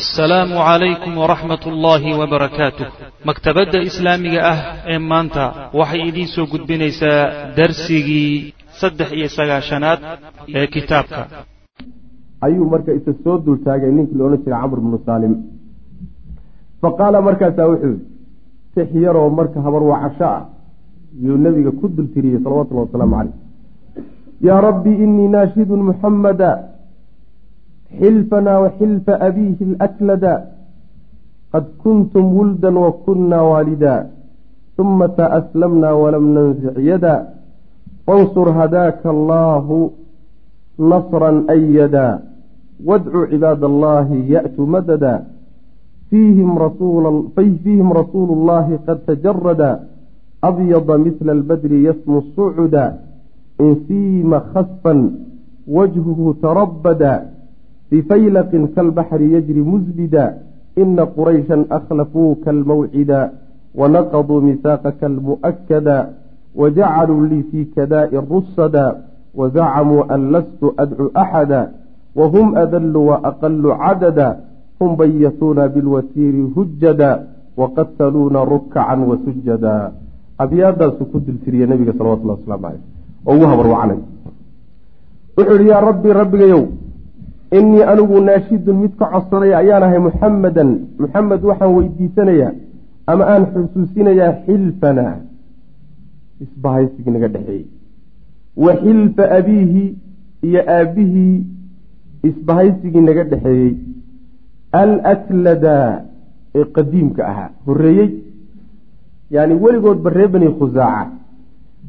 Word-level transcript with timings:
assalaamu 0.00 0.56
calaykum 0.56 1.12
waraxmat 1.20 1.62
ullaahi 1.70 2.16
wabarakaatuh 2.20 2.86
maktabadda 3.28 3.78
islaamiga 3.88 4.40
ah 4.52 4.58
ee 4.92 4.98
maanta 5.10 5.44
waxay 5.80 6.02
idiin 6.10 6.30
soo 6.34 6.46
gudbinaysaa 6.52 7.20
darsigii 7.58 8.54
saddex 8.80 9.08
iyo 9.18 9.28
sagaashanaad 9.36 10.00
ee 10.58 10.66
kitaabka. 10.74 11.22
Ayuu 12.46 12.66
marka 12.72 12.90
isa 12.98 13.12
soo 13.24 13.36
dultaagay 13.46 13.92
ninkii 13.96 14.16
la 14.18 14.24
odhan 14.24 14.40
jiray 14.44 14.60
camr 14.62 14.80
bnu 14.84 14.98
saalim. 15.06 15.34
Fa 16.80 16.88
qaala 16.98 17.18
markaasaa 17.28 17.68
wuxuu 17.72 17.92
yihi 17.92 18.02
tix 18.74 18.88
yaroo 19.04 19.28
marka 19.38 19.58
habar 19.66 19.82
wacasho 19.92 20.24
ah. 20.24 20.42
Yuu 21.24 21.36
nebiga 21.44 21.70
ku 21.80 21.86
dultiriyey 21.96 22.40
salawatullahi 22.44 22.86
wasalaamu 22.88 23.16
caleyh 23.18 23.34
yaa 24.46 24.60
rabbi 24.68 24.92
inii 25.04 25.28
naashidun 25.36 25.82
muxamada 25.88 26.50
xilfana 27.98 28.60
waxilfa 28.60 29.20
abiihi 29.20 29.76
alaklada. 29.76 30.34
Qad 31.52 31.64
kuntum 31.82 32.32
wuldan 32.32 32.76
wakuna 32.76 33.38
waalida 33.44 34.08
uma 34.78 35.08
taaslamna 35.08 35.94
walam 35.94 36.32
nansic 36.34 36.76
yada 36.80 37.38
fansur 38.06 38.50
hadaaka 38.50 39.10
allaahu 39.10 39.92
nasran 40.78 41.46
ayada 41.54 42.22
wadcu 42.82 43.30
cibaad 43.30 43.62
allahi 43.62 44.26
ya'tu 44.32 44.66
madada 44.66 45.28
fiihim 46.10 46.58
rasuulu 46.58 48.34
llahi 48.48 48.80
qad 48.86 49.06
tajarada 49.06 49.86
abyada 50.42 50.98
mila 50.98 51.32
albadri 51.32 51.84
yasmu 51.86 52.34
sucuda 52.34 52.98
insiima 53.60 54.40
khasfan 54.50 55.00
wajhuhu 55.68 56.34
tarabada 56.42 57.31
bifaylaqin 57.92 58.72
kalbaxri 58.74 59.32
yajri 59.36 59.62
musbida 59.72 60.24
ina 60.82 61.06
qurayshan 61.16 61.68
akhlafuuka 61.68 62.50
almawcida 62.50 63.20
wanaqaduu 63.80 64.40
misaaqaka 64.48 65.06
almu'akada 65.12 65.96
wajacaluu 66.56 67.26
lii 67.32 67.42
fii 67.50 67.64
kadaa'i 67.76 68.16
rusada 68.32 68.86
wazacamuu 69.34 70.08
an 70.08 70.30
lastu 70.32 70.72
adcu 70.76 71.10
axada 71.14 71.60
wahum 72.16 72.56
adallu 72.56 73.06
waaqalu 73.08 73.76
cadada 73.84 74.28
hum 74.80 74.96
bayatuuna 74.96 75.68
bilwasiiri 75.68 76.42
hujada 76.56 77.10
waqataluuna 77.56 78.44
rukacan 78.44 79.00
wasujada 79.10 79.92
abyaadaasuu 80.38 81.08
ku 81.12 81.20
dultiriye 81.20 81.66
nabiga 81.66 81.92
salawatullah 81.92 82.36
waslamu 82.40 82.62
caleyh 82.64 82.82
oo 83.26 83.34
ugu 83.36 83.46
habar 83.52 83.66
wacanay 83.66 84.00
wuxuu 85.36 85.56
yihi 85.60 85.68
yaa 85.68 85.80
rabbi 85.80 86.08
rabbigayow 86.20 86.64
innii 87.58 87.82
anigu 87.92 88.20
naashidun 88.28 88.76
mid 88.82 88.92
ka 89.00 89.06
codsanaya 89.12 89.56
ayaan 89.62 89.82
ahay 89.86 90.00
muxamadan 90.08 90.70
muxamed 91.02 91.42
waxaan 91.50 91.72
weydiisanayaa 91.76 92.52
ama 93.12 93.24
aan 93.32 93.44
xusuusinayaa 93.52 94.32
xilfana. 94.46 95.06
Isbahaysigii 96.44 97.12
naga 97.14 97.28
dhexeeyey. 97.34 97.64
Wa 98.64 98.72
xilfa 98.82 99.24
abiihi 99.38 99.84
iyo 100.48 100.60
aabbihii 100.76 101.36
isbahaysigii 102.30 103.00
naga 103.08 103.24
dhexeeyey. 103.32 103.74
Alaklada 104.82 105.76
ee 106.54 106.64
qadiimka 106.76 107.22
ahaa. 107.30 107.50
Horreeyey 107.66 108.10
yacni 109.30 109.54
weligoodba 109.64 110.10
reer 110.16 110.28
bani 110.28 110.48
khusaaca 110.58 111.10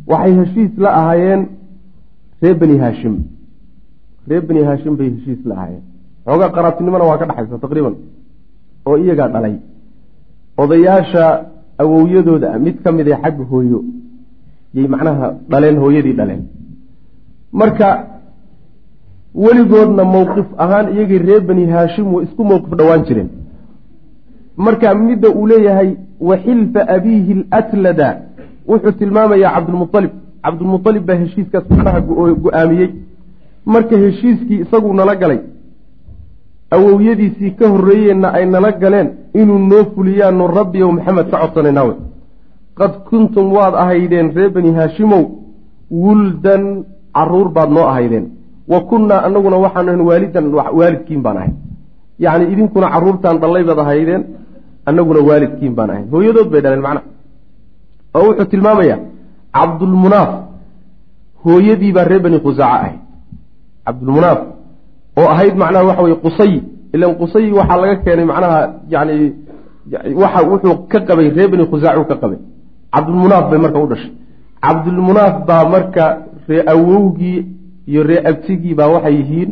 waxay 0.07 0.33
heshiis 0.39 0.73
la 0.83 0.89
ahaayeen 0.99 1.41
reer 2.41 2.55
bani 2.61 2.77
haashim 2.83 3.15
reer 4.29 4.43
bani 4.49 4.61
haashim 4.69 4.95
bay 4.99 5.09
heshiis 5.15 5.41
la 5.49 5.55
ahaayeen 5.55 5.83
xoogaa 6.27 6.49
qaraabtinimona 6.57 7.05
waa 7.09 7.17
ka 7.21 7.25
dhexaysa 7.29 7.63
taqriiban 7.65 7.95
oo 8.85 8.97
iyagaa 9.03 9.29
dhalay 9.35 9.55
odayaasha 10.63 11.25
awowyadooda 11.83 12.47
ah 12.53 12.59
mid 12.65 12.77
ka 12.83 12.91
mid 12.97 13.07
ee 13.07 13.19
xagga 13.23 13.43
hooyo 13.51 13.79
yay 14.77 14.87
macnaha 14.93 15.27
dhaleen 15.51 15.77
hooyadii 15.83 16.15
dhaleen 16.19 16.43
marka 17.61 17.87
weligoodna 19.43 20.03
mowqif 20.15 20.47
ahaan 20.65 20.87
iyagii 20.95 21.21
reer 21.27 21.41
bani 21.49 21.65
haashim 21.75 22.07
way 22.13 22.23
isku 22.25 22.43
mowqif 22.51 22.73
dhowaan 22.79 23.05
jireen 23.07 23.29
marka 24.65 24.95
midda 25.07 25.29
uu 25.29 25.47
leeyahay 25.53 25.89
waxilfa 26.29 26.81
abiihi 26.95 27.33
alatlada 27.51 28.09
wuxuu 28.71 28.91
tilmaamayaa 28.99 29.53
cabdulmualib 29.55 30.13
cabdulmualib 30.45 31.03
baa 31.09 31.17
heshiiskaas 31.23 31.65
macnaha 31.69 31.99
go'aamiyey 32.45 32.89
marka 33.65 33.97
heshiiskii 33.97 34.59
isaguu 34.63 34.93
nala 34.93 35.15
galay 35.15 35.39
awowyadiisii 36.75 37.51
ka 37.59 37.69
horreeyeenna 37.69 38.33
ay 38.37 38.45
nala 38.45 38.71
galeen 38.71 39.09
inuu 39.33 39.59
noo 39.59 39.83
fuliyaanu 39.95 40.47
rabbiyow 40.47 40.91
maxamed 40.91 41.27
ka 41.31 41.37
codsanayna 41.41 41.83
wey 41.83 41.97
qad 42.79 42.93
kuntum 43.09 43.53
waad 43.53 43.75
ahaydeen 43.83 44.27
reer 44.35 44.49
bani 44.49 44.71
haashimow 44.77 45.23
wuldan 46.03 46.63
carruur 47.15 47.49
baad 47.55 47.69
noo 47.69 47.85
ahaydeen. 47.91 48.25
Wa 48.67 48.79
kunnaa 48.89 49.21
anaguna 49.27 49.57
waxaanu 49.65 49.89
ahan 49.91 50.01
waalidan 50.09 50.45
waalidkiin 50.79 51.21
baan 51.25 51.37
ahay. 51.37 51.51
Yacni 52.19 52.45
idinkuna 52.53 52.87
caruurtaan 52.93 53.37
dhallay 53.41 53.63
baad 53.69 53.79
ahaydeen 53.85 54.23
annaguna 54.85 55.19
waalidkiin 55.29 55.75
baan 55.77 55.89
ahay. 55.89 56.03
Hooyadood 56.11 56.49
bay 56.51 56.61
dhaleen 56.61 56.83
macnaha 56.87 57.05
oo 58.15 58.23
wuxuu 58.27 58.45
tilmaamayaa 58.51 58.99
cabdulmunaaf 59.57 60.31
hooyadii 61.45 61.91
baa 61.95 62.07
reer 62.11 62.21
bani 62.25 62.39
khusaaca 62.45 62.75
ahayd 62.79 62.99
cabdulmunaaf 63.85 64.39
oo 65.19 65.27
ahayd 65.33 65.55
macnaha 65.61 65.83
waxa 65.89 66.03
weye 66.03 66.17
qusay. 66.25 66.53
Ilan 66.93 67.15
qusay 67.21 67.45
waxaa 67.51 67.77
laga 67.81 67.95
keenay 68.03 68.25
macnaha 68.31 68.59
yani 68.93 69.15
waxa 70.21 70.39
wuxuu 70.51 70.75
ka 70.91 70.99
qabay 71.07 71.27
reer 71.35 71.49
bani 71.51 71.65
khusaacu 71.71 72.03
ka 72.09 72.15
qabay. 72.21 72.39
Cabdulmunaaf 72.93 73.45
bay 73.51 73.59
marka 73.59 73.79
u 73.79 73.87
dhashay. 73.91 74.11
Cabdulmunaaf 74.63 75.35
baa 75.47 75.63
marka 75.73 76.05
ree 76.47 76.63
awowgii 76.73 77.39
iyo 77.87 78.03
ree 78.09 78.21
abtigii 78.29 78.73
baa 78.79 78.89
waxay 78.95 79.15
yihiin 79.19 79.49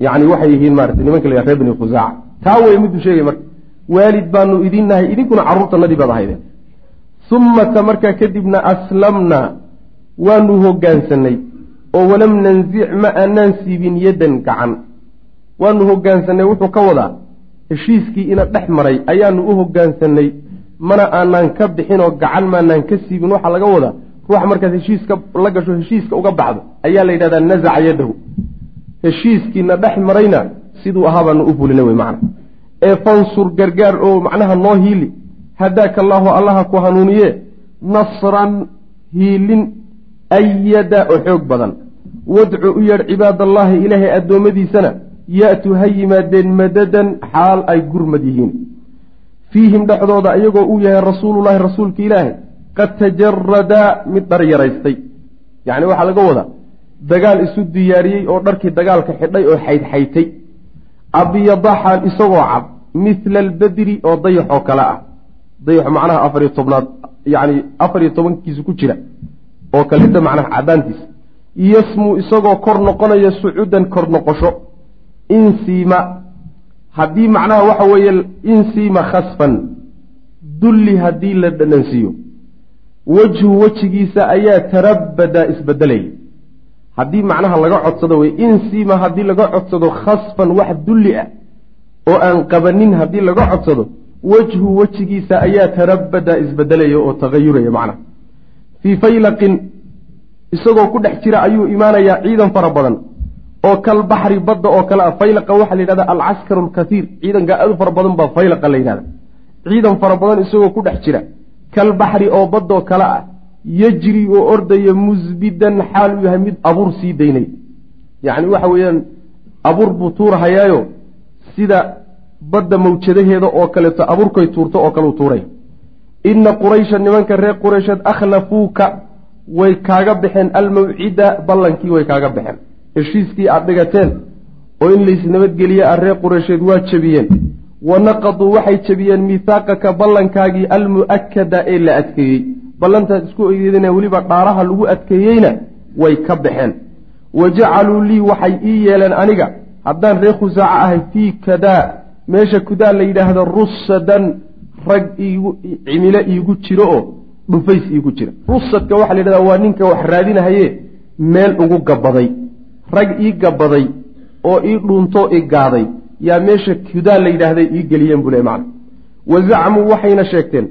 yani 0.00 0.24
waxay 0.32 0.50
yihiin 0.54 0.74
maarata 0.74 1.02
nimanka 1.02 1.28
la 1.28 1.42
reer 1.42 1.58
bani 1.58 1.72
khusaaca 1.80 2.16
taa 2.44 2.58
wey 2.64 2.78
miduu 2.78 3.00
sheegay 3.04 3.24
marka 3.28 3.42
waalid 3.94 4.26
baanu 4.34 4.64
idin 4.66 4.86
nahay 4.90 5.06
idinkuna 5.12 5.42
carruurtanadii 5.48 5.96
baad 6.02 6.10
ahaydeen. 6.10 6.40
Umata 7.30 7.82
markaa 7.82 8.12
kadibna 8.20 8.58
aslamna 8.72 9.38
waanu 10.26 10.52
hogaansanay 10.64 11.36
oo 11.96 12.04
walam 12.10 12.32
nanzic 12.44 12.90
ma 13.02 13.08
aanaan 13.22 13.52
siibin 13.62 13.96
yaddan 14.04 14.34
gacan. 14.46 14.72
Waanu 15.58 15.82
hogaansanay 15.90 16.46
wuxuu 16.50 16.70
ka 16.76 16.80
wadaa 16.88 17.10
heshiiskii 17.70 18.26
ina 18.32 18.44
dhex 18.44 18.68
maray 18.68 18.96
ayaanu 19.06 19.40
u 19.50 19.56
hogaansanay 19.60 20.28
mana 20.78 21.04
aanaan 21.18 21.48
ka 21.58 21.68
bixinoo 21.68 22.10
gacan 22.22 22.44
maanaan 22.52 22.82
ka 22.88 22.96
siibin. 23.08 23.32
Waxaa 23.32 23.52
laga 23.54 23.66
wadaa 23.74 23.94
ruux 24.28 24.42
markaas 24.50 24.72
heshiiska 24.72 25.14
la 25.44 25.50
gasho 25.50 25.72
heshiiska 25.80 26.16
uga 26.16 26.30
baxdo 26.40 26.60
ayaa 26.86 27.04
la 27.04 27.12
yidhahdaa 27.12 27.40
nazaca 27.40 27.80
yadahu 27.88 28.12
heshiiskiina 29.04 29.76
dhex 29.76 29.96
marayna 30.08 30.40
siduu 30.82 31.06
ahaa 31.08 31.24
baanu 31.24 31.42
u 31.50 31.54
fulina 31.58 31.82
wey 31.84 31.94
macna. 31.94 32.28
Ee 32.82 32.96
fansur 33.04 33.46
gargaar 33.58 33.96
oo 34.06 34.20
macnaha 34.20 34.54
noo 34.56 34.74
hiili 34.74 35.12
hadaaka 35.60 36.00
allaahu 36.04 36.28
allaha 36.38 36.64
ku 36.64 36.76
hanuuniye 36.76 37.28
nasran 37.82 38.52
hiilin 39.14 39.62
ayada 40.38 41.00
oo 41.12 41.18
xoog 41.26 41.42
badan 41.50 41.72
wadcu 42.36 42.68
u 42.78 42.80
yeedh 42.88 43.04
cibaadallaahi 43.10 43.76
ilaahay 43.84 44.10
addoommadiisana 44.18 44.90
ya-tu 45.40 45.70
ha 45.80 45.86
yimaadeen 45.98 46.48
madadan 46.60 47.08
xaal 47.32 47.60
ay 47.72 47.80
gurmad 47.92 48.22
yihiin 48.28 48.52
fiihim 49.52 49.82
dhexdooda 49.90 50.30
iyagoo 50.40 50.64
uu 50.72 50.80
yahay 50.86 51.02
rasuulullahi 51.10 51.58
rasuulka 51.66 52.02
ilaahay 52.08 52.32
qad 52.78 52.90
tajaradaa 53.02 53.88
mid 54.14 54.24
dhar 54.30 54.42
yaraystay 54.52 54.96
yacni 55.68 55.86
waxaa 55.90 56.08
laga 56.10 56.22
wadaa 56.30 56.46
dagaal 57.12 57.38
isu 57.46 57.60
diyaariyey 57.74 58.22
oo 58.32 58.38
dharkii 58.46 58.72
dagaalka 58.78 59.12
xidhay 59.20 59.44
oo 59.50 59.58
xaydxaytay 59.66 60.26
abyada 61.20 61.72
xaal 61.82 62.00
isagoo 62.10 62.44
cad 62.50 62.64
mithla 63.04 63.38
albadri 63.44 63.94
oo 64.08 64.16
dayaxoo 64.24 64.60
kale 64.68 64.82
ah 64.92 64.98
dayaxo 65.66 65.90
macnaha 65.96 66.18
afar 66.26 66.40
iyo 66.42 66.50
tobnaad 66.58 66.86
yacni 67.34 67.56
afar 67.84 68.00
iyo 68.02 68.10
tobankiisa 68.16 68.62
ku 68.68 68.72
jira 68.80 68.94
oo 69.76 69.84
kaleta 69.90 70.20
macnaha 70.20 70.48
cadaantiisa 70.56 71.04
yasmuu 71.56 72.16
isagoo 72.22 72.56
kor 72.64 72.78
noqonaya 72.88 73.30
sucuudan 73.42 73.84
kor 73.94 74.06
noqosho. 74.14 74.50
Insiima. 75.28 75.98
Haddii 76.98 77.28
macnaha 77.28 77.62
waxa 77.68 77.84
weeye 77.92 78.12
insiima 78.52 79.02
khasfan. 79.12 79.52
Dulli 80.60 80.96
haddii 80.96 81.34
la 81.34 81.50
dhadhansiiyo 81.50 82.10
wejhu 83.06 83.60
wejigiisa 83.60 84.28
ayaa 84.28 84.60
tarabada 84.72 85.46
isbedelaya 85.52 86.10
haddii 86.96 87.22
macnaha 87.22 87.56
laga 87.60 87.78
codsado 87.84 88.18
wey 88.18 88.30
insiima 88.46 88.96
haddii 89.02 89.22
laga 89.22 89.48
codsado 89.48 89.90
khasfan 89.90 90.50
wax 90.58 90.76
dulli 90.86 91.14
ah 91.16 91.26
oo 92.10 92.18
aan 92.26 92.44
qabanin 92.52 92.92
haddii 93.00 93.20
laga 93.20 93.46
codsado 93.46 93.84
wejhu 94.32 94.76
wejigiisa 94.78 95.40
ayaa 95.46 95.68
tarabada 95.68 96.38
isbedelaya 96.38 96.98
oo 96.98 97.12
tagayuraya 97.12 97.70
macnaha 97.70 97.98
fii 98.82 98.96
faylaqin 99.02 99.54
isagoo 100.56 100.86
ku 100.92 100.98
dhex 101.04 101.14
jira 101.24 101.38
ayuu 101.46 101.66
imaanayaa 101.74 102.22
ciidan 102.24 102.50
fara 102.56 102.70
badan. 102.76 102.96
oo 103.68 103.76
kalbaxri 103.86 104.38
badda 104.48 104.68
oo 104.76 104.82
kale 104.88 105.02
ah 105.08 105.12
faylaqa 105.20 105.52
waxaa 105.60 105.76
la 105.78 105.82
yidhahda 105.84 106.04
alcaskaru 106.12 106.60
alkasiir 106.66 107.04
ciidanka 107.22 107.52
aad 107.62 107.70
u 107.72 107.76
fara 107.80 107.90
badan 107.98 108.12
baa 108.20 108.28
faylaqa 108.36 108.66
la 108.72 108.78
yidhahda 108.80 109.02
ciidan 109.70 109.94
fara 110.02 110.16
badan 110.22 110.38
isagoo 110.44 110.70
ku 110.76 110.80
dhex 110.86 110.96
jira. 111.04 111.20
kalbaxri 111.74 112.26
oo 112.36 112.46
baddoo 112.54 112.80
kale 112.90 113.04
ah 113.16 113.22
yejri 113.80 114.22
oo 114.36 114.42
ordaya 114.54 114.92
musbidan 115.06 115.74
xaal 115.92 116.10
uu 116.16 116.24
yahay 116.26 116.40
mid 116.46 116.56
abuur 116.70 116.88
sii 117.00 117.12
daynay. 117.20 117.46
yacni 118.26 118.46
waxa 118.54 118.68
weeyaan 118.72 118.98
abuur 119.70 119.90
buu 119.98 120.10
tuurahayaayo 120.18 120.80
sida 121.54 121.78
badda 122.52 122.76
mawjadaheeda 122.84 123.46
oo 123.58 123.66
kaleeto 123.74 124.02
abuurkay 124.12 124.46
tuurto 124.54 124.76
oo 124.84 124.90
kale 124.94 125.06
u 125.12 125.14
tuuray 125.20 125.42
inna 126.24 126.52
quraysha 126.62 126.98
nimanka 126.98 127.36
reer 127.36 127.56
quraysheed 127.62 128.00
akhlafuuka 128.04 128.86
way 129.58 129.74
kaaga 129.82 130.14
baxeen. 130.14 130.50
Almawcida 130.54 131.26
ballankii 131.46 131.90
way 131.90 132.04
kaaga 132.04 132.28
baxeen. 132.28 132.56
Heshiiskii 132.96 133.48
aada 133.48 133.66
dhigateen 133.66 134.10
oo 134.82 134.90
in 134.94 135.04
laysnabadgeliye 135.06 135.84
ah 135.84 135.96
reer 135.96 136.16
qureysheed 136.22 136.62
waa 136.62 136.78
jebiyeen. 136.90 137.28
Wa 137.82 137.98
naqaduu 137.98 138.52
waxay 138.52 138.78
jebiyeen 138.88 139.22
miithaaqaka 139.22 139.92
ballankaagii 139.92 140.66
almu'akada 140.76 141.64
ee 141.66 141.78
la 141.78 141.96
adkeeyey. 141.96 142.44
Ballantaad 142.80 143.24
isku 143.28 143.50
egeedina 143.52 143.90
weliba 143.92 144.20
dhaaraha 144.20 144.64
lagu 144.64 144.86
adkeeyeyna 144.94 145.50
way 145.96 146.16
ka 146.26 146.36
baxeen. 146.36 146.72
Wa 147.34 147.50
jacaluu 147.50 148.02
lii 148.02 148.20
waxay 148.20 148.54
ii 148.64 148.86
yeeleen 148.86 149.12
aniga. 149.12 149.46
Haddaan 149.84 150.20
reer 150.22 150.34
khusaaco 150.40 150.74
ahay 150.84 151.00
fii 151.12 151.32
kadaa. 151.46 151.84
Meesha 152.28 152.60
kudaa 152.60 152.92
la 152.92 153.02
yidhaahdo 153.02 153.44
rusadan 153.44 154.24
rag 154.88 155.04
iigu 155.18 155.50
cimilo 155.84 156.20
iigu 156.32 156.54
jiro 156.64 156.84
oo 156.96 157.02
dhufays 157.50 157.84
iigu 157.92 158.10
jira. 158.12 158.32
Rusadka 158.48 158.94
waxaa 158.96 159.14
la 159.14 159.20
yidhahdaa 159.20 159.46
waa 159.48 159.58
ninka 159.58 159.84
wax 159.84 160.00
raadinahaye 160.12 160.66
meel 161.18 161.52
ugu 161.62 161.78
gabaday 161.88 162.28
rag 162.92 163.08
ii 163.20 163.32
gabaday 163.32 163.84
oo 164.44 164.58
ii 164.64 164.76
dhuuntoo 164.86 165.28
i 165.36 165.40
gaaday 165.52 165.84
yaa 166.20 166.40
meesha 166.40 166.74
kudaa 166.74 167.18
la 167.18 167.28
yidhaahday 167.28 167.66
ii 167.76 167.82
geliyeen 167.90 168.22
buu 168.22 168.30
le 168.30 168.42
macna. 168.42 168.66
Wa 169.26 169.40
zacmuu 169.48 169.88
waxayna 169.92 170.24
sheegteen 170.24 170.66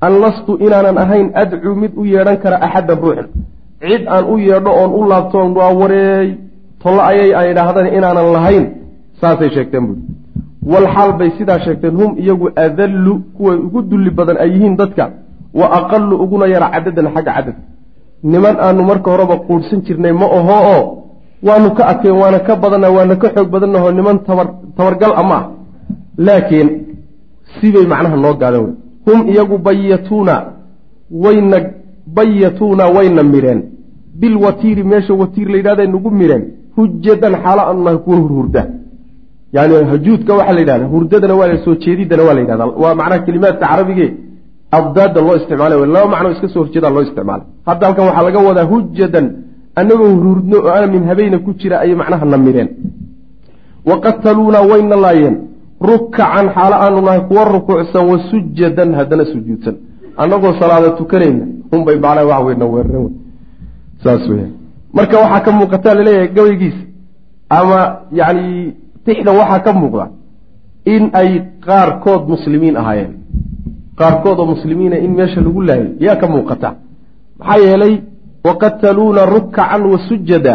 an 0.00 0.12
lastu 0.20 0.52
inaanan 0.66 0.98
ahayn 0.98 1.30
adcuu 1.34 1.74
mid 1.74 1.92
u 1.96 2.04
yeedhan 2.04 2.36
kara 2.42 2.56
axaddan 2.66 2.98
ruuxna 3.02 3.28
cid 3.80 4.02
aan 4.14 4.24
u 4.32 4.38
yeedho 4.38 4.70
oon 4.80 4.90
u 4.98 5.08
laabtoon 5.10 5.56
waa 5.58 5.72
wareey 5.80 6.28
tollo 6.82 7.02
ayay 7.10 7.30
aan 7.34 7.50
idhaahdana 7.50 7.88
inaanan 7.98 8.32
lahayn. 8.32 8.64
Saasay 9.20 9.50
sheegteen 9.54 9.86
buui 9.86 9.98
walxaal 10.72 11.12
bay 11.18 11.30
sidaa 11.38 11.58
sheegteen 11.64 11.94
hum 12.00 12.10
iyagu 12.18 12.50
adallu 12.56 13.12
kuway 13.36 13.56
ugu 13.66 13.82
dulli 13.82 14.10
badan 14.10 14.36
ay 14.42 14.50
yihiin 14.54 14.76
dadka 14.76 15.04
wa 15.54 15.66
aqallu 15.78 16.14
uguna 16.24 16.46
yara 16.46 16.70
cadadan 16.74 17.06
xagga 17.14 17.32
cadad. 17.36 17.56
Niman 18.22 18.56
aanu 18.66 18.82
marka 18.90 19.10
horeba 19.10 19.36
quudhsan 19.46 19.80
jirnay 19.86 20.12
ma 20.12 20.26
aho 20.38 20.56
oo 20.74 20.82
waanu 21.46 21.70
ka 21.76 21.82
adkeen 21.92 22.16
waana 22.22 22.38
ka 22.46 22.56
badana 22.56 22.90
waana 22.96 23.16
ka 23.16 23.28
xoog 23.34 23.48
badannaho 23.54 23.92
niman 23.92 24.18
tabar 24.26 24.48
tabargal 24.76 25.12
ama 25.22 25.36
ah. 25.38 25.44
Laakiin 26.26 26.68
sibay 27.60 27.86
macnaha 27.92 28.16
noo 28.16 28.34
gaadan 28.40 28.62
wey. 28.64 28.74
Hum 29.06 29.18
iyagu 29.30 29.58
bayatuuna 29.58 30.34
wayna 31.10 31.58
bayatuuna 32.16 32.84
wayna 32.96 33.22
mireen. 33.22 33.60
Bilwatiiri 34.20 34.82
meesha 34.84 35.14
watiir 35.14 35.48
la 35.48 35.56
yidhahday 35.58 35.86
nagu 35.86 36.10
mireen. 36.10 36.42
Hujadan 36.76 37.34
xaalo 37.42 37.62
aanu 37.68 37.82
nahay 37.84 37.98
kuwa 37.98 38.16
hurhurda 38.16 38.62
yani 39.56 39.74
hajuudka 39.92 40.32
waxaa 40.38 40.54
la 40.56 40.60
yidhahda 40.62 40.86
hurdadana 40.94 41.34
waa 41.40 41.48
la 41.52 41.56
soo 41.64 41.74
jeedidana 41.84 42.22
waa 42.26 42.34
la 42.36 42.40
yidhahda 42.44 42.64
waa 42.82 42.94
macnaha 43.00 43.20
kelimaadka 43.26 43.64
carabige 43.72 44.06
abdaada 44.78 45.20
loo 45.26 45.36
isticmaalay 45.40 45.78
laba 45.94 46.08
macnoo 46.14 46.32
iska 46.36 46.48
soo 46.52 46.60
horjeeda 46.64 46.88
loo 46.94 47.02
isticmaalay 47.06 47.46
hadda 47.68 47.82
halkan 47.86 48.04
waxaa 48.08 48.24
laga 48.28 48.38
wadaa 48.48 48.66
hujadan 48.72 49.26
annagoo 49.80 50.10
hurhurdno 50.14 50.56
oo 50.66 50.72
aamin 50.78 51.02
habeyna 51.10 51.38
ku 51.44 51.50
jira 51.60 51.76
ayay 51.82 51.96
macnaha 52.02 52.24
na 52.32 52.38
mireen 52.46 52.68
wa 53.88 53.96
qataluuna 54.04 54.60
wayna 54.70 54.96
laayeen 55.04 55.36
rukacan 55.90 56.46
xaalo 56.56 56.76
aanu 56.84 57.00
nahay 57.06 57.20
kuwa 57.30 57.44
rukuucsan 57.56 58.02
wa 58.10 58.16
sujadan 58.30 58.90
haddana 58.98 59.24
sujuudsan 59.32 59.74
annagoo 60.22 60.52
salaada 60.60 60.90
tukanayna 61.00 61.44
unbay 61.74 61.96
macnaha 62.04 62.26
wax 62.30 62.42
weyna 62.48 62.66
weeraren 62.74 63.12
saas 64.04 64.24
weya 64.30 64.48
marka 64.96 65.14
waxaa 65.22 65.40
ka 65.46 65.50
muuqataa 65.58 65.94
la 65.98 66.02
leeyahay 66.08 66.28
gabaygiisa 66.36 66.82
ama 67.58 67.78
yacni 68.20 68.74
tixda 69.06 69.30
waxaa 69.40 69.60
ka 69.66 69.72
muuqda 69.80 70.04
in 70.94 71.02
ay 71.20 71.30
qaarkood 71.66 72.22
muslimiin 72.32 72.76
ahaayeen. 72.80 73.12
Qaarkood 74.00 74.38
oo 74.40 74.46
muslimiina 74.54 74.96
in 75.04 75.12
meesha 75.18 75.40
lagu 75.46 75.60
laayay 75.68 75.88
yaa 76.06 76.16
ka 76.20 76.26
muuqata. 76.34 76.68
Maxaa 77.38 77.58
yeelay 77.64 77.94
waqataluuna 78.46 79.22
rukacan 79.34 79.82
wa 79.92 79.98
sujada. 80.08 80.54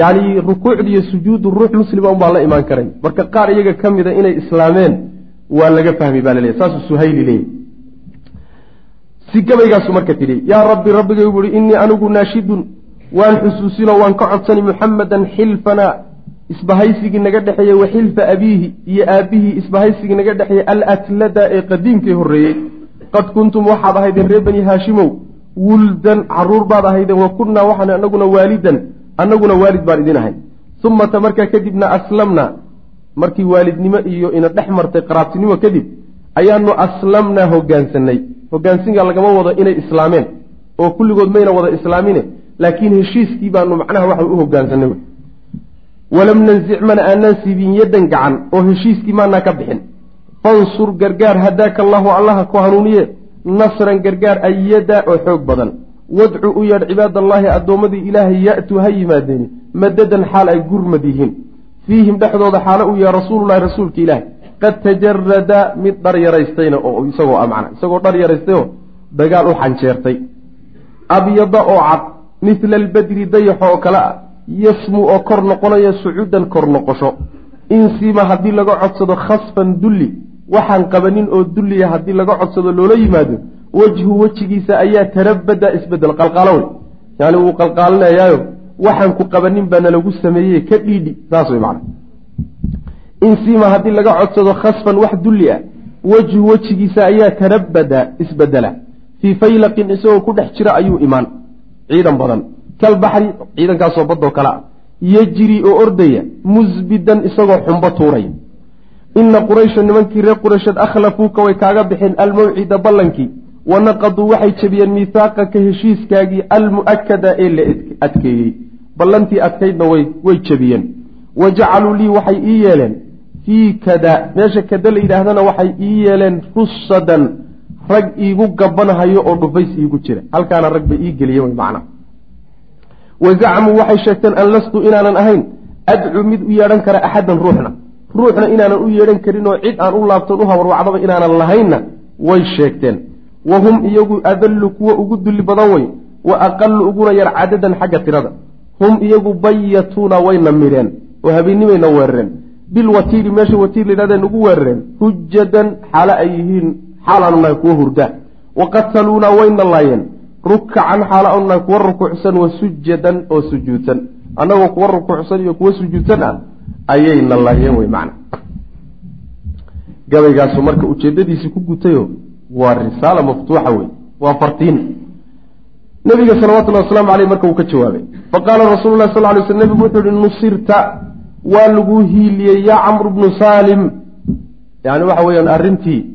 Yacni 0.00 0.40
rukuucda 0.48 0.88
iyo 0.92 1.02
sujuudu 1.10 1.50
ruux 1.58 1.72
muslima 1.82 2.08
unbaa 2.14 2.32
la 2.34 2.40
imaan 2.46 2.64
karay. 2.70 2.86
Marka 3.02 3.22
qaar 3.34 3.48
iyaga 3.54 3.72
ka 3.80 3.90
mida 3.96 4.10
inay 4.20 4.34
islaameen 4.40 4.92
waa 5.58 5.70
laga 5.76 5.92
fahmi 6.00 6.20
baa 6.24 6.34
laleeyahy 6.36 6.58
saasuu 6.60 6.82
suhayli 6.88 7.22
leeyahy 7.28 7.46
si 9.32 9.38
gabaygaasu 9.48 9.92
marka 9.96 10.14
tidhi 10.20 10.36
yaa 10.50 10.64
rabbi 10.72 10.90
rabbigay 10.98 11.26
buuhi 11.34 11.48
innii 11.58 11.76
anigu 11.84 12.08
naashidun 12.16 12.60
waan 13.18 13.34
xusuusinoo 13.42 13.98
waan 14.02 14.14
ka 14.20 14.26
codsani 14.32 14.62
muxamadan 14.68 15.22
xilfana 15.34 15.86
isbahaysigii 16.52 17.22
naga 17.26 17.40
dhexeeyey 17.46 17.76
wa 17.82 17.86
xilfa 17.94 18.22
abiihi 18.34 18.66
iyo 18.92 19.04
aabbihii 19.14 19.52
isbahaysigii 19.60 20.16
naga 20.20 20.34
dhexeeyey 20.40 20.64
alatlada 20.74 21.42
ee 21.56 21.62
qadiimkii 21.70 22.14
horreeyey. 22.20 22.54
Qad 23.14 23.26
kuntum 23.36 23.66
waxaad 23.72 23.96
ahaydeen 24.00 24.28
reer 24.32 24.42
bani 24.48 24.60
haashimow 24.68 25.08
wuldan 25.66 26.18
carruur 26.34 26.64
baad 26.72 26.84
ahaydeen 26.90 27.18
wa 27.24 27.28
kunnaa 27.38 27.64
waxaan 27.70 27.90
anaguna 27.98 28.26
waalidan 28.34 28.76
annaguna 29.22 29.54
waalid 29.62 29.84
baan 29.88 30.00
idin 30.04 30.16
ahay. 30.22 30.34
Umata 30.84 31.20
markaa 31.24 31.46
kadibna 31.46 31.86
aslamna 31.96 32.44
markii 33.16 33.44
waalidnimo 33.52 33.98
iyo 34.12 34.32
ina 34.32 34.48
dhex 34.48 34.68
martay 34.78 35.02
qaraabtinimo 35.08 35.56
kadib 35.64 35.84
ayaanu 36.34 36.72
aslamnaa 36.86 37.46
hogaansanay 37.52 38.18
hogaansinka 38.52 39.04
lagama 39.04 39.28
wado 39.38 39.50
inay 39.60 39.76
islaameen 39.82 40.24
oo 40.78 40.90
kulligood 40.90 41.30
mayna 41.34 41.50
wada 41.50 41.70
islaamine 41.78 42.22
laakiin 42.58 42.94
heshiiskii 42.94 43.50
baanu 43.50 43.76
macnaha 43.76 44.06
waxa 44.06 44.24
u 44.32 44.36
hogaansanay 44.42 44.90
walam 46.16 46.38
nansic 46.48 46.80
mana 46.88 47.02
aanaan 47.10 47.36
siibin 47.42 47.72
yaddan 47.80 48.04
gacan 48.12 48.34
oo 48.54 48.62
heshiiskii 48.68 49.12
maanaa 49.18 49.40
ka 49.46 49.52
bixin. 49.58 49.80
Fansur 50.42 50.88
gargaar 51.00 51.36
hadaaka 51.44 51.80
allahu 51.84 52.08
allaha 52.18 52.42
ku 52.50 52.56
hanuuniye 52.64 53.02
nasran 53.60 53.98
gargaar 54.04 54.38
ayada 54.48 54.96
oo 55.10 55.18
xoog 55.26 55.42
badan. 55.48 55.70
Wadcu 56.18 56.48
u 56.58 56.62
yeedh 56.70 56.84
cibaadallaahi 56.90 57.46
addoommadii 57.58 58.02
ilaahay 58.08 58.38
ya-tuu 58.48 58.78
ha 58.84 58.88
yimaadeeni 58.98 59.46
madadan 59.82 60.24
xaal 60.32 60.48
ay 60.52 60.60
gurmad 60.70 61.04
yihiin. 61.10 61.32
Fiihim 61.86 62.16
dhexdooda 62.22 62.58
xaalo 62.66 62.84
uu 62.90 62.96
yahay 63.02 63.14
rasuululahi 63.20 63.60
rasuulka 63.66 64.00
ilaahi 64.04 64.22
qad 64.62 64.74
tajarada 64.84 65.58
mid 65.84 65.96
dhar 66.04 66.16
yaraystayna 66.24 66.76
oo 66.88 67.00
isagoo 67.10 67.36
ah 67.42 67.46
macna 67.52 67.68
isagoo 67.76 68.00
dhar 68.04 68.14
yaraystayoo 68.22 68.64
dagaal 69.20 69.46
u 69.50 69.54
xanjeertay. 69.60 70.16
Abyada 71.16 71.60
oo 71.72 71.80
cad 71.88 72.02
mithla 72.46 72.76
albadri 72.82 73.24
dayaxo 73.34 73.66
oo 73.72 73.78
kale 73.84 73.98
ah 74.08 74.12
yasmu 74.48 75.00
oo 75.06 75.18
kor 75.28 75.42
noqonaya 75.44 75.92
sucuudan 76.02 76.46
kor 76.48 76.66
noqosho. 76.66 77.14
Insiima 77.70 78.22
haddii 78.24 78.52
laga 78.52 78.74
codsado 78.82 79.14
khasfan 79.16 79.80
dulli 79.80 80.08
waxaan 80.48 80.88
qabanin 80.92 81.28
oo 81.30 81.44
dulliya 81.44 81.88
haddii 81.92 82.12
laga 82.12 82.34
codsado 82.40 82.72
loola 82.72 82.94
yimaado 82.94 83.36
wejhu 83.72 84.20
wejigiisa 84.20 84.78
ayaa 84.78 85.04
tarabada 85.04 85.74
isbeddel 85.76 86.14
qalqaalo 86.20 86.52
wey 86.56 86.66
yani 87.20 87.36
wuu 87.36 87.52
qalqaalinayaayo 87.60 88.38
waxaan 88.78 89.12
ku 89.18 89.24
qabanin 89.24 89.66
baana 89.72 89.90
lagu 89.90 90.12
sameeyey 90.22 90.60
ka 90.64 90.76
dhiidhi 90.78 91.16
saas 91.30 91.50
wey 91.50 91.60
macna. 91.60 91.80
Insiima 93.28 93.66
haddii 93.72 93.90
laga 93.98 94.12
codsado 94.20 94.52
khasfan 94.62 94.96
wax 94.96 95.14
dulli 95.24 95.50
ah 95.50 95.60
wejhu 96.04 96.46
wejigiisa 96.50 97.00
ayaa 97.10 97.30
tarabada 97.30 97.98
isbedela 98.22 98.70
fii 99.20 99.34
faylaqin 99.34 99.90
isagoo 99.94 100.20
ku 100.26 100.32
dhex 100.36 100.48
jira 100.56 100.70
ayuu 100.80 100.98
imaan. 101.06 101.26
Ciidan 101.88 102.16
badan 102.18 102.40
kalbaxri 102.82 103.28
ciidankaasoo 103.56 104.04
badoo 104.10 104.30
kale 104.36 104.48
ah 104.54 104.60
yejri 105.14 105.58
oo 105.68 105.76
ordaya 105.84 106.22
musbidan 106.54 107.18
isagoo 107.28 107.60
xumbo 107.66 107.90
tuuraya 107.98 108.30
ina 109.20 109.40
quraysha 109.48 109.82
nimankii 109.82 110.22
reer 110.26 110.38
quraysheed 110.44 110.78
akhlafuuka 110.86 111.42
way 111.46 111.54
kaaga 111.62 111.84
bixeen 111.90 112.14
almawcida 112.24 112.78
ballankii 112.86 113.28
wanaqaduu 113.72 114.28
waxay 114.32 114.52
jebiyeen 114.60 114.92
miithaaqaka 114.98 115.58
heshiiskaagii 115.66 116.42
almu'akada 116.56 117.30
ee 117.44 117.48
la 117.56 117.64
adkeeyey. 118.06 118.50
Ballantii 118.98 119.40
adkaydna 119.48 119.84
way 120.26 120.36
jebiyeen. 120.48 120.82
Wa 121.40 121.50
jacaluu 121.58 121.94
lii 122.00 122.08
waxay 122.16 122.38
ii 122.52 122.58
yeeleen 122.64 122.94
fii 123.44 123.72
kada 123.84 124.12
meesha 124.36 124.62
kada 124.70 124.90
la 124.90 124.98
yidhaahdana 125.04 125.42
waxay 125.48 125.70
ii 125.88 126.04
yeeleen 126.06 126.36
rusadan 126.56 127.22
rag 127.92 128.06
iigu 128.24 128.46
gabanhayo 128.60 129.20
oo 129.26 129.36
dhufays 129.42 129.70
iigu 129.78 129.98
jira. 129.98 130.22
Halkaana 130.32 130.68
rag 130.76 130.84
bay 130.90 130.98
ii 131.06 131.12
geliyeen 131.20 131.44
wy 131.48 131.54
macna 131.62 131.80
wa 133.24 133.30
zacmuu 133.42 133.74
waxay 133.80 133.98
sheegteen 134.04 134.34
an 134.40 134.46
lastu 134.54 134.78
inaanan 134.88 135.16
ahayn 135.22 135.42
adcuu 135.92 136.24
mid 136.32 136.40
u 136.48 136.50
yeedhan 136.58 136.80
kara 136.86 136.98
axadan 137.06 137.38
ruuxna 137.44 137.70
ruuxna 138.18 138.46
inaanan 138.54 138.78
u 138.84 138.88
yeedhan 138.98 139.18
karin 139.24 139.46
oo 139.46 139.56
cid 139.64 139.76
aan 139.84 139.94
u 139.94 140.06
laabtoon 140.10 140.40
u 140.42 140.46
habarwacdaba 140.50 140.98
inaanan 141.06 141.32
lahaynna 141.42 141.78
way 142.28 142.42
sheegteen 142.56 142.96
wa 143.50 143.58
hum 143.64 143.76
iyagu 143.90 144.20
adallu 144.32 144.70
kuwa 144.78 144.92
ugu 145.02 145.16
dulli 145.24 145.42
badan 145.42 145.68
wey 145.74 145.84
wa 146.24 146.34
aqalu 146.48 146.88
uguna 146.90 147.12
yar 147.20 147.30
cadadan 147.38 147.74
xagga 147.80 147.98
tirada 148.06 148.30
hum 148.80 148.94
iyagu 149.06 149.34
bayatuuna 149.34 150.16
wayna 150.26 150.52
midheen 150.52 150.88
oo 151.24 151.32
habeenimayna 151.36 151.88
weerareen 151.96 152.30
bilwatiiri 152.74 153.30
meesha 153.30 153.56
watiir 153.56 153.86
layidhahda 153.86 154.16
nagu 154.16 154.38
weerareen 154.46 154.80
hujadan 155.00 155.68
xaalo 155.92 156.12
ay 156.22 156.28
yihiin 156.36 156.66
xaal 157.06 157.22
aanu 157.24 157.38
nahay 157.42 157.56
kuwa 157.62 157.74
hurda 157.80 158.06
wa 158.56 158.66
qataluunaa 158.74 159.30
wayna 159.40 159.64
laayeen 159.74 160.02
rukacan 160.44 161.00
xaalo 161.10 161.28
aanu 161.28 161.46
nahay 161.46 161.60
kuwa 161.66 161.78
rukuucsan 161.78 162.34
wa 162.36 162.50
sujadan 162.60 163.16
oo 163.30 163.42
sujuudsan 163.50 163.98
annagoo 164.36 164.68
kuwa 164.68 164.86
rukuucsan 164.86 165.40
iyo 165.40 165.54
kuwa 165.54 165.72
sujuudsan 165.72 166.22
ah 166.22 166.36
ayayna 166.88 167.36
laayeen 167.36 167.76
wey 167.76 167.86
macna. 167.86 168.12
Gabaygaasu 170.08 170.62
marka 170.62 170.86
ujeedadiisii 170.86 171.48
ku 171.48 171.60
gutayo 171.60 172.08
waa 172.50 172.74
risaala 172.74 173.22
maftuuxa 173.22 173.70
wey 173.70 173.88
waa 174.20 174.34
fartiin. 174.34 174.78
Nabiga 176.04 176.40
salawatullahi 176.40 176.84
wasalaamu 176.84 177.12
aleyh 177.12 177.28
marka 177.28 177.48
uu 177.48 177.54
ka 177.54 177.64
jawaabay 177.64 178.02
faqaala 178.32 178.70
rasuulu 178.74 178.96
lah 178.96 179.14
sal 179.14 179.22
lay 179.22 179.46
sl 179.46 179.56
nebigu 179.56 179.82
wuxuu 179.84 180.04
yihi 180.04 180.16
nusirta 180.22 180.78
waa 181.44 181.68
lagu 181.68 182.00
hiiliyey 182.00 182.66
yaa 182.66 182.82
camru 182.86 183.10
bnu 183.10 183.28
saalim. 183.38 183.90
Yani 184.84 185.04
waxa 185.04 185.26
weeyaan 185.26 185.48
arrintii 185.48 186.06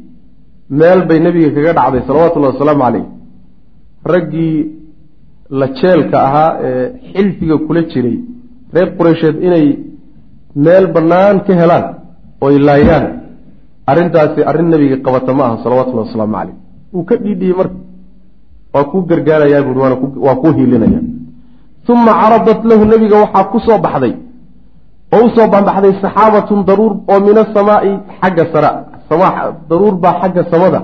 meel 0.70 1.06
bay 1.08 1.20
nebiga 1.20 1.50
kaga 1.56 1.74
dhacday 1.74 2.02
salawatullahi 2.08 2.54
wasalaamu 2.54 2.84
caleyh 2.84 3.17
raggii 4.14 4.56
la 5.60 5.68
jeelka 5.80 6.18
ahaa 6.28 6.52
ee 6.68 6.86
xilfiga 7.14 7.58
kula 7.68 7.82
jiray 7.92 8.18
reer 8.74 8.90
qureysheed 8.98 9.36
inay 9.48 9.66
meel 10.66 10.86
bannaan 10.96 11.38
ka 11.48 11.54
helaan 11.62 11.86
oy 12.46 12.56
laayaan 12.68 13.06
arrintaasi 13.92 14.40
arrin 14.50 14.70
nebiga 14.74 14.98
qabata 15.06 15.32
ma 15.38 15.44
aha 15.48 15.56
salawatullahi 15.64 16.08
wasalaamu 16.08 16.36
caleyh 16.40 16.56
wuu 16.94 17.04
ka 17.10 17.16
dhiidhiyey 17.24 17.56
marka 17.60 17.78
waa 18.74 18.86
kuu 18.92 19.02
gargaarayaa 19.12 19.64
buui 19.68 19.80
waa 20.26 20.36
kuu 20.42 20.54
hiilinaya. 20.58 21.02
Uma 21.90 22.14
caradat 22.22 22.60
lahu 22.70 22.84
nebiga 22.86 23.16
waxaa 23.24 23.44
ku 23.52 23.58
soo 23.66 23.78
baxday 23.86 24.14
oo 25.16 25.26
u 25.26 25.30
soo 25.36 25.48
banbaxday 25.54 25.94
saxaabatun 26.04 26.60
daruur 26.68 26.94
oo 27.12 27.20
min 27.28 27.38
asamaai 27.44 27.92
xagga 28.20 28.44
sara 28.54 28.70
daruur 29.70 29.96
baa 30.04 30.20
xagga 30.22 30.44
samada 30.52 30.80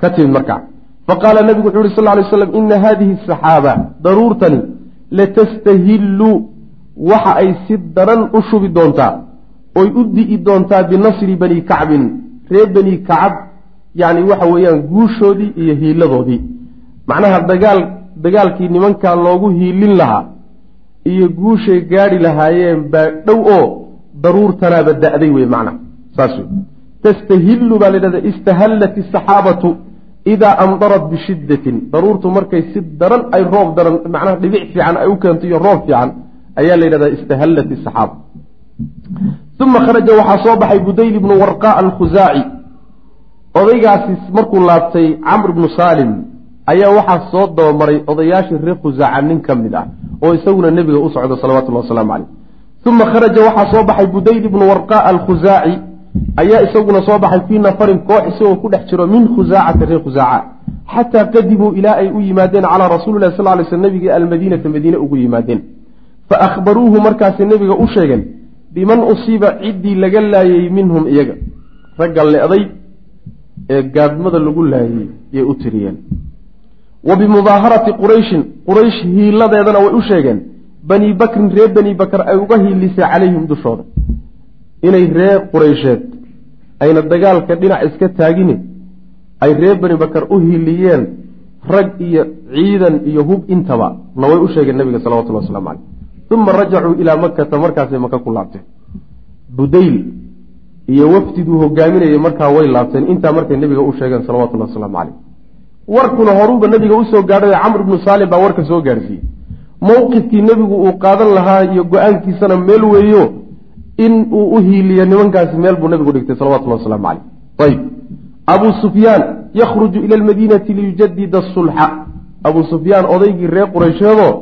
ka 0.00 0.10
timid 0.14 0.32
markaa 0.36 0.60
faqaala 1.08 1.42
nebigu 1.42 1.68
wuxu 1.68 1.80
uhi 1.80 1.94
sal 1.96 2.08
ly 2.18 2.24
slam 2.30 2.50
ina 2.60 2.76
hadihi 2.84 3.14
saxaaba 3.26 3.72
daruurtani 4.04 4.60
latastahillu 5.18 6.30
waxa 7.10 7.32
ay 7.42 7.50
si 7.66 7.74
daran 7.96 8.22
u 8.36 8.40
shubi 8.50 8.68
doontaa 8.68 9.12
oy 9.80 9.88
u 10.00 10.04
di'i 10.16 10.36
doontaa 10.46 10.82
binasri 10.90 11.36
bani 11.36 11.64
kacbin 11.70 12.04
reer 12.50 12.68
bani 12.76 12.94
kacab 13.08 13.32
yani 13.94 14.22
waxa 14.30 14.46
weeyaan 14.52 14.80
guushoodii 14.92 15.52
iyo 15.56 15.74
hiiladoodii. 15.80 16.40
Macnaha 17.08 17.40
dagaal 17.40 17.80
dagaalkii 18.16 18.68
nimankaa 18.68 19.14
loogu 19.16 19.48
hiilin 19.50 19.96
lahaa 19.96 20.24
iyo 21.04 21.28
guushay 21.28 21.80
gaadhi 21.80 22.18
lahaayeen 22.18 22.80
baa 22.92 23.08
dhow 23.26 23.40
oo 23.56 23.66
daruurtanaaba 24.22 24.92
da'day 25.04 25.30
wey 25.36 25.46
macnaha 25.54 25.78
saas 26.16 26.34
wey 26.38 26.46
tastahillu 27.06 27.78
baa 27.82 27.90
la 27.90 27.98
ydhahda 28.00 28.20
istahallat 28.30 28.94
isaxaabatu 29.02 29.68
idaa 30.32 30.54
amdarat 30.64 31.04
bishiddatin 31.12 31.76
daruurtu 31.92 32.28
markay 32.36 32.62
si 32.72 32.80
daran 33.00 33.22
ay 33.36 33.42
roob 33.54 33.68
daran 33.76 33.94
macnaha 34.14 34.36
dhibic 34.42 34.64
fiican 34.72 34.96
ay 35.02 35.08
u 35.12 35.16
keento 35.22 35.44
iyo 35.46 35.58
roob 35.66 35.80
fiican 35.86 36.10
ayaa 36.60 36.76
la 36.80 36.84
yidhahdaa 36.86 37.14
istahallat 37.16 37.68
isaxaaba 37.76 38.14
uma 39.64 39.78
kharaja 39.86 40.12
waxaa 40.20 40.42
soo 40.44 40.56
baxay 40.62 40.80
budayl 40.86 41.14
ibnu 41.20 41.34
warqa 41.42 41.70
alkhusaaci 41.82 42.42
odaygaasi 43.60 44.12
markuu 44.36 44.60
laabtay 44.68 45.06
camr 45.28 45.48
ibnu 45.54 45.68
saalim 45.78 46.10
ayaa 46.72 46.90
waxaa 46.98 47.20
soo 47.32 47.46
dabamaray 47.56 47.98
odayaashii 48.12 48.58
reer 48.66 48.78
khusaaca 48.84 49.22
nin 49.28 49.40
ka 49.46 49.54
mid 49.54 49.74
ah 49.80 49.86
oo 50.24 50.32
isaguna 50.38 50.70
nebiga 50.70 50.98
u 50.98 51.08
socdo 51.14 51.36
salawatullahi 51.42 51.84
wasalaamu 51.86 52.12
caleyh 52.12 52.28
uma 52.86 53.04
kharaja 53.12 53.40
waxaa 53.48 53.70
soo 53.72 53.82
baxay 53.88 54.06
budayl 54.14 54.44
ibnu 54.50 54.64
warqa 54.72 54.96
alkhusaaci 55.10 55.74
ayaa 56.42 56.62
isaguna 56.66 57.00
soo 57.06 57.18
baxay 57.18 57.40
fii 57.48 57.58
nafarin 57.58 57.98
koox 58.08 58.22
isagoo 58.30 58.56
ku 58.62 58.68
dhex 58.72 58.82
jiro 58.90 59.06
min 59.14 59.22
khusaacati 59.34 59.84
reer 59.90 60.02
khusaaca 60.06 60.44
xataa 60.94 61.24
qadimuu 61.34 61.72
ilaa 61.78 61.96
ay 62.02 62.08
u 62.16 62.20
yimaadeen 62.28 62.64
calaa 62.72 62.88
rasuulilahi 62.96 63.36
sal 63.36 63.48
ly 63.58 63.64
sl 63.70 63.80
nabigii 63.86 64.10
almadiinata 64.18 64.68
madiine 64.74 64.96
ugu 65.04 65.16
yimaadeen. 65.16 65.60
Fa 66.28 66.36
akhbaruuhu 66.46 67.00
markaasay 67.06 67.46
nebiga 67.46 67.74
u 67.84 67.86
sheegeen 67.94 68.22
biman 68.74 69.00
usiiba 69.12 69.48
ciddii 69.62 69.94
laga 70.02 70.20
laayay 70.20 70.70
minhum 70.76 71.04
iyaga. 71.08 71.34
Ragga 71.98 72.24
le-day 72.24 72.62
ee 73.74 73.82
gaadmada 73.94 74.38
lagu 74.46 74.62
laayay 74.72 75.06
yay 75.32 75.44
u 75.52 75.54
tiriyeen. 75.62 75.96
Wa 77.08 77.16
bimudaaharati 77.20 77.92
qurayshin 78.02 78.42
quraysh 78.68 78.98
hiiladeedana 79.14 79.78
way 79.84 79.94
u 79.98 80.02
sheegeen 80.10 80.38
bani 80.90 81.08
bakrin 81.20 81.48
reer 81.56 81.70
bani 81.76 81.94
bakr 82.00 82.20
ay 82.30 82.36
uga 82.44 82.56
hiilisay 82.62 83.04
calayhim 83.12 83.44
dushooda 83.50 83.84
inay 84.88 85.06
reer 85.18 85.38
quraysheed 85.52 86.02
ayna 86.82 87.00
dagaalka 87.12 87.52
dhinac 87.60 87.80
iska 87.88 88.08
taagine 88.18 88.56
ay 89.44 89.50
reer 89.60 89.76
bani 89.82 89.96
bakar 90.02 90.24
u 90.34 90.36
hiiliyeen 90.46 91.02
rag 91.74 91.88
iyo 92.08 92.22
ciidan 92.54 92.94
iyo 93.10 93.22
hub 93.28 93.42
intaba 93.54 93.88
na 94.18 94.24
way 94.30 94.38
u 94.44 94.48
sheegeen 94.54 94.76
nabiga 94.80 95.00
salawatullah 95.04 95.42
waslamu 95.44 95.68
caleyh 95.68 95.82
uma 96.34 96.52
rajacuu 96.60 96.94
ilaa 97.02 97.16
makata 97.24 97.56
markaasay 97.64 97.98
maka 98.04 98.18
ku 98.18 98.30
laabteen. 98.36 98.64
Budayl 99.56 99.96
iyo 100.88 101.06
wafdiduu 101.14 101.58
hogaaminayay 101.58 102.18
markaa 102.18 102.48
way 102.56 102.66
laabteen 102.68 103.08
intaa 103.12 103.32
markay 103.32 103.56
nebiga 103.56 103.80
u 103.80 103.92
sheegeen 103.98 104.26
salawatullahi 104.26 104.70
wasalaamu 104.70 104.96
caleyh 104.98 105.14
warkuna 105.88 106.32
horuuba 106.38 106.66
nebiga 106.68 106.96
u 106.96 107.04
soo 107.04 107.22
gaadhay 107.22 107.52
camr 107.62 107.80
ibnu 107.80 107.98
saalim 108.04 108.28
baa 108.28 108.42
warka 108.44 108.64
soo 108.64 108.80
gaadhsiiyey 108.86 109.22
mowqifkii 109.80 110.42
nebigu 110.42 110.76
uu 110.84 110.92
qaadan 111.04 111.30
lahaa 111.36 111.62
iyo 111.72 111.84
go'aankiisana 111.92 112.56
meel 112.56 112.84
weeyo 112.84 113.22
in 113.96 114.12
uu 114.32 114.46
u 114.54 114.60
hiiliyo 114.60 115.04
nimankaasi 115.04 115.56
meel 115.56 115.76
buu 115.76 115.88
nebigu 115.88 116.12
dhigtay 116.12 116.36
salawatullahi 116.36 116.78
wasalaamu 116.78 117.04
caleyh 117.04 117.22
ayb 117.58 117.80
abuu 118.46 118.72
sufyaan 118.80 119.22
yakhruju 119.54 120.04
ila 120.04 120.14
almadiinati 120.16 120.74
liyujadida 120.74 121.38
asulxa 121.38 121.90
abuu 122.44 122.64
sufyaan 122.64 123.04
odaygii 123.14 123.46
reer 123.46 123.72
quraysheedoo 123.72 124.32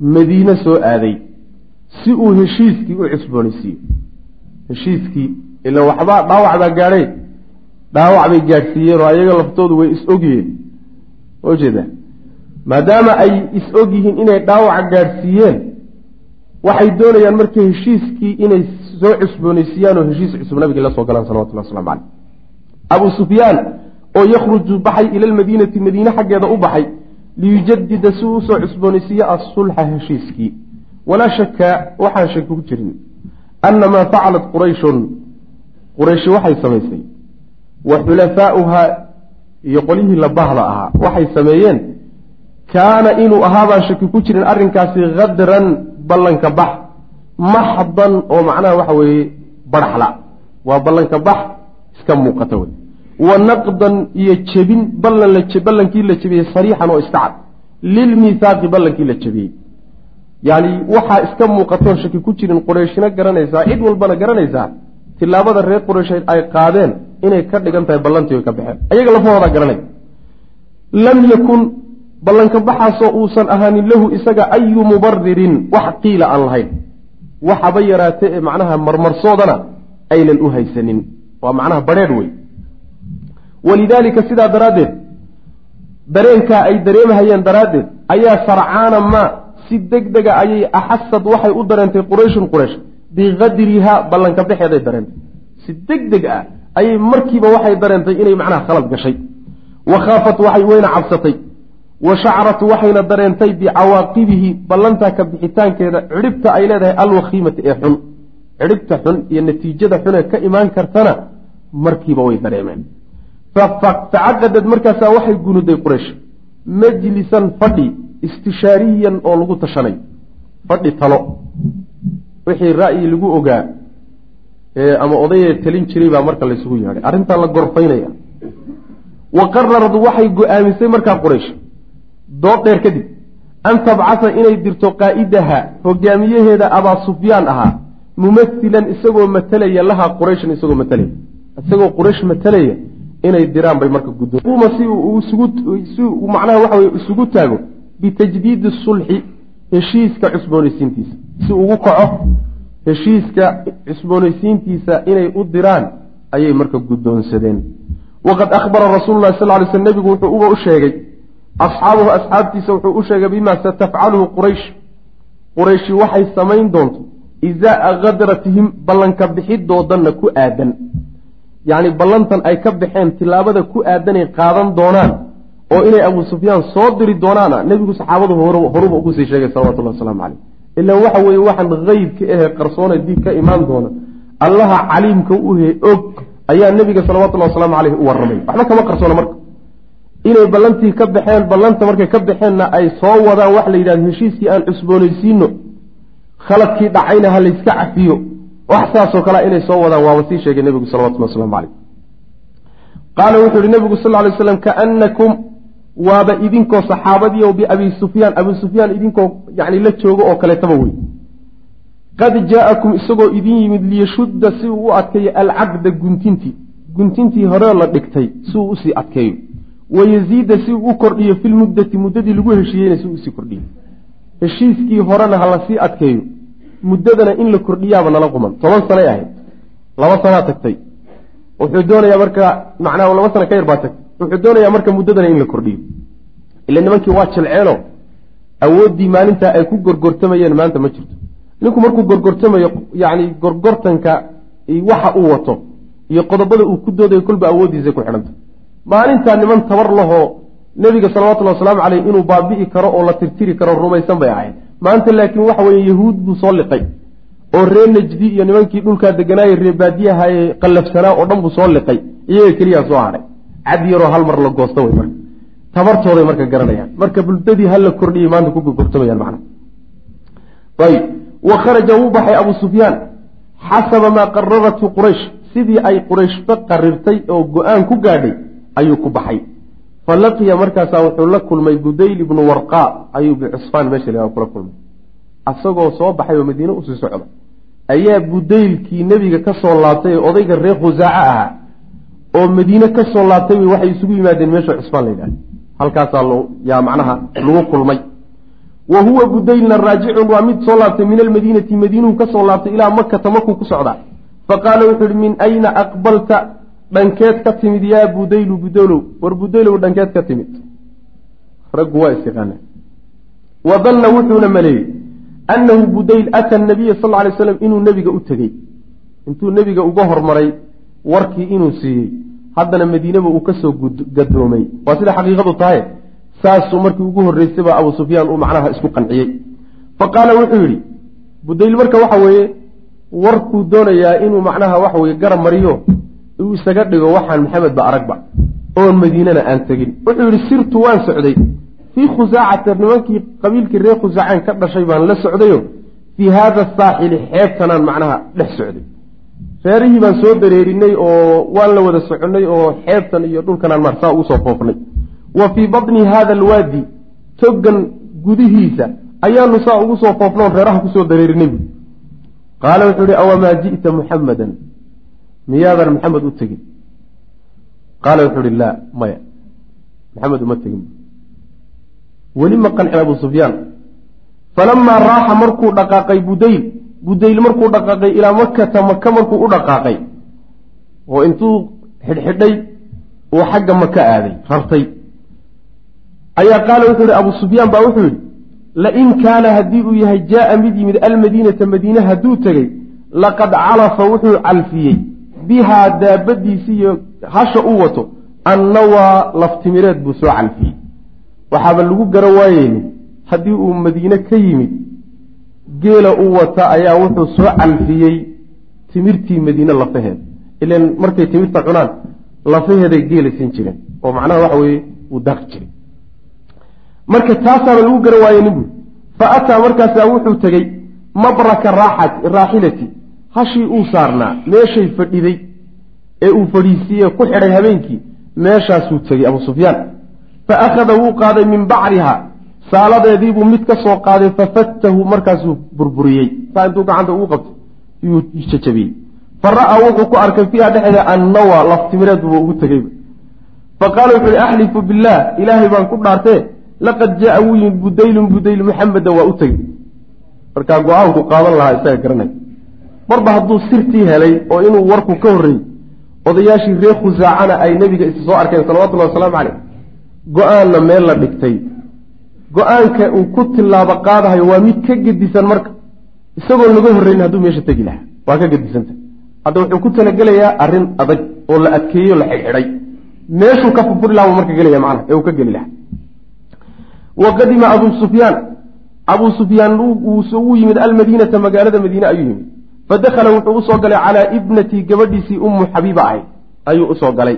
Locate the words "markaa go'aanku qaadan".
450.54-451.54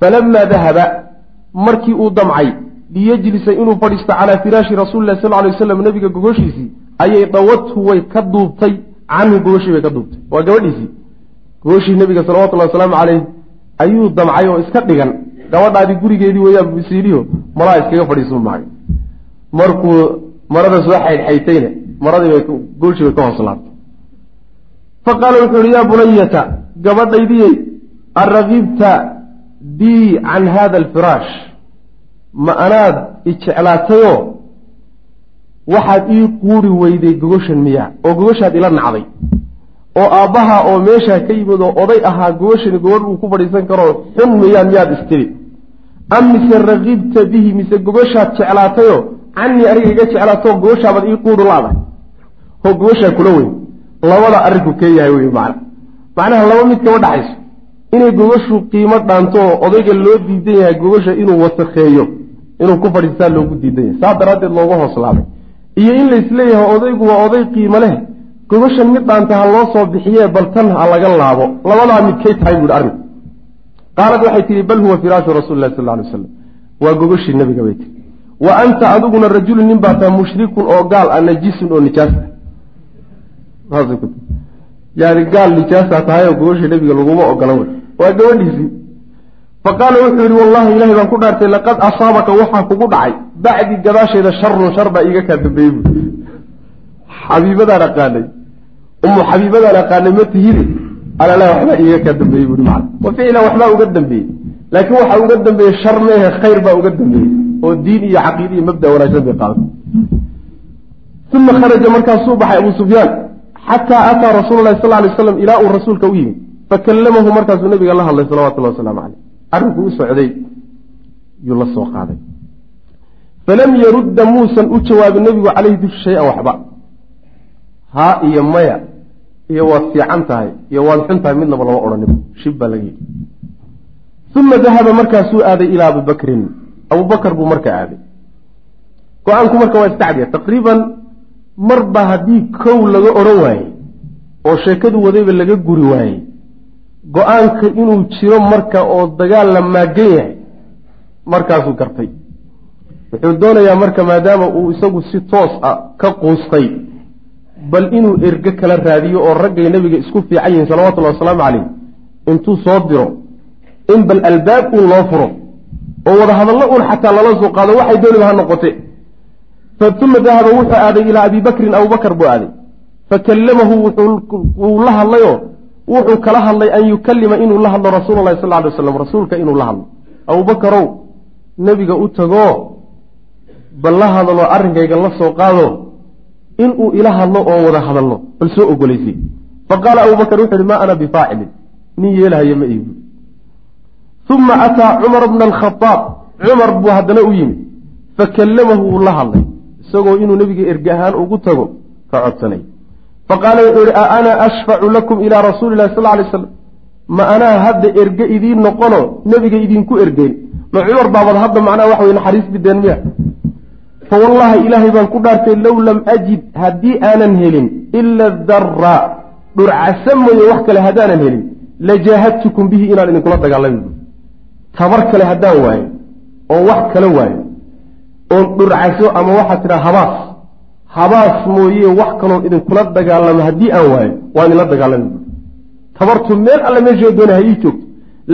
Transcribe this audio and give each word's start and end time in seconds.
falamaa 0.00 0.46
dahaba 0.52 0.84
markii 1.66 1.94
uu 2.02 2.10
damcay 2.18 2.48
liyejlisa 2.94 3.52
inuu 3.52 3.76
fadhiisto 3.82 4.12
calaa 4.20 4.38
firaashi 4.44 4.76
rasuulilahi 4.82 5.22
sal 5.22 5.30
lay 5.30 5.50
waslam 5.52 5.82
nabiga 5.88 6.08
gogoshiisii 6.16 6.70
ayay 7.04 7.24
dhawadhu 7.34 7.86
way 7.88 8.00
ka 8.12 8.22
duubtay 8.22 8.74
canhu 9.14 9.40
gogoshii 9.44 9.72
bay 9.72 9.82
ka 9.86 9.90
duubtay 9.96 10.20
waa 10.30 10.42
gabadhiisii 10.48 10.90
gogoshii 11.62 11.96
nabiga 12.02 12.24
salawatullahi 12.26 12.68
wasalaamu 12.68 12.96
caleyh 13.00 13.22
ayuu 13.84 14.08
damcay 14.08 14.48
oo 14.48 14.58
iska 14.64 14.80
dhigan 14.88 15.12
gabadhaadii 15.52 16.00
gurigeedii 16.02 16.44
weeyaan 16.46 16.74
bisiiliho 16.76 17.26
malaa 17.58 17.76
iskaga 17.82 18.06
fadhiisun 18.10 18.42
maagay 18.48 18.68
markuu 19.52 19.98
marada 20.48 20.78
soo 20.86 20.98
xaydxaytayna 21.06 21.70
maradiibay 22.00 22.42
goolshii 22.80 23.04
bay 23.04 23.14
ka 23.18 23.26
hoos 23.26 23.40
laabtay 23.48 23.65
fa 25.06 25.12
qaala 25.20 25.36
wuxuu 25.42 25.62
yihi 25.64 25.74
yaa 25.76 25.84
bunayata 25.90 26.42
gabadhaydiyey 26.84 27.52
aragibta 28.22 28.90
bii 29.78 30.20
can 30.28 30.44
hada 30.56 30.76
alfiraash 30.82 31.30
ma 32.46 32.52
anaad 32.66 32.96
ijeclaatayoo 33.30 34.18
waxaad 35.74 36.02
ii 36.16 36.28
quuri 36.42 36.68
weyday 36.82 37.14
gogoshan 37.22 37.58
miyaa 37.66 37.90
oo 38.06 38.14
gogoshaad 38.14 38.54
ila 38.56 38.70
nacday 38.70 39.04
oo 40.00 40.08
aabbaha 40.20 40.56
oo 40.70 40.78
meeshaa 40.88 41.20
ka 41.26 41.32
yimid 41.32 41.60
oo 41.66 41.72
oday 41.82 42.00
ahaa 42.10 42.30
gogoshani 42.40 42.78
gobadh 42.78 43.08
uu 43.08 43.16
ku 43.22 43.30
fadhiisan 43.30 43.66
karoo 43.70 43.92
xun 44.16 44.30
miyaa 44.40 44.64
miyaad 44.70 44.90
istiri 44.96 45.26
am 46.16 46.24
mise 46.32 46.58
ragibta 46.70 47.24
bihi 47.32 47.52
mise 47.58 47.78
gogoshaad 47.86 48.30
jeclaatayoo 48.38 49.00
canii 49.36 49.66
aniga 49.70 49.90
iga 49.92 50.04
jeclaatoo 50.12 50.54
gogoshaabad 50.62 51.04
ii 51.10 51.16
quuri 51.24 51.44
laada 51.50 51.70
oo 52.66 52.74
gogoshaa 52.80 53.10
kula 53.18 53.30
weyn 53.36 53.65
labada 54.10 54.38
arrinku 54.46 54.72
kee 54.80 54.92
yahay 54.98 55.12
wey 55.16 55.30
macna. 55.38 55.62
Macnaha 56.16 56.44
laba 56.50 56.64
mid 56.70 56.80
kama 56.84 56.98
dhaxayso 57.04 57.34
inay 57.94 58.12
gogoshu 58.18 58.54
qiimo 58.72 58.96
dhaanto 59.08 59.40
odayga 59.66 59.92
loo 60.04 60.18
diidan 60.26 60.56
yahay 60.60 60.76
gogosha 60.82 61.12
inuu 61.22 61.38
wasakheeyo 61.44 62.04
inuu 62.62 62.78
ku 62.82 62.86
fadhiistaa 62.94 63.28
loogu 63.36 63.54
diidan 63.62 63.84
yahay. 63.86 64.00
Saa 64.00 64.14
daraaddeed 64.20 64.52
hoos 64.52 64.96
laabay 65.04 65.24
iyo 65.80 65.92
in 66.00 66.06
laisleeyahay 66.12 66.68
odaygu 66.76 67.04
waa 67.10 67.24
oday 67.26 67.44
qiimo 67.54 67.78
leh 67.84 67.94
gogoshan 68.50 68.88
mid 68.94 69.04
dhaanta 69.08 69.34
ha 69.40 69.44
loo 69.54 69.66
soo 69.72 69.86
bixiyee 69.92 70.28
bal 70.34 70.46
tan 70.54 70.66
ha 70.78 70.84
laga 70.92 71.08
laabo. 71.22 71.44
Labadaa 71.68 72.00
midkay 72.06 72.34
tahay 72.40 72.56
buuhi 72.60 72.72
arrin 72.78 72.96
qaalad 73.96 74.20
waxay 74.26 74.42
tihi 74.48 74.62
bal 74.62 74.80
huwa 74.84 74.98
firaashu 75.02 75.30
rasuli 75.38 75.60
lahi 75.60 75.74
sal 75.76 75.84
ly 75.84 75.90
waslam 75.90 76.24
waa 76.80 76.94
gogoshii 77.00 77.34
nabiga 77.34 77.62
bay 77.62 77.74
tihi 77.80 77.90
wa 78.40 78.52
anta 78.62 78.90
adiguna 78.94 79.28
rajulun 79.28 79.66
nin 79.66 79.78
baa 79.84 79.94
taha 79.94 80.10
mushrikun 80.10 80.64
oo 80.74 80.84
gaal 80.92 81.08
ah 81.10 81.20
najisun 81.20 81.72
oo 81.72 81.80
nijaas 81.80 82.12
ah 82.20 82.35
yani 85.00 85.22
gaal 85.32 85.50
nijaasaa 85.58 86.02
tahay 86.08 86.26
oo 86.28 86.34
gogoshii 86.40 86.68
nabiga 86.72 86.94
laguma 86.98 87.24
ogola 87.32 87.52
wey 87.58 87.68
waa 88.00 88.12
gabadhiisii 88.18 88.68
fa 89.64 89.70
qaala 89.80 89.96
wuxuu 90.04 90.22
yihi 90.28 90.36
wallahi 90.42 90.68
ilahay 90.76 90.94
baan 90.98 91.08
ku 91.12 91.16
dhaartay 91.22 91.48
laqad 91.56 91.76
asaabaka 91.88 92.30
waxaa 92.40 92.62
kugu 92.70 92.86
dhacay. 92.92 93.12
Bacdi 93.44 93.74
gadaasheeda 93.84 94.30
sharun 94.40 94.68
shar 94.76 94.88
baa 94.94 95.02
iiga 95.08 95.22
kaa 95.28 95.36
dambeeyey 95.44 95.72
bu 95.76 95.80
xabiibadaan 97.28 97.82
aqaanay. 97.88 98.24
Umu 99.06 99.20
xabiibadaan 99.30 99.76
aqaanay 99.82 100.12
ma 100.18 100.24
tihide 100.32 100.62
alala 101.22 101.44
waxbaa 101.52 101.78
iiga 101.82 101.98
kaa 102.04 102.14
dambeeyey 102.20 102.46
bui 102.50 102.60
man 102.68 102.82
wa 103.04 103.10
ficlan 103.16 103.42
waxbaa 103.46 103.70
uga 103.74 103.86
dambeeyey. 103.96 104.26
Laakiin 104.72 104.96
waxaa 105.00 105.18
uga 105.24 105.36
dambeeyey 105.46 105.74
shar 105.82 105.96
meehe 106.06 106.28
khayr 106.40 106.58
baa 106.66 106.74
uga 106.80 106.90
dambeeyey 106.98 107.28
oo 107.64 107.74
diin 107.84 108.02
iyo 108.08 108.18
caqiide 108.26 108.54
iyo 108.56 108.64
mabda 108.68 108.86
wanaagsan 108.94 109.22
bay 109.26 109.36
qaadatay. 109.40 109.68
Uma 111.36 111.52
kharaja 111.60 111.88
markaasuu 111.96 112.36
baxay 112.40 112.58
abu 112.62 112.70
sufyaan 112.80 113.10
xataa 113.70 114.02
ataa 114.12 114.32
rasuulu 114.40 114.62
lahi 114.66 114.80
sal 114.82 114.90
lay 115.04 115.12
slam 115.16 115.36
ilaa 115.44 115.58
uu 115.62 115.70
rasuulka 115.78 116.06
u 116.12 116.14
yimid 116.14 116.36
fakallamahu 116.70 117.28
markaasuu 117.36 117.68
nabiga 117.74 117.94
la 117.94 118.04
hadlay 118.08 118.26
salawatullahi 118.32 118.74
wasalaamu 118.74 119.00
caleyh 119.00 119.18
arrinkuu 119.54 119.84
u 119.88 119.90
socday 119.98 120.30
yuu 121.46 121.56
la 121.60 121.66
soo 121.74 121.86
qaaday 121.94 122.18
falam 123.46 123.70
yarudda 123.84 124.22
muusan 124.24 124.66
u 124.74 124.80
jawaabin 124.88 125.22
nebigu 125.22 125.48
caleyhi 125.56 125.76
dusha 125.82 125.98
shay-an 126.04 126.26
waxba 126.30 126.52
haa 127.96 128.14
iyo 128.28 128.42
maya 128.42 128.76
iyo 129.52 129.62
waad 129.70 129.84
fiican 129.92 130.22
tahay 130.26 130.50
iyo 130.70 130.82
waad 130.88 131.00
xun 131.08 131.18
tahay 131.22 131.36
midnaba 131.42 131.64
lama 131.64 131.80
odhanin 131.86 132.12
shib 132.42 132.54
baa 132.58 132.68
laga 132.68 132.84
yidhi 132.88 133.02
uma 134.36 134.56
dahaba 134.58 134.92
markaasuu 135.00 135.40
aaday 135.50 135.68
ilaa 135.74 135.88
abibakrin 135.94 136.42
abubakar 136.90 137.32
buu 137.38 137.46
markaa 137.46 137.76
aaday 137.80 137.98
go'aanku 139.26 139.56
marka 139.62 139.76
waa 139.80 139.90
istacdiya 139.92 140.26
taqriiban 140.36 140.78
marba 141.56 142.00
haddii 142.10 142.40
kow 142.62 142.78
laga 142.94 143.10
odhan 143.20 143.38
waayey 143.44 143.66
oo 144.48 144.56
sheekadu 144.64 145.02
wadayba 145.04 145.32
laga 145.32 145.56
guri 145.56 145.82
waayey 145.92 146.20
go'aanka 147.14 147.66
inuu 147.80 148.04
jiro 148.14 148.38
marka 148.40 148.82
oo 148.84 149.06
dagaal 149.18 149.48
la 149.54 149.60
maagan 149.60 150.10
yahay 150.16 150.32
markaasuu 151.26 151.74
gartay. 151.80 152.08
Wuxuu 153.12 153.38
doonayaa 153.40 153.76
marka 153.82 154.04
maadaama 154.04 154.46
uu 154.58 154.70
isagu 154.72 155.02
si 155.10 155.20
toos 155.20 155.52
ah 155.62 155.76
ka 156.00 156.08
quustay 156.20 156.66
bal 157.70 157.86
inuu 157.98 158.16
erge 158.26 158.52
kala 158.60 158.76
raadiyo 158.76 159.18
oo 159.26 159.34
raggay 159.34 159.68
nebiga 159.70 159.96
isku 160.02 160.22
fiican 160.28 160.50
yihiin 160.52 160.68
salawatullahi 160.70 161.14
wasalaamu 161.14 161.42
caleyh 161.42 161.64
intuu 162.30 162.56
soo 162.64 162.80
diro 162.88 163.06
in 163.94 164.00
bal 164.08 164.20
albaab 164.30 164.64
uun 164.74 164.86
loo 164.92 165.04
furo 165.10 165.28
oo 166.08 166.16
wada 166.20 166.34
hadallo 166.40 166.64
uun 166.72 166.82
xataa 166.90 167.12
lala 167.16 167.30
soo 167.40 167.50
qaado 167.56 167.72
waxay 167.78 167.98
dooniba 168.02 168.26
ha 168.28 168.32
noqote 168.40 168.70
uma 169.80 170.18
dahaba 170.20 170.50
wuxuu 170.56 170.74
aaday 170.74 171.04
ilaa 171.10 171.24
abi 171.28 171.40
bakrin 171.40 171.74
abubakar 171.74 172.14
buu 172.14 172.26
aaday. 172.26 172.48
Fakallamahu 173.10 173.74
wuu 174.56 174.82
la 174.84 174.92
hadlayoo 174.98 175.40
wuxuu 175.88 176.20
kala 176.20 176.40
hadlay 176.40 176.70
an 176.72 176.88
yukalima 176.88 177.36
inuu 177.36 177.58
la 177.58 177.70
hadlo 177.70 177.90
rasuula 177.90 178.22
lahi 178.22 178.40
sal 178.40 178.50
ly 178.50 178.68
waslam 178.68 178.96
rasuulka 178.96 179.36
inuu 179.38 179.54
la 179.54 179.64
hadlo. 179.64 179.84
Abubakarow 180.26 180.86
nebiga 181.58 181.94
u 181.94 182.08
tagoo 182.08 182.52
bal 183.82 183.94
la 183.98 184.06
hadlo 184.14 184.42
arrinkayga 184.54 184.96
la 184.96 185.10
soo 185.18 185.32
qaado 185.32 185.66
inuu 186.58 186.92
ila 186.98 187.10
hadlo 187.12 187.40
oon 187.46 187.64
wada 187.66 187.80
hadalno 187.80 188.20
bal 188.40 188.50
soo 188.56 188.70
ogolaysay. 188.72 189.16
Faqaala 189.68 190.02
abubakar 190.02 190.40
wuxu 190.40 190.54
uhi 190.56 190.64
maa 190.64 190.80
ana 190.80 190.94
bifaacilin 190.94 191.48
nin 191.98 192.12
yeelahaya 192.16 192.56
ma 192.56 192.66
iibu 192.66 192.92
uma 194.30 194.54
ataa 194.66 194.98
cumar 195.02 195.28
bna 195.28 195.44
alkhadaab 195.44 196.00
cumar 196.46 196.70
buu 196.80 196.90
haddana 196.90 197.20
u 197.28 197.32
yimid. 197.32 197.58
Fakallamahu 198.16 198.82
wuu 198.90 199.02
la 199.04 199.12
hadlay 199.12 199.44
isagoo 199.86 200.16
inuu 200.22 200.36
nebiga 200.42 200.64
erge 200.72 200.90
ahaan 200.96 201.14
ugu 201.22 201.38
tago 201.46 201.64
ka 202.10 202.16
codsanay. 202.24 202.60
Faqaala 203.28 203.60
wuxuu 203.66 203.84
yihi 203.86 203.94
a 204.02 204.04
ana 204.18 204.30
ashfacu 204.46 204.86
lakum 204.96 205.16
ilaa 205.26 205.42
rasuuli 205.50 205.76
lahi 205.80 205.94
sal 205.94 206.04
lay 206.18 206.24
slam 206.30 206.44
ma 207.16 207.24
anaa 207.34 207.56
hadda 207.66 207.88
erge 208.02 208.24
idiin 208.36 208.60
noqono 208.66 209.00
nebiga 209.32 209.58
idinku 209.66 209.94
ergeyn 210.04 210.32
ma 210.72 210.80
cumar 210.86 211.08
baabad 211.16 211.36
hadda 211.44 211.58
macnaha 211.68 211.88
waxa 211.92 212.04
wey 212.06 212.14
naxariis 212.18 212.46
bideen 212.54 212.78
miya? 212.82 212.96
Fa 214.08 214.16
wallahi 214.22 214.56
ilaahay 214.66 214.90
baan 214.96 215.06
ku 215.14 215.18
dhaartay 215.24 215.56
low 215.66 215.76
lam 215.88 215.98
ajid 216.14 216.42
haddii 216.62 216.94
aanan 217.08 217.32
helin 217.42 217.66
ila 218.00 218.24
darra 218.50 218.96
dhurcasa 219.56 220.12
mooye 220.24 220.44
wax 220.50 220.60
kale 220.66 220.80
haddaanan 220.86 221.20
helin 221.24 221.42
lajaahadtukum 221.88 222.64
bihi 222.72 222.84
inaan 222.92 223.08
idinkula 223.10 223.36
dagaalami 223.44 223.80
tabar 224.78 225.00
kale 225.10 225.24
haddaan 225.30 225.56
waayo 225.64 225.86
oo 226.54 226.60
wax 226.68 226.80
kala 226.94 227.08
waayo 227.16 227.38
oon 228.34 228.44
dhurcaso 228.58 229.06
ama 229.18 229.30
waxaa 229.38 229.60
tidhaha 229.62 229.84
habaas. 229.88 230.14
Habaas 230.96 231.36
mooye 231.54 231.86
wax 232.00 232.10
kaloon 232.20 232.42
idinkula 232.46 232.82
dagaalamo 232.96 233.42
haddii 233.48 233.70
aan 233.76 233.86
waayo 233.92 234.12
waan 234.36 234.46
idinla 234.48 234.64
dagaalami 234.72 235.08
tabartu 235.98 236.32
meel 236.46 236.60
alle 236.68 236.80
meeshoo 236.86 237.12
doona 237.18 237.34
ha 237.38 237.42
ii 237.48 237.56
joogto 237.62 237.84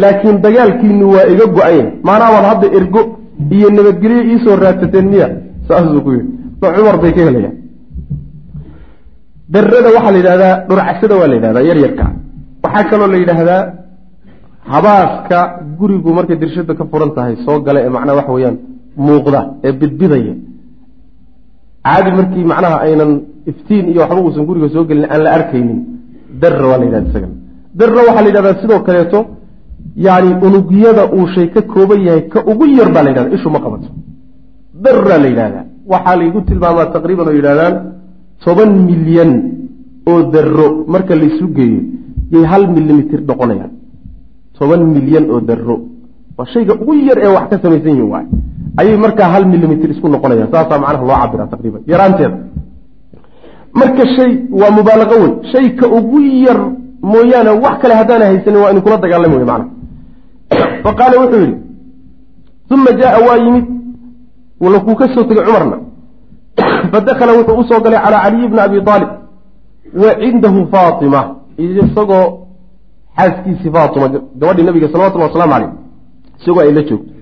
laakiin 0.02 0.36
dagaalkiinu 0.46 1.06
waa 1.14 1.26
iga 1.32 1.46
go-anya 1.56 1.84
maanaabaad 2.06 2.44
hadda 2.50 2.66
ergo 2.78 3.02
iyo 3.56 3.68
nabadgelyo 3.76 4.20
iisoo 4.30 4.56
raadsateen 4.64 5.06
miya 5.12 5.28
saasuu 5.68 6.00
ku 6.04 6.10
yidhi. 6.16 6.28
So 6.60 6.66
cumar 6.76 6.96
bay 7.02 7.12
ka 7.16 7.20
helayaan 7.26 7.54
darada 9.52 9.88
waxaa 9.96 10.12
la 10.14 10.18
yidhahdaa 10.20 10.54
dhurcasada 10.68 11.14
waa 11.20 11.28
la 11.30 11.34
yidhahdaa 11.38 11.64
yar 11.70 11.78
yarka. 11.84 12.04
Waxaa 12.64 12.84
kaloo 12.90 13.08
la 13.14 13.18
yidhaahdaa 13.22 13.62
habaaska 14.72 15.38
gurigu 15.78 16.10
markay 16.18 16.36
dirshada 16.42 16.74
ka 16.78 16.84
furan 16.90 17.10
tahay 17.16 17.34
soo 17.44 17.58
gala 17.66 17.78
ee 17.86 17.90
macnaha 17.96 18.16
waxa 18.20 18.32
weeyaan 18.36 18.56
muuqda 19.06 19.40
ee 19.66 19.72
bidbidaya. 19.80 20.34
Caadi 21.86 22.10
markii 22.18 22.44
macnaha 22.52 22.76
aynan 22.86 23.10
iftiin 23.50 23.84
iyo 23.92 24.00
waxba 24.02 24.20
uusan 24.24 24.44
guriga 24.48 24.68
soo 24.74 24.84
gelin 24.88 25.06
aan 25.12 25.22
la 25.24 25.30
arkaynin 25.38 25.78
darra 26.42 26.66
waa 26.70 26.78
la 26.80 26.84
yidhahda 26.86 27.08
isagana 27.10 27.34
darra 27.80 28.00
waxaa 28.06 28.22
la 28.24 28.28
yidhahdaa 28.30 28.60
sidoo 28.62 28.80
kaleeto 28.86 29.18
yani 30.06 30.30
unugyada 30.46 31.02
uu 31.16 31.26
shay 31.34 31.46
ka 31.54 31.60
kooban 31.72 32.00
yahay 32.06 32.22
ka 32.32 32.38
ugu 32.50 32.64
yar 32.78 32.88
baa 32.94 33.02
la 33.06 33.10
yidhahda 33.10 33.30
ishu 33.36 33.48
ma 33.54 33.60
qabato. 33.64 33.88
Darra 34.84 35.16
la 35.22 35.28
yidhahdaa. 35.32 35.64
Waxaa 35.92 36.16
laygu 36.20 36.38
tilmaamaa 36.48 36.86
taqriiban 36.94 37.26
oo 37.30 37.34
yidhahdaan 37.40 37.74
toban 38.44 38.70
milyan 38.88 39.32
oo 40.10 40.20
darro 40.34 40.66
marka 40.92 41.14
laysu 41.22 41.44
geeyo 41.56 41.80
yay 42.34 42.44
hal 42.52 42.62
milimitir 42.76 43.20
noqonayaan. 43.30 43.72
Toban 44.58 44.80
milyan 44.94 45.24
oo 45.34 45.40
darro. 45.48 45.76
Waa 46.38 46.46
shayga 46.54 46.72
ugu 46.82 46.92
yar 47.08 47.18
ee 47.24 47.30
wax 47.36 47.44
ka 47.50 47.56
samaysan 47.62 47.90
yihiin 47.94 48.10
waay 48.14 48.26
ayay 48.80 48.96
markaa 48.96 49.28
hal 49.34 49.44
milimitir 49.46 49.90
isku 49.90 50.08
noqonayaan 50.08 50.50
saasaa 50.54 50.78
macnaha 50.78 51.04
loo 51.04 51.18
cabiraa 51.22 51.46
taqriiban 51.52 51.82
yaraanteeda. 51.92 52.36
Marka 53.80 54.04
shay 54.16 54.32
waa 54.60 54.70
mubaalaqo 54.78 55.14
wey 55.22 55.32
shay 55.52 55.66
ugu 55.98 56.20
yar 56.46 56.58
mooyaane 57.12 57.50
wax 57.64 57.74
kale 57.82 57.94
haddaana 58.00 58.24
haysanin 58.30 58.60
waa 58.62 58.70
idinkula 58.72 58.96
dagaalami 59.04 59.36
wey 59.36 59.46
macnaha. 59.52 59.70
Fa 60.84 60.90
qaala 60.98 61.14
wuxuu 61.22 61.40
yidhi 61.44 61.56
uma 62.74 62.90
jaaa 63.00 63.20
waa 63.28 63.38
yimid. 63.44 63.66
Lakuu 64.74 64.94
ka 64.94 65.08
soo 65.14 65.24
tegay 65.28 65.44
cumarna. 65.44 65.76
Fadakala 66.92 67.32
wuxuu 67.38 67.58
u 67.60 67.64
soo 67.68 67.80
galay 67.84 68.00
calaa 68.04 68.22
caliyi 68.24 68.48
bni 68.48 68.60
abi 68.60 68.78
aalib 68.86 69.10
wa 70.02 70.10
cindahu 70.22 70.58
faatima. 70.72 71.20
Isagoo 71.58 72.42
xaaskiisii 73.16 73.70
faatima 73.70 74.08
gabadhii 74.08 74.62
nabiga 74.62 74.88
salawatullah 74.92 75.28
waslamu 75.28 75.52
caleyh 75.52 75.70
isagoo 76.40 76.60
ay 76.60 76.72
la 76.72 76.82
joogto 76.82 77.12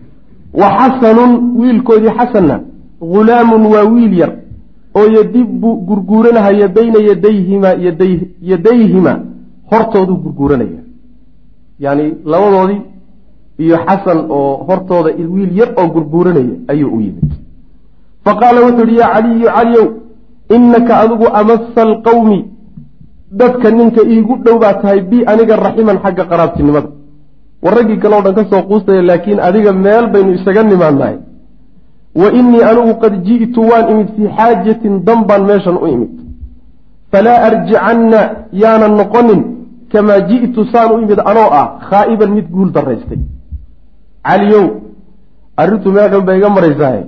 wa 0.55 0.69
xasanun 0.79 1.33
wiilkoodii 1.61 2.11
xasanna 2.19 2.61
ghulaamun 3.01 3.67
waa 3.73 3.85
wiil 3.85 4.19
yar 4.19 4.33
oo 4.95 5.07
yadibu 5.17 5.77
gurguuranahaya 5.89 6.69
bayna 6.69 6.99
yadayhima 7.09 7.69
yadayhima 8.43 9.13
hortooduu 9.71 10.17
gurguuranaya. 10.17 10.81
Yani 11.79 12.15
labadoodii 12.25 12.81
iyo 13.59 13.77
xasan 13.87 14.19
oo 14.31 14.57
hortooda 14.69 15.11
wiil 15.35 15.59
yar 15.59 15.71
oo 15.77 15.87
gurguuranaya 15.95 16.55
ayuu 16.69 16.91
u 16.97 17.01
yimid. 17.01 17.25
Fa 18.25 18.35
qaala 18.35 18.61
wuxuu 18.67 18.87
yihi 18.87 18.99
yaa 18.99 19.13
caliyu 19.15 19.49
caliyow 19.57 19.89
inaka 20.57 20.97
adigu 21.03 21.27
amasa 21.41 21.83
alqawmi 21.83 22.45
dadka 23.31 23.71
ninka 23.71 24.03
iigu 24.03 24.37
dhow 24.45 24.59
baa 24.59 24.75
tahay 24.75 25.01
bi 25.01 25.25
aniga 25.27 25.57
raximan 25.57 25.99
xagga 26.05 26.25
qaraabtinimada 26.25 26.89
war 27.63 27.75
raggii 27.79 27.99
kale 28.03 28.15
o 28.17 28.23
dhan 28.23 28.35
ka 28.35 28.45
soo 28.51 28.63
quustaya 28.69 29.03
laakiin 29.03 29.41
adiga 29.49 29.73
meel 29.73 30.07
baynu 30.13 30.31
isaga 30.39 30.63
nimaadnahay 30.63 31.17
wa 32.21 32.29
innii 32.39 32.63
anigu 32.71 32.93
qad 33.03 33.15
ji'tu 33.27 33.61
waan 33.71 33.87
imid 33.93 34.09
fii 34.17 34.29
xaajatin 34.37 34.95
dan 35.07 35.21
baan 35.29 35.43
meeshan 35.51 35.77
u 35.83 35.87
imid. 35.95 36.11
Falaa 37.13 37.39
arjicanna 37.49 38.21
yaanan 38.63 38.95
noqonin 39.01 39.41
kamaa 39.93 40.21
ji'tu 40.31 40.61
saan 40.73 40.91
u 40.95 40.97
imid 41.05 41.21
anoo 41.31 41.49
ah 41.61 41.67
khaa'iban 41.91 42.31
mid 42.37 42.47
guul 42.55 42.71
daraystay 42.77 43.19
caliyow 44.27 44.67
arrintu 45.61 45.89
meel 45.93 46.11
xun 46.13 46.25
bay 46.27 46.37
iga 46.39 46.49
maraysaaye 46.57 47.03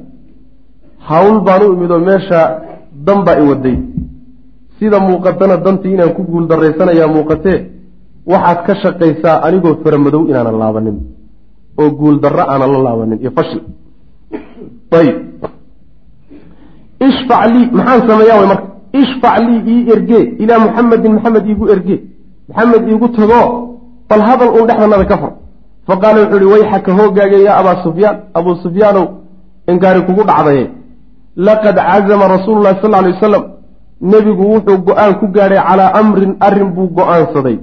hawl 1.08 1.36
baan 1.46 1.62
u 1.62 1.72
imid 1.76 1.90
oo 1.90 1.98
meesha 2.10 2.40
dan 3.06 3.18
baa 3.26 3.38
i 3.42 3.44
waday. 3.50 3.78
Sida 4.78 4.98
muuqatana 5.00 5.56
dantii 5.64 5.92
inaan 5.94 6.12
ku 6.16 6.22
guul 6.30 6.46
daraysanayaa 6.50 7.08
muuqatee 7.16 7.58
waxaad 8.26 8.58
ka 8.66 8.74
shaqaysaa 8.82 9.36
anigoo 9.46 9.74
faramadow 9.84 10.22
inaanan 10.30 10.56
laabanin 10.62 10.96
oo 11.80 11.90
guul 11.98 12.16
darro 12.24 12.44
aanan 12.52 12.70
la 12.74 12.80
laabanin 12.86 13.18
iyo 13.22 13.30
fashil. 13.36 13.62
Ayib. 14.98 15.16
Ishfac 17.08 17.42
lii 17.54 17.66
maxaan 17.76 18.00
sameeyaa 18.08 18.38
way 18.40 18.46
marka? 18.52 18.66
Ishfac 19.02 19.36
lii 19.46 19.60
ii 19.72 19.90
ergee 19.94 20.24
ilaa 20.42 20.58
muxamedin 20.66 21.12
maxamed 21.16 21.44
iigu 21.50 21.64
ergee 21.74 22.00
maxamed 22.48 22.82
iigu 22.88 23.08
tagoo 23.16 23.46
bal 24.08 24.22
hadal 24.28 24.50
uun 24.56 24.66
dhexdanada 24.68 25.04
ka 25.10 25.16
far 25.22 25.32
fa 25.88 25.94
qaala 26.02 26.18
wuxuu 26.22 26.38
ihi 26.42 26.52
wayxaka 26.54 26.90
hoogaage 26.98 27.38
yaa 27.46 27.56
abaa 27.60 27.82
sufyaan 27.84 28.16
abuu 28.38 28.54
sufyaanow 28.64 29.06
inkaari 29.70 30.00
kugu 30.06 30.22
dhacdaye 30.30 30.64
laqad 31.46 31.76
cazama 31.90 32.24
rasuulu 32.34 32.60
llahi 32.64 32.80
sal 32.82 32.94
alay 32.94 33.12
wasalam 33.16 33.44
nebigu 34.12 34.44
wuxuu 34.52 34.78
go'aan 34.88 35.12
ku 35.20 35.26
gaadhay 35.36 35.60
calaa 35.68 35.90
amrin 36.00 36.32
arrin 36.46 36.68
buu 36.76 36.88
go'aansaday 36.98 37.56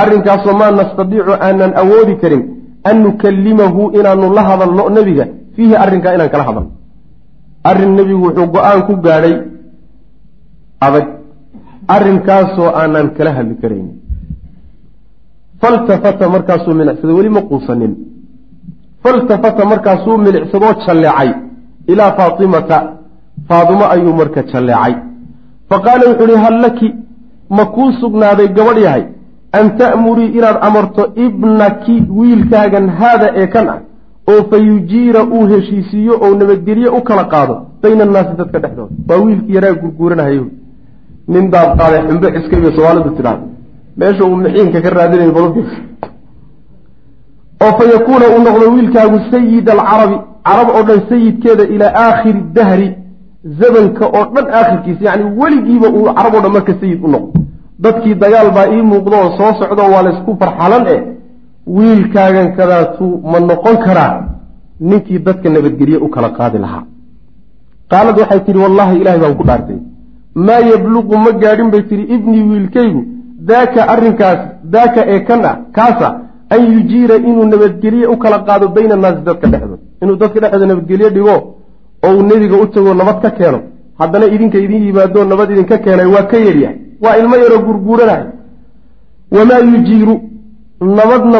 arrinkaasoo 0.00 0.54
maa 0.60 0.70
nastadiicu 0.80 1.32
aanan 1.46 1.72
awoodi 1.82 2.14
karin 2.22 2.42
an 2.90 2.96
nukallimahu 3.04 3.82
inaanu 3.98 4.26
la 4.36 4.42
hadalno 4.48 4.84
nebiga 4.96 5.24
fiihi 5.56 5.74
arrinkaa 5.84 6.14
inaan 6.16 6.30
kala 6.34 6.44
hadalno. 6.48 6.70
Arrin 7.70 7.92
nebigu 7.98 8.22
wuxuu 8.26 8.46
go'aan 8.54 8.80
ku 8.88 8.94
gaadhay 9.06 9.34
adag 10.86 11.06
arrinkaasoo 11.94 12.68
aanan 12.80 13.06
kala 13.16 13.30
hadli 13.36 13.54
karaynin 13.62 13.96
faltafata 15.60 16.28
markaasuu 16.34 16.74
milicsaday 16.80 17.14
weli 17.18 17.30
ma 17.36 17.42
quusanin. 17.50 17.92
Faltafata 19.02 19.62
markaasuu 19.72 20.16
milicsadoo 20.26 20.74
jalleecay 20.86 21.30
ilaa 21.92 22.12
faatimata. 22.18 22.78
Faadimo 23.48 23.84
ayuu 23.94 24.14
marka 24.20 24.40
jalleecay. 24.52 24.94
Fa 25.68 25.76
qaala 25.84 26.04
wuxuu 26.10 26.26
uhi 26.28 26.36
hal 26.44 26.56
laki? 26.64 26.88
Ma 27.56 27.64
kuu 27.74 27.90
sugnaaday 28.00 28.48
gabadh 28.56 28.80
yahay 28.86 29.04
an 29.58 29.66
ta'murii 29.78 30.30
inaad 30.38 30.58
amarto 30.68 31.02
ibnaki 31.26 31.96
wiilkaagan 32.18 32.86
haada 32.98 33.28
ee 33.40 33.46
kan 33.54 33.68
ah 33.74 33.78
oo 34.32 34.42
fa 34.50 34.56
yujiira 34.68 35.20
uu 35.36 35.46
heshiisiiyo 35.52 36.14
oo 36.24 36.34
nabadgelye 36.40 36.88
u 36.98 37.00
kala 37.08 37.24
qaado 37.32 37.54
bayna 37.82 38.02
annaasi 38.06 38.32
dadka 38.40 38.58
dhexdooda 38.64 38.94
waa 39.08 39.24
wiilkii 39.24 39.54
yaraa 39.56 39.74
gurguuranahayo 39.82 40.46
nin 41.34 41.50
daad 41.54 41.70
qaaday 41.80 42.00
xumbe 42.08 42.28
ciskariga 42.36 42.70
soomaalidu 42.76 43.10
tidhaahdo 43.18 43.46
meesha 44.00 44.24
uu 44.28 44.36
mixiinka 44.44 44.80
ka 44.84 44.90
raadinayo 44.98 45.32
balufis 45.38 45.70
oo 47.64 47.72
fa 47.78 47.84
yakuuna 47.94 48.26
uu 48.34 48.42
noqdo 48.46 48.64
wiilkaagu 48.74 49.18
sayid 49.30 49.68
alcarabi 49.76 50.16
carab 50.48 50.68
oo 50.76 50.82
dhan 50.88 51.00
sayidkeeda 51.08 51.64
ilaa 51.74 51.92
aakhiri 52.06 52.40
dahri 52.56 52.88
zamanka 53.60 54.04
oo 54.18 54.24
dhan 54.34 54.46
aakhirkiisa 54.58 55.04
yacni 55.08 55.24
weligiiba 55.40 55.88
uu 55.96 56.04
carab 56.18 56.34
o 56.34 56.40
dhan 56.44 56.52
marka 56.56 56.74
sayid 56.80 57.00
u 57.04 57.08
noqdo 57.14 57.43
dadkii 57.78 58.14
dagaal 58.22 58.50
baa 58.56 58.66
ii 58.74 58.82
muuqdo 58.92 59.16
oo 59.24 59.30
soo 59.38 59.52
socdo 59.60 59.82
waa 59.92 60.02
laysku 60.06 60.36
farxalan 60.40 60.86
eh 60.94 61.00
wiilkaagan 61.76 62.48
kadaatu 62.56 63.04
ma 63.32 63.38
noqon 63.40 63.76
karaa 63.86 64.12
ninkii 64.80 65.18
dadka 65.26 65.48
nabadgelye 65.50 65.96
u 66.04 66.08
kala 66.14 66.28
qaadi 66.38 66.58
lahaa. 66.64 66.84
Qaalad 67.90 68.16
waxay 68.20 68.40
tidhi 68.46 68.58
wallaahi 68.64 68.96
ilaahay 69.00 69.20
baan 69.24 69.36
ku 69.38 69.44
dhaartay. 69.48 69.78
Maa 70.46 70.60
yabluqu 70.72 71.14
ma 71.24 71.30
gaadhin 71.42 71.68
bay 71.70 71.82
tidhi 71.90 72.04
ibnii 72.14 72.42
wiilkaygu 72.50 73.02
daaka 73.48 73.80
arrinkaas 73.92 74.40
daaka 74.74 75.00
ee 75.14 75.20
kan 75.28 75.44
ah 75.50 75.56
kaasa 75.76 76.08
an 76.54 76.60
yujiira 76.74 77.16
inuu 77.28 77.44
nabadgelye 77.52 78.06
u 78.14 78.16
kala 78.22 78.38
qaado 78.48 78.68
bayna 78.76 78.94
annaasi 78.96 79.22
dadka 79.28 79.46
dhexdood 79.52 79.80
inuu 80.02 80.16
dadka 80.22 80.38
dhexdooda 80.42 80.66
nabadgelye 80.72 81.10
dhigo 81.16 81.36
oo 82.06 82.12
uu 82.16 82.22
nebiga 82.30 82.56
u 82.62 82.66
tago 82.74 82.94
nabad 83.00 83.18
ka 83.24 83.30
keeno. 83.38 83.58
Haddana 84.00 84.26
idinka 84.34 84.58
idin 84.64 84.82
yimaadoo 84.88 85.24
nabad 85.32 85.48
idinka 85.54 85.76
keenay 85.84 86.06
waa 86.14 86.26
ka 86.30 86.36
yaryahay 86.46 86.76
waa 87.04 87.16
ilmo 87.20 87.36
yaroo 87.42 87.62
gurguuranahay 87.66 88.24
wamaa 89.36 89.60
yujiiru. 89.72 90.14
Nabadna 90.98 91.38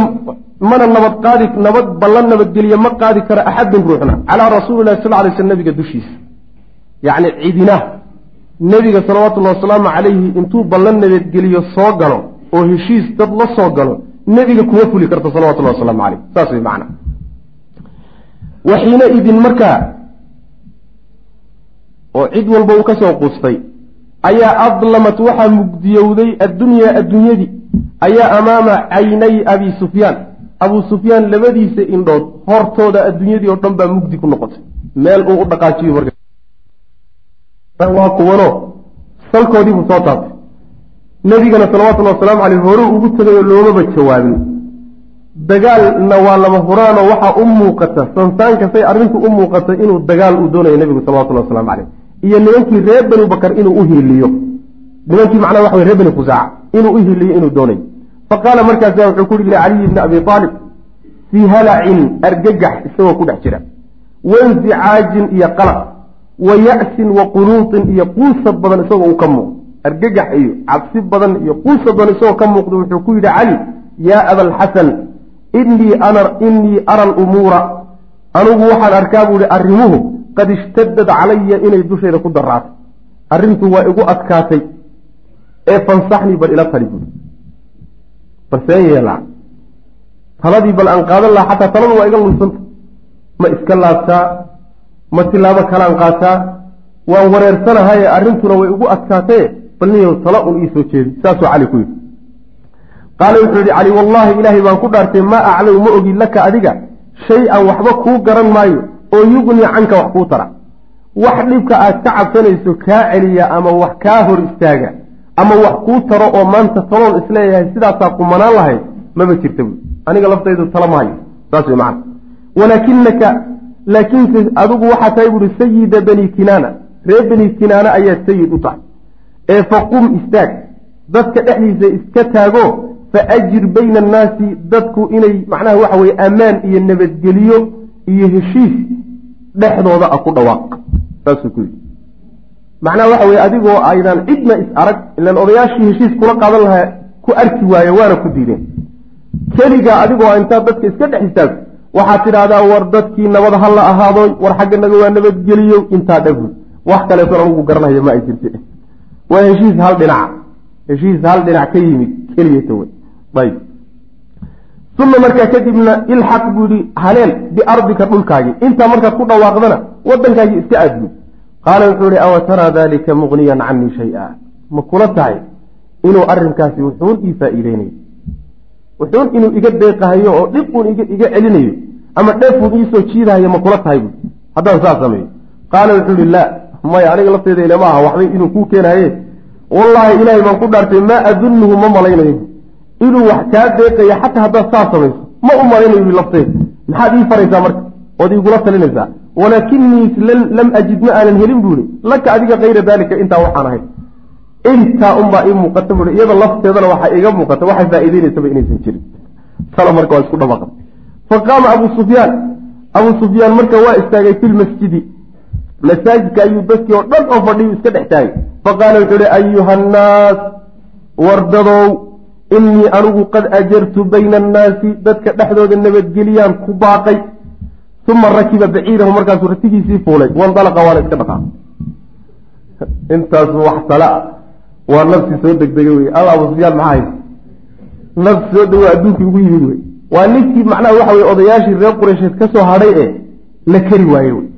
mana 0.61 0.87
nabad 0.87 1.14
qaadi 1.24 1.44
nabad 1.66 1.87
ballan 2.03 2.27
nabadgelye 2.33 2.77
ma 2.85 2.90
qaadi 3.00 3.20
karo 3.29 3.40
axadun 3.50 3.83
ruuxna. 3.88 4.14
Calaa 4.29 4.50
rasuulilahi 4.57 5.03
sal 5.03 5.12
lay 5.24 5.33
sl 5.37 5.46
nabiga 5.53 5.72
dushiisa. 5.72 6.14
Yacni 7.07 7.29
cidina. 7.42 7.77
Nebiga 8.61 9.00
salawatullahi 9.09 9.57
wasalaamu 9.57 9.88
calayhi 9.96 10.27
intuu 10.38 10.64
ballan 10.72 10.96
nabadgeliyo 11.03 11.61
soo 11.74 11.92
galo 12.00 12.18
oo 12.55 12.64
heshiis 12.70 13.16
dad 13.18 13.31
la 13.40 13.46
soo 13.57 13.70
galo 13.77 13.94
nebiga 14.27 14.62
kuma 14.62 14.85
fuli 14.90 15.09
karto 15.09 15.29
salawatullahi 15.35 15.74
wasalaamu 15.74 16.03
caleyh 16.03 16.20
saas 16.35 16.50
way 16.53 16.61
macna. 16.68 16.87
Waxiina 18.64 19.05
idin 19.18 19.38
markaa 19.46 19.79
oo 22.14 22.27
cid 22.35 22.46
walba 22.48 22.72
uu 22.79 22.85
ka 22.88 22.94
quustay 23.20 23.57
ayaa 24.30 24.52
adlamat 24.66 25.18
waxaa 25.26 25.48
mugdiyowday 25.58 26.30
addunyaa 26.46 26.96
adduunyadii 27.00 27.50
ayaa 28.06 28.28
amaama 28.38 28.74
caynay 28.92 29.34
abi 29.54 29.68
sufyaan. 29.80 30.16
Abuu 30.64 30.82
sufyaan 30.90 31.24
labadiisa 31.32 31.82
indhood 31.94 32.24
hortooda 32.50 33.04
adduunyadii 33.08 33.50
oo 33.52 33.56
dhan 33.62 33.74
baa 33.78 33.88
mugdi 33.96 34.16
ku 34.18 34.26
noqotay. 34.26 34.60
Meel 35.04 35.22
uu 35.30 35.40
u 35.42 35.44
dhaqaajiyo 35.50 36.02
marwaa 37.78 38.10
kuwanoo 38.18 38.52
salkoodiibuu 39.32 39.84
soo 39.90 40.00
taabtay. 40.06 40.30
Nebigana 41.24 41.66
salawatullhi 41.72 42.12
wasalaamu 42.14 42.42
caleyh 42.42 42.62
horuu 42.66 42.88
ugu 42.96 43.08
tegay 43.18 43.34
oo 43.38 43.42
loomaba 43.50 43.82
jawaabin. 43.96 44.37
Dagaalna 45.50 46.16
waa 46.26 46.37
lama 46.44 46.58
huraanoo 46.68 47.08
waxaa 47.12 47.34
u 47.42 47.44
muuqata 47.60 48.08
sansaankasay 48.14 48.84
arrintu 48.90 49.18
u 49.26 49.30
muuqata 49.38 49.72
inuu 49.84 49.98
dagaal 50.10 50.34
uu 50.40 50.48
doonayo 50.54 50.76
nebigu 50.76 51.02
salawatullahi 51.06 51.46
waslamu 51.46 51.68
caleyh 51.70 51.87
iyo 52.26 52.38
nimankii 52.44 52.80
reer 52.88 53.04
bani 53.10 53.24
bakar 53.32 53.52
inuu 53.60 53.74
u 53.80 53.82
hiiliyo. 53.90 54.28
Nimankii 55.08 55.38
macnaha 55.44 55.62
waxa 55.64 55.76
wey 55.76 55.84
reer 55.84 55.96
bani 56.00 56.10
khusaaca 56.16 56.50
inuu 56.78 56.92
u 56.96 56.98
hiiliyo 57.06 57.32
inuu 57.38 57.50
doonayo 57.56 57.78
fa 58.28 58.37
qaala 58.44 58.62
markaasa 58.68 59.08
wuxuu 59.08 59.26
ku 59.26 59.34
yihi 59.34 59.44
licaliyi 59.50 59.87
bni 59.88 60.00
abi 60.06 60.16
aalib 60.26 60.50
fii 61.30 61.46
halacin 61.52 62.00
argagax 62.28 62.74
isagoo 62.88 63.14
ku 63.18 63.24
dhex 63.28 63.38
jira. 63.44 63.58
Wansicaajin 64.30 65.26
iyo 65.37 65.48
qalaq 65.58 65.78
wa 66.46 66.54
ya-sin 66.66 67.08
wa 67.18 67.24
qunuutin 67.34 67.82
iyo 67.94 68.06
quusad 68.16 68.56
badan 68.62 68.80
isagoo 68.84 69.08
uu 69.10 69.16
ka 69.16 69.26
muuqdo. 69.28 69.52
Argagax 69.84 70.28
iyo 70.40 70.52
cabsi 70.68 70.98
badan 71.12 71.32
iyo 71.44 71.54
quusad 71.64 71.94
badan 71.98 72.14
isagoo 72.16 72.34
ka 72.40 72.46
muuqdo 72.46 72.74
wuxuu 72.80 73.00
ku 73.06 73.10
yidhi 73.14 73.28
cali 73.37 73.56
yaa 74.08 74.24
abalxasan 74.32 74.88
inii 75.60 75.94
ara 76.87 77.02
alumuura 77.02 77.60
anigu 78.34 78.62
waxaan 78.70 78.94
arkaa 79.00 79.24
buu 79.26 79.37
ihi 79.37 79.46
arrimuhu 79.56 79.98
qad 80.37 80.49
ishtadad 80.57 81.09
calaya 81.09 81.57
inay 81.66 81.83
dushayda 81.90 82.18
ku 82.25 82.29
daraatay. 82.37 82.73
Arrintu 83.35 83.64
waa 83.75 83.85
igu 83.90 84.03
adkaatay 84.12 84.61
ee 85.73 85.79
fansaxnii 85.87 86.37
bal 86.40 86.51
ila 86.55 86.64
tali 86.73 86.87
buuri 86.90 87.09
bal 88.51 88.61
seen 88.66 88.83
yeelaa 88.90 89.20
taladii 90.42 90.75
bal 90.79 90.88
aan 90.92 91.03
qaadan 91.11 91.33
lahaa 91.37 91.51
xataa 91.51 91.73
taladu 91.75 91.94
waa 91.99 92.09
iga 92.09 92.18
lunsanta. 92.25 92.59
Ma 93.40 93.47
iska 93.55 93.75
laabtaa 93.83 94.25
ma 95.16 95.23
tilaabo 95.31 95.62
kalaan 95.73 95.94
qaataa 96.03 96.37
waan 97.12 97.27
wareersanahaye 97.35 98.07
arrintuna 98.16 98.55
way 98.61 98.68
igu 98.75 98.87
adkaataye 98.94 99.44
bal 99.79 99.90
niyow 99.94 100.14
tala 100.25 100.38
un 100.49 100.55
ii 100.62 100.70
soo 100.75 100.85
jeedi 100.90 101.11
saasuu 101.23 101.47
cali 101.53 101.66
ku 101.70 101.77
yidhi. 101.83 101.94
Qaala 103.20 103.37
wuxuu 103.42 103.61
yihi 103.62 103.73
cali 103.77 103.90
wallaahi 103.99 104.31
ilaahay 104.40 104.62
baan 104.66 104.79
ku 104.83 104.88
dhaartay 104.92 105.23
maa 105.33 105.42
aclamu 105.51 105.81
ma 105.87 105.90
ogi 105.99 106.12
laka 106.23 106.38
adiga 106.49 106.73
shay-an 107.27 107.62
waxba 107.68 107.92
kuu 108.05 108.18
garan 108.27 108.49
maayo 108.57 108.81
oo 109.14 109.24
yugnii 109.35 109.66
canka 109.74 109.96
wax 109.96 110.12
kuu 110.12 110.24
tara. 110.33 110.46
Wax 111.24 111.37
dhibka 111.50 111.74
aad 111.81 111.96
ka 112.05 112.11
cabsanayso 112.16 112.74
kaa 112.85 113.03
celiya 113.12 113.50
ama 113.50 113.70
wax 113.83 113.92
kaa 114.05 114.22
hor 114.29 114.38
istaaga 114.48 114.92
ama 115.37 115.55
wax 115.64 115.77
kuu 115.87 116.00
taro 116.09 116.27
oo 116.37 116.44
maanta 116.44 116.83
taloon 116.90 117.14
is 117.22 117.31
leeyahay 117.31 117.66
sidaasaa 117.74 118.11
kumanaan 118.18 118.55
lahayd 118.55 118.81
maba 119.14 119.35
jirta 119.35 119.62
buui 119.64 119.79
aniga 120.07 120.29
laftaydu 120.29 120.66
tala 120.66 120.87
maayo 120.87 121.14
saas 121.50 121.66
wey 121.66 121.77
macana 121.77 122.03
walaakinaka 122.57 123.29
laakiinse 123.87 124.38
adigu 124.62 124.85
waxaa 124.92 125.11
tahay 125.11 125.31
buuhi 125.31 125.50
sayida 125.59 126.00
bani 126.00 126.29
kinaana 126.29 126.68
reer 127.07 127.29
bani 127.31 127.48
kinaana 127.50 127.92
ayaad 127.98 128.27
sayid 128.27 128.53
u 128.53 128.59
tahay. 128.59 128.79
Ee 129.48 129.62
faqum 129.62 130.05
istaag 130.18 130.50
dadka 131.09 131.42
dhexdiisa 131.46 131.87
iska 131.96 132.24
taago 132.24 132.64
faajir 133.12 133.66
bayna 133.66 133.98
annaasi 134.05 134.46
dadku 134.72 135.09
inay 135.16 135.35
macnaha 135.53 135.77
waxa 135.83 135.96
weye 136.00 136.14
ammaan 136.27 136.57
iyo 136.68 136.81
nabadgeliyo 136.81 137.59
iyo 138.12 138.29
heshiis 138.35 138.74
dhexdooda 139.60 140.06
a 140.14 140.18
ku 140.24 140.30
dhawaaq. 140.36 140.68
Saasuu 141.24 141.50
ku 141.54 141.60
yidhi. 141.64 141.78
Macnaha 142.84 143.08
waxa 143.12 143.26
weye 143.28 143.40
adigoo 143.46 143.78
aydan 143.90 144.18
cidna 144.28 144.54
is 144.62 144.68
arag 144.82 144.98
ilaan 145.18 145.36
odayaashii 145.44 145.86
heshiis 145.90 146.12
kula 146.20 146.34
qaadan 146.42 146.62
lahaa 146.66 146.86
ku 147.24 147.30
arki 147.42 147.64
waaye 147.72 147.90
waana 147.98 148.16
ku 148.22 148.28
diideen. 148.34 148.62
Keligaa 149.56 149.98
adigoo 150.04 150.32
intaad 150.40 150.62
dadka 150.68 150.86
iska 150.90 151.06
dhex 151.12 151.22
istaagto 151.28 151.58
waxaad 151.96 152.20
tidhaahdaa 152.24 152.62
war 152.70 152.84
dadkii 152.94 153.28
nabad 153.36 153.54
ha 153.62 153.68
la 153.76 153.82
ahaadoy 153.92 154.30
war 154.42 154.52
xagganaga 154.58 154.96
waa 155.02 155.10
nabadgeliyo 155.16 155.78
intaa 155.94 156.20
dhagul. 156.26 156.50
Wax 156.90 157.02
kaleeton 157.08 157.40
anugu 157.42 157.62
garanaya 157.68 158.02
ma 158.06 158.10
ay 158.16 158.20
jirti 158.26 158.48
waa 159.30 159.42
heshiis 159.48 159.76
hal 159.84 159.94
dhinaca 160.00 160.36
heshiis 160.88 161.20
hal 161.28 161.40
dhinac 161.46 161.72
ka 161.72 161.78
yimid 161.78 162.10
keliyata 162.36 162.72
wey 162.78 162.88
ayb 163.42 163.54
uma 165.02 165.18
markaa 165.24 165.46
kadibna 165.46 165.92
ilxaq 166.14 166.44
buu 166.54 166.66
yihi 166.72 166.90
haleel 167.04 167.33
biardika 167.57 168.04
dhulkaagii 168.07 168.54
intaa 168.66 168.88
markaad 168.88 169.14
ku 169.18 169.24
dhawaaqdana 169.30 169.78
wadankaagii 170.11 170.59
iska 170.62 170.76
aadbud 170.83 171.11
qaala 171.66 171.85
wuxuu 171.90 172.11
ihi 172.12 172.18
awa 172.26 172.40
taraa 172.48 172.70
dalika 172.70 173.14
muqniyan 173.22 173.61
canii 173.66 173.90
shay-a 173.98 174.26
ma 174.70 174.83
kula 174.83 175.09
tahay 175.16 175.37
inuu 176.09 176.24
arrinkaasi 176.33 176.80
wuxuun 176.88 177.16
ii 177.26 177.35
faa-iideynayo 177.40 177.92
wuxuun 179.00 179.28
inuu 179.37 179.52
iga 179.59 179.70
deeqahayo 179.83 180.30
oo 180.38 180.46
dhib 180.54 180.76
uun 180.76 180.87
iga 181.14 181.28
celinayo 181.35 181.74
ama 182.14 182.33
dheefuun 182.40 182.72
iisoo 182.78 183.02
jiidahayo 183.11 183.48
ma 183.54 183.59
kula 183.66 183.78
tahay 183.85 183.98
bu 184.04 184.11
haddaan 184.57 184.83
saas 184.85 184.98
sameeyo 185.04 185.26
qaala 185.72 185.94
wuxuu 185.98 186.16
ihi 186.20 186.30
laa 186.37 186.48
maya 186.92 187.12
aniga 187.12 187.30
lafteeda 187.37 187.64
ilama 187.64 187.87
aha 187.92 188.00
waxbay 188.07 188.26
inuu 188.37 188.48
kuu 188.54 188.64
keenaye 188.72 189.07
wallaahi 189.76 190.20
ilaahay 190.22 190.42
baan 190.46 190.59
ku 190.62 190.66
dhaartay 190.74 191.00
maa 191.11 191.22
adunnuhu 191.30 191.76
ma 191.83 191.88
malaynayo 191.96 192.35
inuu 193.06 193.24
wax 193.30 193.42
kaa 193.52 193.66
deeqaya 193.78 194.16
xataa 194.22 194.42
haddaad 194.46 194.66
saas 194.72 194.88
samayso. 194.92 195.18
Ma 195.46 195.52
u 195.62 195.64
malaynayo 195.72 196.12
lafteeda 196.20 196.52
maxaad 196.88 197.12
ii 197.18 197.24
faraysaa 197.30 197.60
marka? 197.66 197.80
Ood 198.22 198.32
igula 198.32 198.58
talinaysaa 198.66 199.06
walaakinii 199.40 200.06
lam 200.58 200.68
ajid 200.80 201.00
ma 201.06 201.10
aanan 201.18 201.36
helin 201.42 201.60
buuhi 201.64 201.84
laka 202.10 202.28
adiga 202.36 202.56
kayra 202.62 202.82
daalika 202.88 203.14
intaa 203.22 203.40
waxaan 203.44 203.66
ahay. 203.70 203.80
Intaa 204.72 205.12
unbaa 205.22 205.42
ii 205.48 205.54
muuqata 205.62 205.94
buui 205.94 206.12
iyada 206.16 206.34
lafteedana 206.42 206.86
waxaa 206.92 207.10
iiga 207.16 207.30
muuqata. 207.38 207.62
Waxay 207.70 207.86
faa-iideynaysaba 207.92 208.48
inaysan 208.52 208.78
jirin. 208.84 209.02
Tala 209.76 209.92
marka 209.98 210.12
waa 210.14 210.22
isku 210.24 210.36
dhawaqa 210.42 210.66
fa 211.30 211.36
qaama 211.48 211.66
abuu 211.74 211.90
sufyaan. 211.98 212.32
Abuu 212.98 213.14
sufyaan 213.22 213.52
marka 213.58 213.76
waa 213.86 213.96
istaagay 214.02 214.34
fi 214.40 214.46
lmasjidi 214.52 215.00
masaajidka 215.88 216.40
ayuu 216.46 216.62
dadkii 216.70 216.94
oo 216.98 217.02
dhan 217.12 217.24
oo 217.34 217.40
fadhiyu 217.46 217.72
iska 217.76 217.90
dhex 217.94 218.06
taagay. 218.12 218.30
Faqaala 218.64 218.98
wuxuu 219.00 219.16
uhi 219.20 219.26
ayuha 219.38 219.72
annaas 219.78 220.38
wardadow 221.26 221.86
innii 222.56 222.88
anigu 222.98 223.22
qad 223.34 223.44
ajartu 223.60 224.04
bayna 224.12 224.36
annaasi 224.42 224.88
dadka 225.06 225.30
dhexdooda 225.38 225.76
nabadgeliyaan 225.86 226.54
ku 226.64 226.72
baaqay 226.82 227.18
uma 228.12 228.28
rakiba 228.38 228.66
baciirahu 228.74 229.12
markaasuu 229.18 229.48
ratigiisii 229.54 229.98
fuulay 230.06 230.30
wandalaqa 230.40 230.80
waana 230.86 231.00
iska 231.04 231.16
dhaqaa 231.20 231.40
intaasu 233.16 233.58
wax 233.66 233.78
tala 233.90 234.08
waa 234.92 235.04
nafsi 235.12 235.34
soo 235.42 235.54
degdegay 235.60 235.96
wey 235.98 236.08
alla 236.18 236.32
abu 236.36 236.44
sufyaan 236.50 236.76
maxaa 236.76 236.90
haysa 236.92 237.12
nafsi 238.26 238.56
soo 238.56 238.66
dego 238.72 238.86
adduunkii 238.94 239.24
ugu 239.30 239.38
yimid 239.46 239.64
wey 239.68 239.78
waa 240.14 240.26
ninkii 240.26 240.64
macnaha 240.72 240.94
waxa 240.98 241.12
weye 241.12 241.30
odayaashii 241.32 241.74
reer 241.82 241.94
qureysheed 242.00 242.34
ka 242.40 242.48
soo 242.54 242.64
hadhay 242.70 242.92
ee 243.02 243.10
la 243.72 243.80
keri 243.88 244.04
waaye 244.14 244.32
wey 244.32 244.48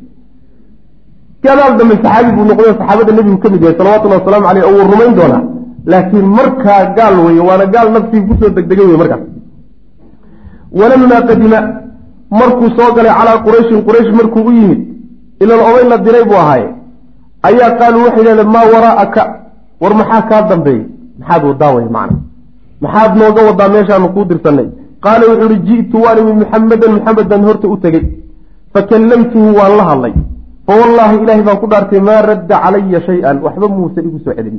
gadaal 1.42 1.76
dambe 1.78 1.94
saxaabi 2.02 2.30
buu 2.36 2.44
noqday 2.50 2.66
oo 2.70 2.78
saxaabada 2.80 3.12
nebigu 3.18 3.38
ka 3.44 3.48
mid 3.50 3.62
yahay 3.62 3.78
salawatullahi 3.78 4.20
wasalaamu 4.20 4.46
caleyh 4.48 4.64
oo 4.68 4.72
wuu 4.76 4.90
rumayn 4.92 5.14
doonaa 5.20 5.55
laakiin 5.86 6.26
markaa 6.38 6.82
gaal 6.96 7.16
weye 7.26 7.40
waana 7.48 7.66
gaal 7.74 7.88
nafsigii 7.92 8.26
ku 8.28 8.34
soo 8.40 8.50
degdegay 8.56 8.86
wey 8.86 8.98
markaas. 9.02 9.22
Walamaa 10.78 11.22
qadima 11.28 11.58
markuu 12.30 12.70
soo 12.76 12.90
galay 12.96 13.14
calaa 13.18 13.42
qurayshin 13.46 13.84
quraysh 13.86 14.10
markuu 14.18 14.46
u 14.48 14.52
yimid 14.58 14.80
ilan 15.42 15.60
oday 15.68 15.84
la 15.90 15.98
diray 15.98 16.24
buu 16.24 16.38
ahaaye. 16.42 16.68
Ayaa 17.48 17.70
qaaluu 17.78 18.04
waxay 18.06 18.22
yidhahdeen 18.22 18.50
maa 18.56 18.66
waraa'aka 18.74 19.22
war 19.80 19.94
maxaa 20.00 20.22
kaa 20.30 20.42
dambeeyey? 20.48 20.84
Maxaad 21.18 21.42
wadaa 21.44 21.74
way 21.76 21.88
macna. 21.96 22.18
Maxaad 22.82 23.10
nooga 23.18 23.42
wadaa 23.48 23.68
meeshaanu 23.74 24.08
kuu 24.14 24.24
dirsanay. 24.30 24.68
Qaala 25.04 25.24
wuxuu 25.30 25.48
uhi 25.50 25.58
ji'tu 25.68 25.96
waan 26.04 26.18
imid 26.18 26.36
muxamedan 26.42 26.92
muxamed 26.96 27.32
horta 27.48 27.68
u 27.68 27.76
tegey. 27.84 28.04
Fakallamtuhu 28.74 29.48
waan 29.58 29.76
la 29.78 29.84
hadlay. 29.90 30.14
Fawallaahi 30.66 31.16
ilaahay 31.22 31.42
baan 31.48 31.58
ku 31.62 31.66
dhaartay 31.72 32.00
maa 32.08 32.20
radda 32.30 32.56
calaya 32.62 33.00
shay-an. 33.08 33.36
Waxba 33.46 33.66
muusan 33.68 34.04
igu 34.08 34.18
soo 34.24 34.34
celin 34.34 34.58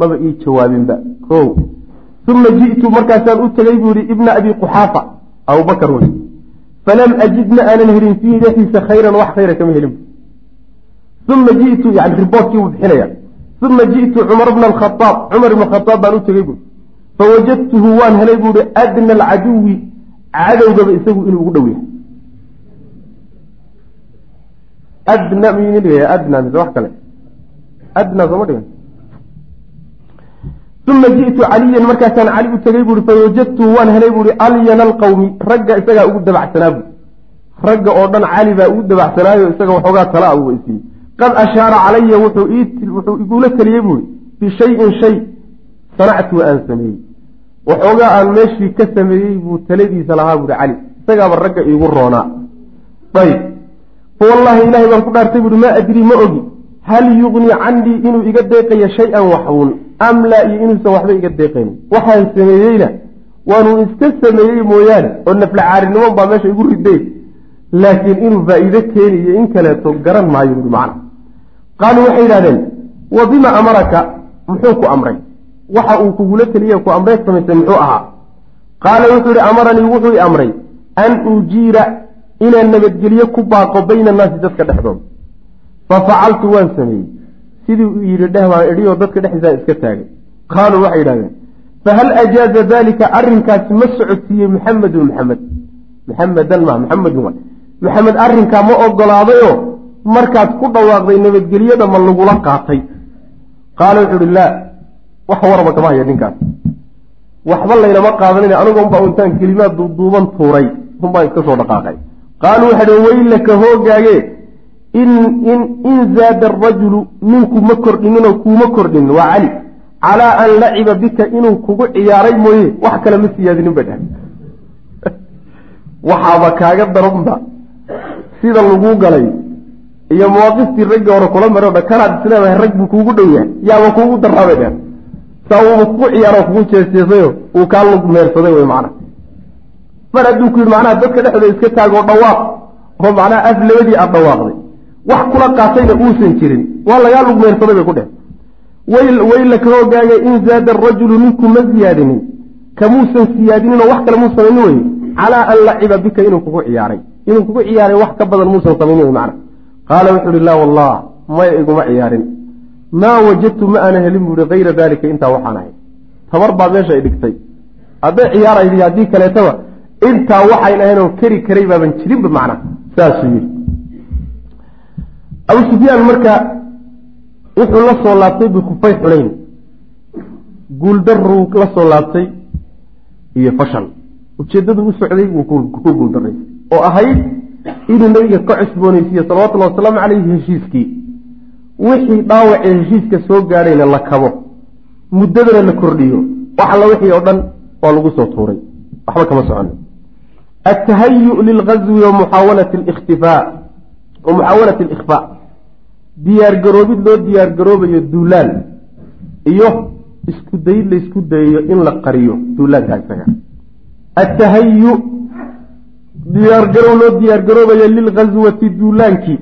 maba 0.00 0.14
ii 0.26 0.34
jawaabinba 0.42 0.94
ko 1.28 1.36
uma 2.30 2.48
ji'tu 2.58 2.86
markaasaan 2.96 3.38
u 3.44 3.48
tegey 3.56 3.76
buu 3.82 3.92
yihi 3.96 4.12
ibna 4.12 4.30
abi 4.38 4.50
quxaafa 4.62 5.00
abubakar 5.50 5.90
wey 5.96 6.08
falam 6.86 7.12
ajid 7.24 7.48
ma 7.56 7.62
aanan 7.70 7.90
helin 7.96 8.14
fiihi 8.20 8.38
dhexdiisa 8.42 8.80
khayran 8.88 9.14
wax 9.20 9.30
khayra 9.36 9.54
kama 9.58 9.72
helin. 9.76 9.94
Uma 11.32 11.52
ji'tu 11.60 11.88
yani 11.98 12.14
riboortkii 12.22 12.60
buu 12.62 12.70
bixinaya 12.72 13.06
uma 13.66 13.82
ji'tu 13.92 14.18
cumar 14.28 14.48
bna 14.56 14.66
alkhaaab 14.70 15.16
cumar 15.32 15.50
ibna 15.54 15.66
khaaab 15.72 16.00
baan 16.02 16.14
u 16.18 16.20
tegey 16.28 16.42
buui 16.48 16.58
fawajadtuhu 17.18 17.88
waan 18.00 18.14
helay 18.20 18.36
buuhi 18.44 18.62
adna 18.82 19.12
alcaduwi 19.18 19.74
cadowgaba 20.36 20.92
isagu 20.98 21.20
inuu 21.28 21.40
ugu 21.42 21.52
dhow 21.54 21.66
yahay 21.72 21.86
adna 25.14 25.48
dhigaya 25.84 26.06
adna 26.14 26.36
mise 26.42 26.56
wax 26.62 26.70
kale? 26.74 26.90
Adna 28.00 28.22
sooma 28.30 28.44
dhigan 28.48 28.66
uma 30.90 31.08
ji'tu 31.16 31.42
caliyan 31.50 31.84
markaasaan 31.90 32.28
cali 32.36 32.48
u 32.54 32.58
tegey 32.64 32.82
buuhi 32.88 33.02
fawajadtuhu 33.08 33.74
waan 33.76 33.90
helay 33.94 34.10
buuhi 34.16 34.32
alyana 34.46 34.82
alqawmi 34.88 35.26
ragga 35.50 35.78
isagaa 35.80 36.06
ugu 36.10 36.20
dabacsanaa 36.28 36.70
buui 36.74 36.86
ragga 37.68 37.90
oo 38.00 38.06
dhan 38.12 38.24
cali 38.34 38.54
baa 38.58 38.68
ugu 38.72 38.82
dabacsanaayo 38.90 39.50
isaga 39.52 39.72
waxoogaa 39.76 40.06
tala 40.12 40.26
a 40.32 40.36
uga 40.40 40.52
isiiyey 40.58 40.82
qad 41.20 41.32
ashaara 41.44 41.78
calaya 41.84 42.16
wuxuu 42.24 42.46
igula 43.24 43.48
teliyey 43.58 43.82
buuhi 43.86 44.04
bishayin 44.40 44.92
shay 45.00 45.16
sanactu 45.98 46.42
aan 46.48 46.60
sameeyey 46.68 46.98
waxoogaa 47.68 48.10
aan 48.18 48.28
meeshii 48.36 48.70
ka 48.78 48.84
sameeyey 48.94 49.34
buu 49.44 49.58
taladiisa 49.68 50.16
lahaa 50.20 50.36
buuhi 50.40 50.54
cali 50.60 50.74
isagaaba 51.00 51.36
ragga 51.44 51.62
iigu 51.70 51.86
roonaa 51.98 52.26
ayb 53.22 53.40
fa 54.18 54.24
wallaahi 54.30 54.60
ilaahay 54.68 54.88
baan 54.92 55.02
ku 55.06 55.12
dhaartay 55.16 55.40
buuhi 55.44 55.62
maa 55.64 55.74
adrii 55.80 56.06
ma 56.10 56.16
ogi 56.24 56.42
hal 56.90 57.06
yugnii 57.22 57.56
canii 57.62 57.98
inuu 58.08 58.22
iga 58.30 58.42
deeqayo 58.52 58.88
shay-an 58.98 59.24
waxuun 59.32 59.70
am 60.08 60.16
laa 60.30 60.42
iyo 60.48 60.58
inuusan 60.64 60.92
waxba 60.96 61.12
iga 61.18 61.30
deeqaynin 61.38 61.74
waxaan 61.94 62.26
sameeyeyna 62.36 62.88
waanuu 63.50 63.78
iska 63.84 64.06
sameeyey 64.22 64.62
mooyaane 64.72 65.10
oo 65.26 65.34
naflacaarinimon 65.42 66.12
baa 66.18 66.26
meesha 66.30 66.48
igu 66.52 66.62
riday. 66.70 67.00
Laakiin 67.82 68.18
inuu 68.26 68.42
faa-iide 68.48 68.80
keeniyo 68.92 69.32
in 69.40 69.46
kaleeto 69.54 69.92
garan 70.04 70.26
maayo 70.34 70.54
buui 70.54 70.70
macna. 70.76 70.94
Qaaluu 71.80 72.04
waxay 72.06 72.22
yidhahdeen 72.24 72.58
wa 73.16 73.26
bima 73.30 73.48
amaraka? 73.60 74.00
Muxuu 74.48 74.74
ku 74.80 74.86
amray. 74.94 75.16
Waxa 75.76 75.94
uu 76.02 76.12
kugula 76.18 76.46
teliye 76.52 76.76
ku 76.84 76.90
amrey 76.96 77.16
samaysay 77.26 77.54
muxuu 77.60 77.78
ahaa. 77.84 78.02
Qaala 78.84 79.04
wuxuu 79.14 79.32
yihi 79.36 79.48
amaranii 79.50 79.86
wuxuu 79.92 80.14
i 80.16 80.20
amray 80.26 80.50
an 81.02 81.12
ujiira 81.32 81.82
inaan 82.46 82.68
nabadgelyo 82.72 83.26
ku 83.34 83.40
baaqo 83.52 83.78
bayna 83.88 84.10
annaasi 84.12 84.38
dadka 84.44 84.64
dhexdooda. 84.68 85.00
Fa 85.88 85.96
facaltu 86.08 86.46
waan 86.54 86.68
sameeyey 86.76 87.06
sidii 87.70 87.88
yidhi 88.10 88.26
dheh 88.34 88.46
baan 88.52 88.64
idhioo 88.72 88.94
dadka 89.02 89.18
dhexdiisaan 89.24 89.56
iska 89.60 89.74
taagay. 89.82 90.06
Qaaluu 90.52 90.82
waxay 90.84 90.98
yidhahdeen 91.02 91.32
fahal 91.84 92.08
ajaaza 92.22 92.62
dalika 92.72 93.04
arrinkaasi 93.18 93.72
ma 93.80 93.86
socodsiiyey 93.98 94.48
muxamedun 94.54 95.06
maxamed 95.08 95.40
muxamedan 96.08 96.60
ma 96.68 96.74
muxamedun 96.82 97.22
wa. 97.26 97.32
Maxamed 97.84 98.16
arrinkaa 98.24 98.62
ma 98.68 98.74
ogolaadayoo 98.86 99.54
markaad 100.16 100.50
ku 100.60 100.66
dhawaaqday 100.74 101.18
nabadgelyada 101.24 101.84
ma 101.92 101.98
lagula 102.08 102.34
qaatay? 102.46 102.80
Qaala 103.78 103.98
wuxuu 104.02 104.18
uhi 104.24 104.32
laa 104.36 104.50
wax 105.30 105.40
waraba 105.52 105.70
kama 105.76 105.88
haya 105.90 106.04
ninkaas. 106.10 106.34
Waxba 107.50 107.74
laynama 107.82 108.10
qaadanin 108.20 108.52
anigu 108.60 108.78
unbaa 108.84 109.02
intaan 109.08 109.30
kelimaad 109.40 109.72
duuduuban 109.78 110.24
tuuray 110.36 110.66
unbaan 111.04 111.24
iska 111.28 111.40
soo 111.46 111.56
dhaqaaqay. 111.60 111.96
Qaaluu 112.42 112.68
waxay 112.72 112.86
dhi 112.88 113.02
waylaka 113.06 113.52
hoogaage 113.62 114.16
in 114.92 115.10
in 115.52 115.60
in 115.90 116.16
zaada 116.16 116.46
arajulu 116.48 117.06
ninku 117.22 117.60
ma 117.68 117.74
kordhininoo 117.76 118.34
kuuma 118.42 118.66
kordhinin 118.76 119.10
waa 119.10 119.32
cali. 119.32 119.48
Calaa 120.02 120.38
an 120.42 120.50
laciba 120.60 120.94
bika 120.94 121.26
inuu 121.26 121.56
kugu 121.66 121.84
ciyaaray 121.94 122.34
mooye. 122.44 122.74
Wax 122.82 122.94
kale 123.04 123.16
ma 123.22 123.28
siyaadinin 123.36 123.74
ba 123.74 123.82
dhah 123.82 123.98
waxaaba 126.08 126.50
kaaga 126.58 126.86
daranba 126.86 127.40
sida 128.40 128.62
laguu 128.62 128.96
galay. 129.02 129.26
Iyo 130.10 130.26
mawaaqiftii 130.28 130.84
raggii 130.92 131.12
hore 131.16 131.28
kula 131.34 131.50
maro 131.50 131.70
dha 131.70 131.82
kanaad 131.82 132.12
isleedahay 132.18 132.58
rag 132.62 132.72
buu 132.78 132.86
kuugu 132.86 133.12
dhow 133.12 133.28
yahay. 133.34 133.50
Yaaba 133.62 133.90
kuugu 133.96 134.18
daraabay 134.18 134.56
dheh 134.62 134.72
saa 135.50 135.62
uuba 135.66 135.86
kugu 135.86 136.06
ciyaaro 136.10 136.42
kugu 136.46 136.62
jeesjeesayo 136.70 137.34
uu 137.56 137.66
kaa 137.66 137.84
lug 137.84 138.04
meersaday 138.14 138.52
wey 138.52 138.64
macna 138.64 138.90
mar 140.14 140.24
hadduu 140.26 140.50
ku 140.50 140.58
yidhi 140.58 140.70
macnaha 140.70 140.94
dadka 140.94 141.22
dhexdooda 141.22 141.46
iska 141.52 141.68
taagoo 141.76 142.02
dhawaaq 142.08 142.38
oo 143.02 143.12
macnaha 143.18 143.44
af 143.50 143.58
labadii 143.68 143.96
aad 144.02 144.12
dhawaaqday 144.14 144.56
wax 145.08 145.22
kula 145.32 145.46
qaatayna 145.58 145.94
uusan 146.04 146.32
jirin. 146.40 146.62
Waa 146.88 146.98
lagaa 147.04 147.22
lug 147.28 147.38
meersaday 147.42 147.74
bay 147.78 147.84
ku 147.88 147.92
dheh 147.98 148.06
wayla 149.30 149.58
ka 149.58 149.68
hogaaga 149.70 150.16
in 150.28 150.34
zaada 150.46 150.72
arajulu 150.74 151.14
ninku 151.18 151.46
ma 151.54 151.60
siyaadinin 151.72 152.20
kamuusan 152.78 153.26
siyaadininoo 153.36 153.88
wax 153.92 154.00
kale 154.06 154.16
muu 154.22 154.30
samaynin 154.36 154.64
weye 154.66 154.80
calaa 155.18 155.44
an 155.52 155.58
laciba 155.66 155.96
bika 156.04 156.22
inuu 156.28 156.40
kugu 156.40 156.62
ciyaaray. 156.66 156.98
Inuu 157.28 157.44
kugu 157.44 157.60
ciyaaray 157.68 157.96
wax 158.02 158.12
ka 158.18 158.24
badan 158.30 158.48
muusan 158.52 158.74
samaynin 158.80 159.04
wey 159.04 159.12
macna 159.18 159.34
qaala 159.88 160.08
wuxuu 160.14 160.30
uhi 160.32 160.40
laa 160.48 160.56
wallah 160.62 160.92
maya 161.36 161.52
iguma 161.60 161.84
ciyaarin. 161.88 162.22
Maa 162.92 163.18
wajadtu 163.26 163.64
ma 163.72 163.78
aana 163.84 163.98
helin 164.04 164.24
buuhi 164.26 164.44
hayra 164.50 164.72
daalika 164.72 165.06
intaa 165.12 165.30
waxaan 165.34 165.56
ahay. 165.56 165.72
Tabar 166.30 166.52
baa 166.58 166.68
meesha 166.74 166.92
ay 166.96 167.02
dhigtay. 167.06 167.34
Hadday 168.04 168.26
ciyaaraydi 168.34 168.80
haddii 168.86 169.06
kaleetaba 169.12 169.52
intaa 170.08 170.42
waxayn 170.50 170.80
ahayn 170.84 170.98
oo 171.04 171.08
keri 171.20 171.38
karay 171.46 171.66
baaban 171.70 171.92
jirinba 172.00 172.28
macna 172.36 172.54
saasuu 172.96 173.30
yidhi 173.34 173.48
abu 175.50 175.60
sufyaan 175.70 176.02
marka 176.10 176.32
wuxuu 177.58 177.86
la 177.88 177.94
soo 178.02 178.14
laabtay 178.22 178.48
bikufay 178.54 178.94
xunayn 179.02 179.28
guuldaruu 180.80 181.42
la 181.60 181.66
soo 181.74 181.88
laabtay 181.92 182.26
iyo 183.38 183.52
fashal 183.58 183.86
ujeeddadu 184.38 184.86
u 184.88 184.92
socday 185.00 185.26
wuu 185.34 185.44
ku 185.44 185.92
guuldaray 185.98 186.34
oo 186.72 186.82
ahayd 186.88 187.18
inuu 187.88 188.08
nabiga 188.08 188.38
ka 188.38 188.54
cusboonaysiiye 188.64 189.22
salawatullahi 189.28 189.70
wasalaamu 189.70 190.00
caleyhi 190.00 190.30
heshiiskii. 190.32 190.88
Wixii 191.78 192.22
dhaawacee 192.22 192.74
heshiiska 192.74 193.20
soo 193.28 193.42
gaadhayna 193.42 193.86
la 193.86 193.98
kabo. 193.98 194.30
Muddadana 195.12 195.62
la 195.62 195.72
kordhiyo. 195.72 196.24
Wax 196.58 196.70
wixii 196.90 197.12
oo 197.12 197.20
dhan 197.20 197.38
waa 197.82 197.92
lagu 197.92 198.10
soo 198.16 198.26
tuuray. 198.26 198.56
Waxba 199.06 199.24
kama 199.24 199.42
socono. 199.48 199.70
Atahayu 200.64 201.42
lilgazwi 201.42 202.00
wa 202.00 202.12
muxaawalati 202.12 202.76
lkhtifaa 202.76 203.42
wa 204.24 204.32
muxaawalati 204.32 204.82
alikhfaa 204.84 205.28
diyaargaroobid 206.26 207.00
loo 207.06 207.16
diyaargaroobayo 207.26 208.00
duulaan 208.12 208.50
iyo 209.52 209.68
isku 210.30 210.56
dayid 210.66 210.86
laysku 210.92 211.20
dayayo 211.32 211.60
in 211.72 211.78
la 211.86 211.92
qariyo 212.04 212.34
duulaanka 212.56 212.98
isaga. 213.02 213.24
Atahayu 214.22 214.92
diyaargarow 216.34 216.94
loo 217.00 217.10
diyaargaroobayo 217.20 217.86
lilghaswati 217.96 218.66
duulaankii 218.80 219.38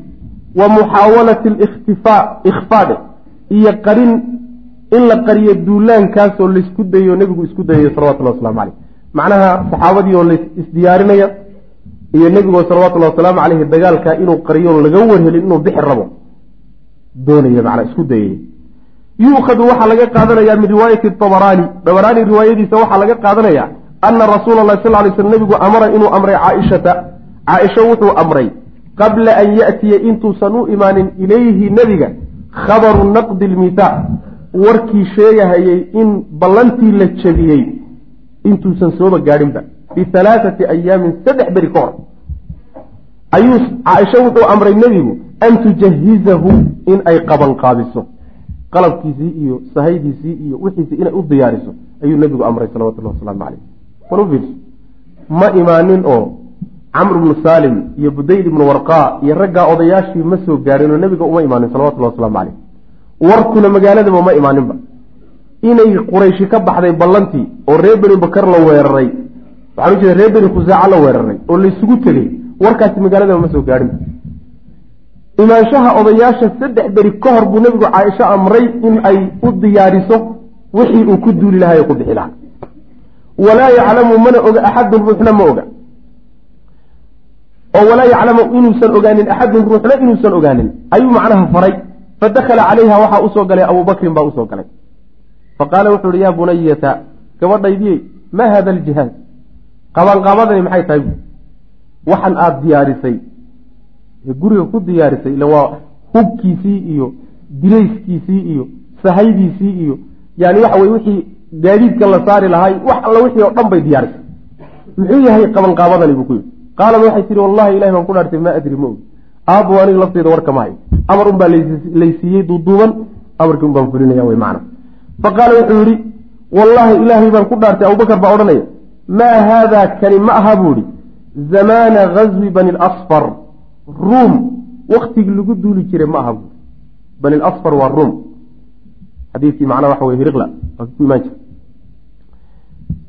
wa 0.59 0.67
muxaawalati 0.77 1.49
alikhtifaa 1.49 2.23
ikhfaadhe 2.51 2.97
iyo 3.57 3.73
qarin 3.87 4.13
in 4.97 5.03
la 5.11 5.17
qariyo 5.27 5.55
duulaankaasoo 5.67 6.49
laysku 6.57 6.85
dayayo 6.93 7.17
nebigu 7.17 7.45
isku 7.45 7.63
dayayo 7.65 7.91
salawatullahi 7.95 8.37
waslamu 8.37 8.59
caleyh 8.59 8.75
macnaha 9.19 9.49
saxaabadii 9.71 10.15
oo 10.15 10.25
lays 10.31 10.45
isdiyaarinaya 10.61 11.27
iyo 12.17 12.29
nebigoo 12.37 12.63
salawatullahi 12.69 13.13
wasalaamu 13.13 13.41
caleyhi 13.41 13.65
dagaalkaa 13.75 14.15
inuu 14.23 14.39
qariyo 14.49 14.81
laga 14.85 14.99
warhelin 15.11 15.45
inuu 15.47 15.59
bixi 15.67 15.81
rabo 15.91 16.05
doonaya 17.15 17.63
macnaa 17.63 17.85
isku 17.89 18.05
dayaya 18.05 18.37
yuukhadu 19.19 19.63
waxaa 19.71 19.89
laga 19.93 20.07
qaadanayaa 20.17 20.57
min 20.63 20.69
riwaayati 20.75 21.11
dabaraani 21.11 21.65
dabaraani 21.85 22.25
riwaayadiisa 22.31 22.77
waxaa 22.77 22.99
laga 23.03 23.15
qaadanayaa 23.25 23.69
ana 24.09 24.27
rasuula 24.27 24.61
allahi 24.63 24.83
sal 24.83 24.93
lay 24.93 25.13
sl 25.17 25.29
nebigu 25.35 25.55
amara 25.67 25.87
inuu 25.97 26.15
amray 26.19 26.37
caaishata. 26.37 26.93
Caaisha 27.49 27.83
wuxuu 27.83 28.13
amray 28.23 28.49
qabla 29.01 29.37
an 29.43 29.49
ya'tiya 29.61 29.99
intuusan 30.09 30.55
u 30.55 30.67
imaanin 30.75 31.09
ilayhi 31.19 31.71
nebiga 31.71 32.09
khabaru 32.67 33.11
naqdi 33.17 33.47
lmithaaq 33.47 33.97
warkii 34.65 35.05
sheegahayay 35.17 35.81
in 36.01 36.09
ballantii 36.41 36.93
la 37.01 37.07
jebiyey 37.23 37.65
intuusan 38.45 38.93
sooba 38.99 39.19
gaadhinba. 39.19 39.63
Bihalaathati 39.95 40.65
ayaamin 40.75 41.13
saddex 41.25 41.49
beri 41.57 41.73
ka 41.73 41.81
hor 41.81 41.95
ayuu 43.37 43.59
caaisha 43.85 44.23
wuxuu 44.25 44.47
amray 44.53 44.75
nebigu 44.75 45.13
an 45.41 45.53
tujahizahu 45.63 46.51
in 46.93 46.99
ay 47.05 47.19
qabanqaabiso 47.31 48.07
qalabkiisii 48.71 49.33
iyo 49.43 49.61
sahaydiisii 49.75 50.35
iyo 50.47 50.57
wixiisii 50.63 50.95
inay 51.03 51.13
u 51.13 51.23
diyaariso 51.23 51.75
ayuu 52.05 52.19
nebigu 52.19 52.45
amray 52.45 52.69
salawatullahi 52.73 53.15
wasalaamu 53.15 53.41
caleyh 53.45 53.61
bal 54.11 54.21
u 54.21 54.29
fiirso 54.31 54.55
ma 55.29 55.49
imaanin 55.61 56.03
oo 56.07 56.25
camr 56.93 57.17
ibnu 57.17 57.35
saalim 57.43 57.77
iyo 57.99 58.11
budayl 58.11 58.47
ibnu 58.47 58.69
warqaa 58.71 59.19
iyo 59.23 59.35
raggaa 59.35 59.67
odayaashii 59.73 60.23
ma 60.31 60.39
soo 60.47 60.57
gaadhin 60.57 60.91
oo 60.91 60.99
nebiga 61.05 61.25
uma 61.25 61.43
imaanin 61.43 61.71
salawatullahi 61.73 62.13
waslamu 62.13 62.37
caleyh 62.39 62.55
warkuna 63.21 63.69
magaaladaba 63.69 64.23
ma 64.23 64.33
imaaninba. 64.35 64.75
Inay 65.63 65.99
qurayshi 66.11 66.47
ka 66.49 66.61
baxday 66.61 66.93
ballantii 66.93 67.47
oo 67.67 67.77
reer 67.77 67.99
beni 67.99 68.17
bakar 68.17 68.47
la 68.47 68.59
weeraray 68.67 69.09
waxaan 69.77 69.97
u 69.97 70.01
jeeda 70.01 70.15
reer 70.15 70.33
beni 70.33 70.49
khusaaca 70.55 70.89
la 70.91 70.97
weeraray 71.05 71.39
oo 71.49 71.57
laysugu 71.57 71.97
tegey 72.05 72.31
warkaasi 72.65 72.99
magaaladaba 73.05 73.41
ma 73.45 73.49
soo 73.55 73.63
gaadhinba 73.69 73.97
imaanshaha 75.43 75.89
odayaasha 76.01 76.47
saddex 76.61 76.87
beri 76.97 77.11
ka 77.23 77.29
hor 77.35 77.45
buu 77.51 77.61
nebigu 77.65 77.87
caaisho 77.95 78.25
amray 78.35 78.65
in 78.89 78.95
ay 79.09 79.19
u 79.47 79.49
diyaariso 79.63 80.17
wixii 80.77 81.05
uu 81.11 81.19
ku 81.25 81.31
duuli 81.41 81.59
lahay 81.63 81.83
ku 81.89 81.95
bixi 81.99 82.15
lahaa. 82.19 82.33
Walaa 83.47 83.71
yaclamu 83.79 84.15
mana 84.25 84.39
oga 84.49 84.61
axadun 84.69 85.01
ruuxna 85.07 85.33
ma 85.39 85.45
oga. 85.51 85.65
Oo 87.77 87.85
walaa 87.91 88.09
yaclamu 88.15 88.43
inuusan 88.59 88.91
ogaanin 88.99 89.29
axadun 89.35 89.63
ruuxna 89.71 89.95
inuusan 90.03 90.33
ogaanin. 90.39 90.69
Ayuu 90.95 91.11
macnaha 91.17 91.47
faray. 91.55 91.75
Fadakhala 92.21 92.63
calayha 92.69 92.97
waxaa 93.03 93.23
u 93.27 93.29
soo 93.35 93.45
galay 93.51 93.65
abubakrin 93.71 94.13
baa 94.17 94.27
u 94.29 94.33
soo 94.37 94.47
galay. 94.51 94.67
Faqaala 95.59 95.89
wuxuu 95.95 96.13
ihi 96.15 96.23
yaa 96.25 96.33
bunayata 96.39 96.91
gabadhaydiyey 97.41 97.99
maa 98.37 98.51
hada 98.55 98.71
aljihaaz 98.75 99.11
qabanqaabadani 99.97 100.63
maxay 100.67 100.85
tahay 100.89 101.03
waxan 102.07 102.35
aada 102.37 102.61
diyaarisay 102.65 103.17
guriga 104.41 104.65
ku 104.73 104.81
diyaarisay 104.81 105.33
ila 105.33 105.47
waa 105.47 105.69
hubkiisii 106.15 106.79
iyo 106.93 107.13
dirayskiisii 107.63 108.41
iyo 108.53 108.65
sahaydiisii 109.03 109.73
iyo 109.83 109.99
yani 110.37 110.61
waxa 110.61 110.79
weye 110.81 110.93
wixii 110.93 111.27
gaadiidka 111.53 112.07
la 112.07 112.27
saari 112.27 112.49
lahay 112.49 112.75
wax 112.89 112.99
alla 113.07 113.19
wixii 113.25 113.43
oo 113.43 113.51
dhan 113.51 113.69
bay 113.71 113.81
diyaarisay. 113.81 114.21
Muxuu 114.99 115.21
yahay 115.27 115.47
qabanqaabadani 115.55 116.13
buu 116.19 116.25
ku 116.25 116.33
yidhi. 116.33 116.49
Qaalad 116.79 117.03
waxay 117.07 117.23
tihi 117.29 117.41
wallahi 117.41 117.77
ilahi 117.77 117.93
baan 117.93 118.07
ku 118.07 118.13
dhaartay 118.17 118.41
maa 118.47 118.55
adri 118.59 118.77
ma 118.77 118.87
ogi. 118.89 119.03
Aabbo 119.55 119.81
aniga 119.83 119.99
lafteyda 119.99 120.31
warka 120.31 120.53
ma 120.53 120.61
hayo 120.63 120.75
amar 121.09 121.27
un 121.29 121.37
baa 121.41 121.49
laysiiyey 122.01 122.43
duuduuban 122.49 122.91
amarkii 123.39 123.67
un 123.67 123.73
baan 123.73 123.91
fulinaya 123.93 124.25
wey 124.25 124.37
macna. 124.37 124.61
Faqaala 125.23 125.55
wuxuu 125.61 125.79
yidhi 125.81 125.97
wallaahi 126.59 126.95
ilaahay 127.03 127.31
baan 127.31 127.47
ku 127.51 127.57
dhaartay. 127.63 127.87
Abubakar 127.89 128.19
baa 128.25 128.35
odhanaya 128.35 128.63
maa 129.19 129.37
haadaa 129.49 129.87
kani 130.01 130.19
ma 130.27 130.33
aha 130.41 130.57
buu 130.61 130.73
idhi 130.73 130.85
zamaana 131.53 132.07
gaswi 132.15 132.51
bani 132.51 132.73
lasfar 132.73 133.25
ruum 133.87 134.33
waktigii 134.95 135.35
lagu 135.39 135.55
duuli 135.55 135.83
jiray 135.91 136.07
ma 136.07 136.19
aha 136.19 136.33
buui 136.33 136.51
bani 137.23 137.37
lasfar 137.37 137.75
waa 137.81 137.89
ruum 137.97 138.13
xadiikii 139.33 139.67
macnaa 139.67 139.89
waxa 139.93 140.05
weye 140.05 140.19
hiriqla 140.19 140.47
waa 140.79 140.87
ku 140.87 141.03
imaan 141.05 141.21
jira 141.25 141.37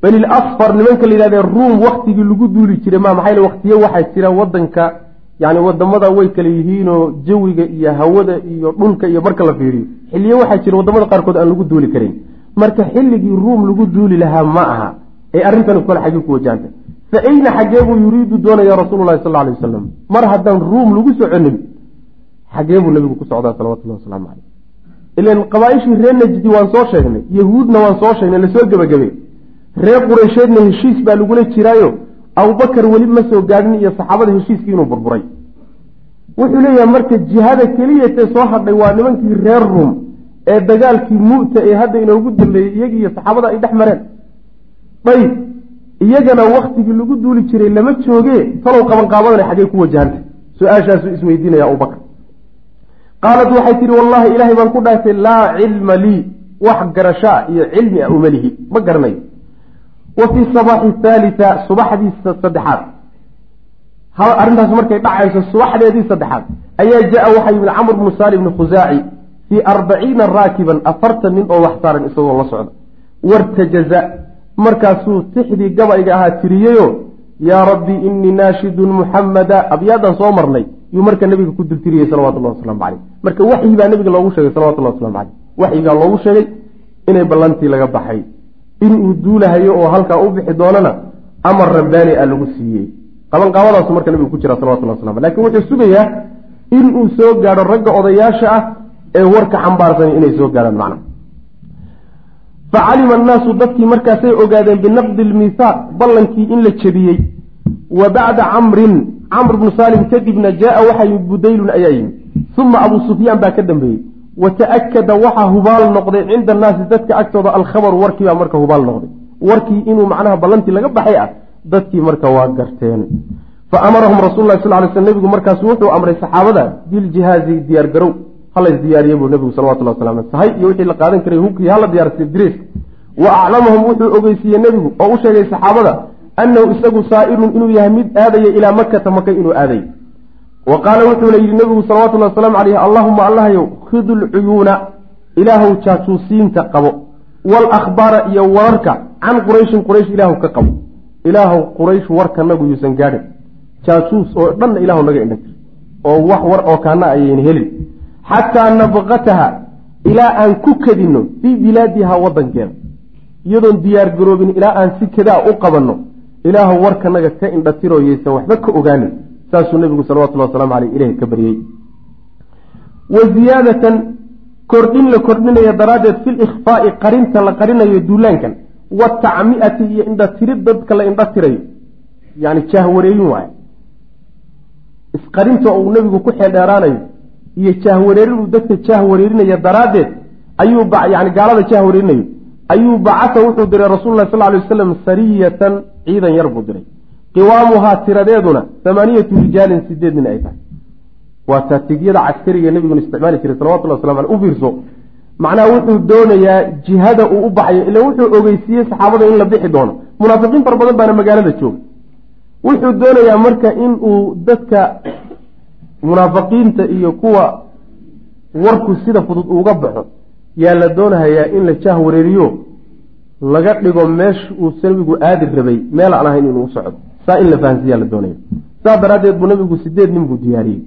bani 0.01 0.19
lasfar 0.19 0.69
nimanka 0.77 1.05
la 1.07 1.13
yidhahdee 1.15 1.41
ruum 1.55 1.73
waktigii 1.87 2.23
lagu 2.31 2.47
duuli 2.55 2.77
jiray 2.83 2.99
ma 2.99 3.13
maxaa 3.13 3.29
yele 3.31 3.41
waktiye 3.47 3.73
waxaa 3.83 4.09
jira 4.13 4.29
wadanka 4.39 4.83
yani 5.39 5.59
waddamada 5.67 6.09
way 6.17 6.27
kala 6.35 6.49
yihiinoo 6.49 7.11
jawiga 7.27 7.65
iyo 7.65 7.93
hawada 7.99 8.35
iyo 8.51 8.71
dhulka 8.79 9.07
iyo 9.07 9.21
marka 9.21 9.43
la 9.45 9.53
fiiriyo 9.53 9.85
xilliye 10.11 10.33
waxaa 10.41 10.57
jira 10.63 10.77
waddamada 10.77 11.05
qaarkood 11.11 11.37
aan 11.37 11.49
lagu 11.49 11.63
duuli 11.63 11.87
karin 11.93 12.13
marka 12.55 12.83
xilligii 12.93 13.35
ruum 13.43 13.61
lagu 13.69 13.85
duuli 13.85 14.17
lahaa 14.17 14.43
ma 14.43 14.63
aha 14.73 14.89
ee 15.33 15.43
arrintan 15.49 15.81
kole 15.87 15.99
xaggii 16.03 16.23
ku 16.25 16.31
wajahanta 16.35 16.69
fa 17.11 17.17
ayna 17.29 17.49
xaggee 17.57 17.83
buu 17.87 17.97
yuriidu 18.05 18.37
doonaya 18.45 18.75
rasuulu 18.81 19.03
lahi 19.09 19.19
sal 19.23 19.35
alay 19.41 19.53
wasalam 19.57 19.85
mar 20.15 20.23
haddaan 20.31 20.59
ruum 20.71 20.89
lagu 20.97 21.11
soconin 21.19 21.55
xaggee 22.55 22.79
buu 22.83 22.91
nabigu 22.95 23.15
ku 23.19 23.25
socdaa 23.31 23.53
salawatullahi 23.57 23.99
wasalaamu 24.01 24.27
caleyh 24.29 24.45
ilan 25.19 25.39
qabaaishii 25.53 25.95
reer 26.01 26.15
najdi 26.21 26.49
waan 26.55 26.67
soo 26.73 26.85
sheegnay 26.91 27.23
yahuudna 27.39 27.77
waan 27.83 27.95
soo 28.01 28.13
sheegnay 28.19 28.39
la 28.45 28.49
soo 28.55 28.65
gebagabey 28.71 29.11
reer 29.85 30.01
qureysheedna 30.09 30.59
heshiis 30.67 30.97
baa 31.05 31.15
lagula 31.21 31.43
jiraayo 31.53 31.89
abubakar 32.41 32.85
weli 32.93 33.07
ma 33.15 33.21
soo 33.29 33.41
gaadhin 33.49 33.73
iyo 33.81 33.91
saxaabada 33.97 34.31
heshiiskii 34.37 34.71
inuu 34.75 34.85
burburay 34.91 35.23
wuxuu 36.39 36.61
leeyahay 36.65 36.89
marka 36.95 37.15
jihada 37.31 37.63
keliyatee 37.77 38.27
soo 38.33 38.45
hadhay 38.51 38.75
waa 38.81 38.93
nimankii 38.97 39.33
reer 39.45 39.63
ruum 39.73 39.91
ee 40.51 40.59
dagaalkii 40.69 41.19
mu'ta 41.31 41.59
ee 41.69 41.75
hadda 41.81 41.97
inoogu 42.05 42.29
dambeeyey 42.39 42.71
iyagii 42.77 42.99
iyo 43.03 43.11
saxaabada 43.15 43.47
ay 43.51 43.57
dhex 43.63 43.73
mareen 43.81 44.01
dayb 45.05 45.31
iyagana 46.05 46.43
waktigii 46.55 46.93
lagu 46.99 47.15
duuli 47.23 47.41
jiray 47.49 47.69
lama 47.77 47.91
jooge 48.05 48.37
talow 48.63 48.81
qabanqaabadana 48.89 49.43
xaggay 49.49 49.65
ku 49.71 49.77
wajahantay 49.83 50.21
su'aashaasuu 50.59 51.11
isweydiinaya 51.15 51.65
abubakar. 51.67 51.99
Qaalat 53.23 53.49
waxay 53.57 53.75
tihi 53.79 53.91
wallahi 53.99 54.27
ilaahay 54.35 54.55
baan 54.59 54.69
ku 54.75 54.79
dhaartay 54.85 55.13
laa 55.25 55.45
cilma 55.59 55.95
lii 56.03 56.21
wax 56.67 56.79
garashaa 56.95 57.39
iyo 57.51 57.63
cilmi 57.73 57.99
ah 58.03 58.09
umalihi 58.15 58.49
ma 58.73 58.79
garanayo. 58.87 59.19
Wa 60.19 60.25
fii 60.33 60.45
sabaaxi 60.55 60.89
haalita 61.03 61.47
subaxdiisa 61.67 62.29
saddexaad. 62.41 62.81
Arrintaas 64.41 64.71
markay 64.79 64.99
dhacayso 65.05 65.39
subaxdeedii 65.51 66.05
saddexaad 66.11 66.43
ayaa 66.81 67.01
jaa 67.13 67.27
waxaa 67.35 67.51
yimid 67.55 67.69
camr 67.77 67.93
bnu 67.99 68.11
saali 68.19 68.37
bni 68.41 68.51
khusaaci 68.57 68.99
fii 69.49 69.61
arbaciina 69.73 70.23
raakiban 70.37 70.79
afartan 70.91 71.33
nin 71.35 71.45
oo 71.53 71.59
wax 71.65 71.75
saaran 71.83 72.03
isagoo 72.09 72.37
la 72.39 72.45
socda. 72.51 72.71
Wartajaza 73.29 73.99
markaasuu 74.65 75.19
tixdii 75.33 75.69
gabayga 75.77 76.11
ahaa 76.17 76.31
tiriyeyo 76.41 76.87
yaa 77.49 77.65
rabbi 77.71 77.93
inii 78.07 78.31
naashidun 78.39 78.91
muxamada 78.99 79.57
abyaadan 79.75 80.13
soo 80.19 80.31
marnay 80.37 80.65
yuu 80.93 81.03
marka 81.07 81.27
nabiga 81.27 81.51
ku 81.57 81.63
dultiriyey 81.69 82.07
salawatullahi 82.11 82.53
wasalaamu 82.55 82.79
caleyh 82.83 82.99
marka 83.25 83.41
waxyi 83.51 83.75
baa 83.79 83.87
nabiga 83.93 84.11
loogu 84.15 84.29
sheegay 84.35 84.53
salawatullahi 84.57 84.93
waslamu 84.95 85.13
caleyh 85.17 85.33
waxyigaa 85.61 85.95
loogu 86.01 86.17
sheegay 86.23 86.45
inay 87.09 87.25
ballantii 87.31 87.69
laga 87.73 87.87
baxay. 87.95 88.21
Inuu 88.85 89.13
duulahayo 89.23 89.71
oo 89.79 89.87
halkaa 89.93 90.17
u 90.25 90.29
bixi 90.35 90.53
doonana 90.59 90.91
amar 91.49 91.69
rabbaani 91.77 92.13
a 92.21 92.25
lagu 92.25 92.45
siiyey. 92.55 92.85
Qabanqaabadaasu 93.31 93.91
marka 93.93 94.11
nabigu 94.11 94.29
ku 94.33 94.37
jira 94.41 94.55
salawatullah 94.59 94.95
waslam 94.97 95.19
laakiin 95.23 95.43
wuxuu 95.45 95.67
sugayaa 95.69 96.05
inuu 96.77 97.09
soo 97.17 97.31
gaadho 97.43 97.63
ragga 97.71 97.91
odayaasha 97.99 98.47
ah 98.57 98.61
ee 99.19 99.25
warka 99.35 99.57
xambaarsan 99.63 100.09
inay 100.17 100.31
soo 100.37 100.49
gaadhaan 100.55 100.77
macna 100.81 100.97
facalima 102.71 103.13
annaasu 103.19 103.53
dadkii 103.53 103.85
markaasay 103.85 104.33
ogaadeen 104.43 104.79
binaqdi 104.85 105.23
lmiihaaq 105.23 105.77
ballankii 105.99 106.47
in 106.53 106.59
la 106.65 106.71
jebiyey 106.81 107.19
wa 107.99 108.09
bacda 108.09 108.43
camrin 108.53 108.95
camr 109.33 109.57
bnu 109.57 109.71
saalim 109.77 110.03
kadibna 110.11 110.51
jaaa 110.51 110.81
waxaa 110.87 111.05
yimid 111.05 111.25
budaylun 111.31 111.69
ayaa 111.77 111.93
yimid 111.97 112.13
uma 112.57 112.77
abuu 112.85 113.01
sufyaan 113.07 113.39
baa 113.39 113.51
ka 113.51 113.61
dambeeyey 113.61 113.99
wa 114.37 114.49
ta'akada 114.59 115.13
waxaa 115.15 115.47
hubaal 115.55 115.83
noqday 115.93 116.23
cinda 116.29 116.53
annaasi 116.53 116.83
dadka 116.89 117.17
agtooda 117.21 117.49
alkhabaru 117.59 118.01
warkii 118.03 118.25
baa 118.29 118.39
marka 118.41 118.57
hubaal 118.57 118.83
noqday 118.89 119.09
warkii 119.49 119.81
inuu 119.91 120.07
macnaha 120.13 120.37
ballantii 120.37 120.71
laga 120.77 120.89
baxay 120.89 121.17
ah 121.23 121.29
dadkii 121.65 122.01
marka 122.01 122.27
waa 122.29 122.47
garteen 122.47 123.01
fa 123.71 123.77
amarahum 123.87 124.19
rasul 124.27 124.45
lah 124.47 124.57
sal 124.63 124.71
lay 124.71 124.89
sl 124.93 125.03
nebigu 125.09 125.27
markaasu 125.27 125.65
wuxuu 125.71 125.91
amray 125.97 126.15
saxaabada 126.21 126.63
biljihaazi 126.91 127.55
diyaargarow 127.67 128.28
halays 128.55 128.77
diyaariye 128.83 129.15
buu 129.15 129.29
nebigu 129.29 129.51
salawatullah 129.51 129.95
waslam 129.97 130.23
sahay 130.31 130.49
iyo 130.59 130.67
wixii 130.67 130.89
la 130.91 130.93
qaadan 130.93 131.21
karay 131.25 131.39
hubkii 131.39 131.67
hala 131.67 131.87
diyaarsiyo 131.87 132.27
diriiska 132.33 132.63
wa 133.23 133.29
aclamahum 133.43 133.81
wuxuu 133.89 134.09
ogeysiiyey 134.17 134.61
nebigu 134.65 134.89
oo 134.99 135.13
u 135.13 135.17
sheegay 135.23 135.45
saxaabada 135.51 135.93
annahu 136.41 136.71
isagu 136.75 137.03
saa'irun 137.11 137.51
inuu 137.55 137.71
yahay 137.77 137.91
mid 137.97 138.17
aadaya 138.23 138.49
ilaa 138.57 138.71
makata 138.71 139.11
maka 139.11 139.31
inuu 139.31 139.53
aaday. 139.61 139.81
Wa 140.71 140.77
qaala 140.85 141.03
wuxuuna 141.09 141.37
yidhi 141.43 141.55
nebigu 141.61 141.83
salawatullahi 141.87 142.31
wasalaamu 142.31 142.57
caleyh 142.57 142.83
allahuma 142.85 143.25
allahyow 143.29 143.65
khidu 143.89 144.15
lcuyuuna 144.21 144.73
ilaahow 145.41 145.71
jaajuusiinta 145.85 146.63
qabo. 146.73 146.91
Walakhbaara 147.51 148.19
iyo 148.31 148.43
wararka 148.55 148.93
can 149.23 149.41
qurayshin 149.47 149.83
quraysh 149.87 150.09
ilaahu 150.15 150.35
ka 150.43 150.49
qabo. 150.55 150.71
Ilaahow 151.29 151.61
quraysh 151.79 152.07
warkanagu 152.09 152.65
yuusan 152.71 152.95
gaadhin. 152.99 153.23
Jaajuus 153.85 154.35
oo 154.35 154.51
dhanna 154.59 154.79
ilaahu 154.79 155.03
naga 155.03 155.21
indhagtir 155.25 155.53
oo 156.03 156.19
wax 156.29 156.41
war 156.51 156.61
oo 156.71 156.77
kaana 156.77 157.05
ayayn 157.15 157.41
helin 157.47 157.67
xataa 158.29 158.69
nabqataha 158.81 159.47
ilaa 160.11 160.31
aan 160.41 160.53
ku 160.65 160.71
kadinno 160.85 161.21
fii 161.41 161.55
bilaadiha 161.63 162.17
wadankeeda 162.25 162.73
iyadoon 163.47 163.81
diyaar 163.83 164.09
garoobin 164.19 164.49
ilaa 164.57 164.73
aan 164.79 164.91
si 164.99 165.05
kadaa 165.15 165.39
u 165.49 165.53
qabanno 165.63 165.95
ilaahu 166.49 166.83
warkanaga 166.85 167.29
ka 167.39 167.47
yaysan 168.07 168.33
waxba 168.35 168.55
ka 168.63 168.71
ogaanin 168.79 169.11
saasuu 169.51 169.79
nebigu 169.81 170.03
salawatullhi 170.03 170.47
waslamu 170.47 170.73
caleyh 170.73 170.95
ilahi 170.95 171.13
ka 171.21 171.25
baryey 171.31 171.57
wa 173.15 173.21
ziyaadatan 173.35 173.95
kordhin 174.71 175.05
la 175.13 175.19
kordhinaya 175.27 175.73
daraaddeed 175.81 176.17
fi 176.23 176.31
likhfaa'i 176.41 176.89
qarinta 177.03 177.45
la 177.47 177.53
qarinayo 177.59 177.99
duulaankan 178.09 178.53
watacmi'ati 178.99 179.83
iyo 179.93 180.03
indhatirid 180.09 180.59
dadka 180.67 180.95
la 180.95 181.03
indha 181.09 181.25
tirayo 181.33 181.61
yani 182.43 182.61
jaahwareerin 182.71 183.27
waayo 183.33 183.51
isqarinta 185.17 185.69
uu 185.79 185.91
nebigu 185.95 186.19
ku 186.25 186.31
xeeldheeraanayo 186.39 186.99
iyo 187.59 187.71
jaahwareerin 187.83 188.39
uu 188.41 188.47
dadka 188.55 188.73
jaahwareerinaya 188.87 189.57
daraaddeed 189.65 190.09
ayuu 190.63 190.83
yani 191.13 191.29
gaalada 191.37 191.61
jaahwareerinayo 191.71 192.23
ayuu 192.73 192.97
bacasa 193.07 193.39
wuxuu 193.45 193.67
diray 193.71 193.89
rasuululahi 193.95 194.31
sal 194.31 194.39
lay 194.39 194.59
wasalam 194.61 194.89
sariyatan 195.07 195.73
ciidan 196.05 196.33
yar 196.39 196.47
buu 196.53 196.63
diray. 196.67 196.83
Qiwaamuhaa 197.35 197.95
tiradeeduna 198.05 198.61
amaaniyatu 198.89 199.33
rijaalin 199.43 199.81
sideed 199.87 200.15
nin 200.17 200.27
ay 200.31 200.39
tahay. 200.43 200.57
Waa 201.49 201.61
taatigyada 201.69 202.19
caskariga 202.27 202.71
nebiguna 202.75 203.01
isticmaali 203.03 203.37
jiray 203.43 203.57
salawatullah 203.59 203.97
waslamu 203.97 204.19
aleh 204.19 204.31
u 204.35 204.39
fiirso. 204.41 204.69
Macnaha 205.43 205.67
wuxuu 205.73 205.97
doonayaa 206.11 206.59
jihada 206.85 207.23
uu 207.33 207.41
u 207.47 207.49
baxayo 207.57 207.81
ila 207.89 207.99
wuxuu 208.05 208.27
ogeysiiyey 208.37 208.85
saxaabada 208.89 209.25
in 209.31 209.37
la 209.41 209.45
bixi 209.51 209.69
doono. 209.75 209.93
Munaafiqiin 210.21 210.63
far 210.65 210.75
badan 210.81 210.95
baana 210.99 211.13
magaalada 211.19 211.51
jooga. 211.59 211.79
Wuxuu 212.67 212.93
doonayaa 213.01 213.37
marka 213.45 213.69
in 213.85 213.91
uu 214.09 214.19
dadka 214.47 214.79
munaafiqiinta 216.01 216.83
iyo 216.85 217.11
kuwa 217.11 217.63
warku 218.53 218.95
sida 219.05 219.21
fudud 219.21 219.45
uga 219.49 219.73
baxo 219.73 220.05
yaa 220.57 220.75
la 220.75 220.87
doonahayaa 220.89 221.47
in 221.57 221.65
la 221.65 221.73
jah 221.73 222.05
wareeriyo 222.05 222.57
laga 223.41 223.73
dhigo 223.81 224.07
meesha 224.07 224.53
uu 224.61 224.73
nabigu 224.83 225.17
aadi 225.21 225.45
rabay 225.45 225.79
meel 225.91 226.13
aan 226.13 226.27
ahayn 226.27 226.45
inuu 226.45 226.69
socdo. 226.73 226.97
Saa 227.25 227.39
in 227.39 227.49
la 227.49 227.57
fahansiiyaa 227.57 227.97
la 227.97 228.05
doonaya. 228.05 228.35
Saa 228.83 228.97
daraaddeed 228.97 229.37
buu 229.39 229.47
nabigu 229.47 229.77
sideed 229.77 230.11
nin 230.11 230.25
buu 230.27 230.37
diyaariyey. 230.37 230.81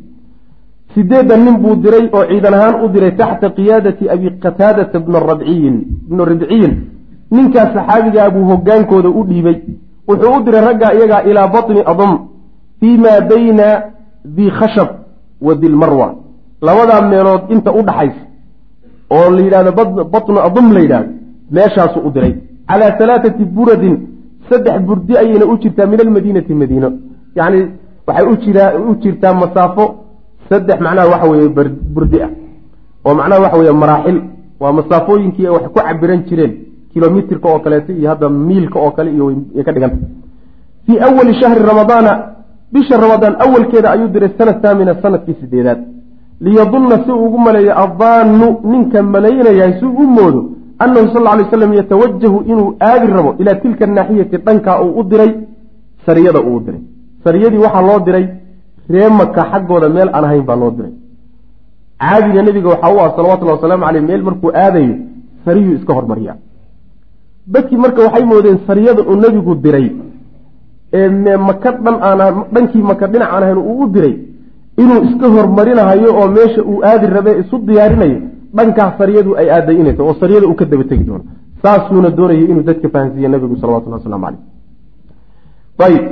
Sideeddan 0.95 1.45
nin 1.45 1.57
buu 1.63 1.77
diray 1.77 2.09
oo 2.13 2.25
ciidan 2.31 2.55
ahaan 2.55 2.85
u 2.85 2.89
diray 2.89 3.17
taxta 3.17 3.51
qiyaadati 3.51 4.09
abi 4.09 4.31
qataadata 4.43 4.99
bna 5.01 5.19
rabciyin 5.21 5.77
bna 6.09 6.25
ribciyin 6.25 6.75
ninkaas 7.31 7.75
saxaabigaa 7.75 8.31
buu 8.31 8.45
hogaankooda 8.51 9.09
u 9.09 9.25
dhiibay. 9.25 9.57
Wuxuu 10.09 10.37
u 10.37 10.43
diray 10.45 10.65
raggaa 10.69 10.93
iyagaa 10.95 11.23
ilaa 11.31 11.49
batni 11.49 11.81
adam 11.87 12.13
fii 12.81 12.99
maa 12.99 13.21
bayna 13.21 13.67
di 14.25 14.51
khashab 14.51 14.89
wa 15.47 15.55
dilmarwa 15.55 16.09
labadaa 16.66 17.01
meelood 17.11 17.43
inta 17.55 17.70
u 17.78 17.82
dhaxaysa 17.88 18.22
oo 19.14 19.30
la 19.36 19.40
yidhahdo 19.47 19.72
batnu 20.14 20.38
adum 20.49 20.72
la 20.72 20.80
yidhahdo 20.80 21.11
meeshaasuu 21.51 22.03
u 22.07 22.11
diray. 22.11 22.34
Calaa 22.68 22.93
halaathati 22.99 23.45
buradin 23.45 23.95
saddex 24.49 24.80
burdi 24.88 25.16
ayayna 25.22 25.45
u 25.53 25.57
jirtaa 25.62 25.86
min 25.86 26.01
almadiinati 26.01 26.55
madiino. 26.55 26.88
Yacni 27.36 27.61
waxay 28.07 28.26
u 28.90 28.95
jirtaa 29.03 29.34
masaafo 29.43 29.84
saddex 30.49 30.78
macnaha 30.80 31.09
waxa 31.12 31.30
weeye 31.30 31.49
burdi 31.95 32.22
ah. 32.22 32.30
Oo 33.05 33.14
macnaha 33.14 33.40
waxa 33.45 33.59
weeye 33.59 33.72
maraaxil. 33.72 34.18
Waa 34.61 34.72
masaafooyinkii 34.78 35.49
wax 35.55 35.64
ku 35.74 35.78
cabiran 35.86 36.22
jireen 36.28 36.53
kilomitirka 36.93 37.49
oo 37.49 37.59
kaleeto 37.59 37.93
iyo 37.93 38.09
hadda 38.09 38.28
miilka 38.28 38.78
oo 38.78 38.90
kale 38.90 39.11
iyo 39.12 39.64
ka 39.64 39.72
dhiganta 39.72 39.97
fii 40.86 40.99
awali 40.99 41.34
shahri 41.40 41.62
ramadaana 41.70 42.12
bisha 42.73 42.97
ramadaan 43.05 43.35
awalkeeda 43.45 43.89
ayuu 43.95 44.09
diray 44.14 44.31
sana 44.39 44.53
thaamina 44.62 44.93
sannadkii 45.03 45.37
sideedaad 45.41 45.81
liyadunna 46.47 46.97
si 47.05 47.12
ugu 47.27 47.39
maleeyo 47.47 47.73
addaanu 47.85 48.49
ninka 48.70 49.03
malaynayahay 49.14 49.73
si 49.81 49.87
u 50.03 50.05
moodo 50.16 50.41
annahu 50.85 51.07
sal 51.14 51.25
lay 51.39 51.47
slam 51.51 51.73
yatawajahu 51.81 52.39
inuu 52.53 52.70
aadi 52.91 53.07
rabo 53.16 53.31
ilaa 53.41 53.55
tilka 53.64 53.85
anaaxiyati 53.89 54.37
dhankaa 54.47 54.81
uu 54.85 54.93
u 55.01 55.03
diray 55.11 55.33
sariyada 56.07 56.41
uu 56.49 56.61
diray. 56.66 56.81
Sariyadii 57.25 57.59
waxaa 57.66 57.83
loo 57.89 58.01
diray 58.07 58.27
ree 58.93 59.09
maka 59.09 59.43
xaggooda 59.51 59.89
meel 59.97 60.09
aan 60.12 60.25
ahayn 60.25 60.45
baa 60.49 60.57
loo 60.62 60.70
diray. 60.79 60.93
Caadiga 62.01 62.43
nebiga 62.43 62.68
waxaa 62.75 62.95
u 62.95 62.99
ah 63.05 63.11
salawatullahi 63.16 63.57
wasalaamu 63.59 63.85
caleyh 63.87 64.03
meel 64.09 64.23
markuu 64.29 64.51
aadayo 64.64 64.95
sariyuu 65.45 65.75
iska 65.79 65.93
hormariyaa. 65.99 66.37
Dadkii 67.53 67.77
marka 67.85 68.01
waxay 68.07 68.25
moodeen 68.33 68.59
sariyada 68.66 69.03
uu 69.11 69.16
nebigu 69.25 69.55
diray 69.64 69.87
ee 70.99 71.36
maka 71.49 71.70
dhan 71.84 71.97
dhankii 72.55 72.82
maka 72.90 73.07
dhinac 73.12 73.28
aan 73.34 73.43
ahayn 73.43 73.59
uu 73.59 73.76
u 73.84 73.88
diray 73.95 74.14
inuu 74.82 75.01
iska 75.09 75.26
hormarinahayo 75.36 76.11
oo 76.20 76.28
meesha 76.36 76.62
uu 76.70 76.78
aadi 76.90 77.07
rabe 77.16 77.32
isu 77.43 77.57
diyaarinayo 77.68 78.18
dhankaas 78.57 78.93
sariyadu 79.01 79.30
ay 79.40 79.49
aaday 79.57 79.76
inayta 79.82 80.03
oo 80.09 80.14
sariyada 80.20 80.47
uu 80.51 80.55
ka 80.61 80.64
daba 80.64 80.84
tegi 80.84 81.05
doono. 81.05 81.24
Saasuuna 81.62 82.11
doonayay 82.18 82.45
inuu 82.53 82.62
dadka 82.70 82.88
fahansiiye 82.95 83.28
nabigu 83.28 83.57
salawatullah 83.61 83.99
waslamu 84.01 84.26
caleyh 84.26 84.40
ayb 85.86 86.05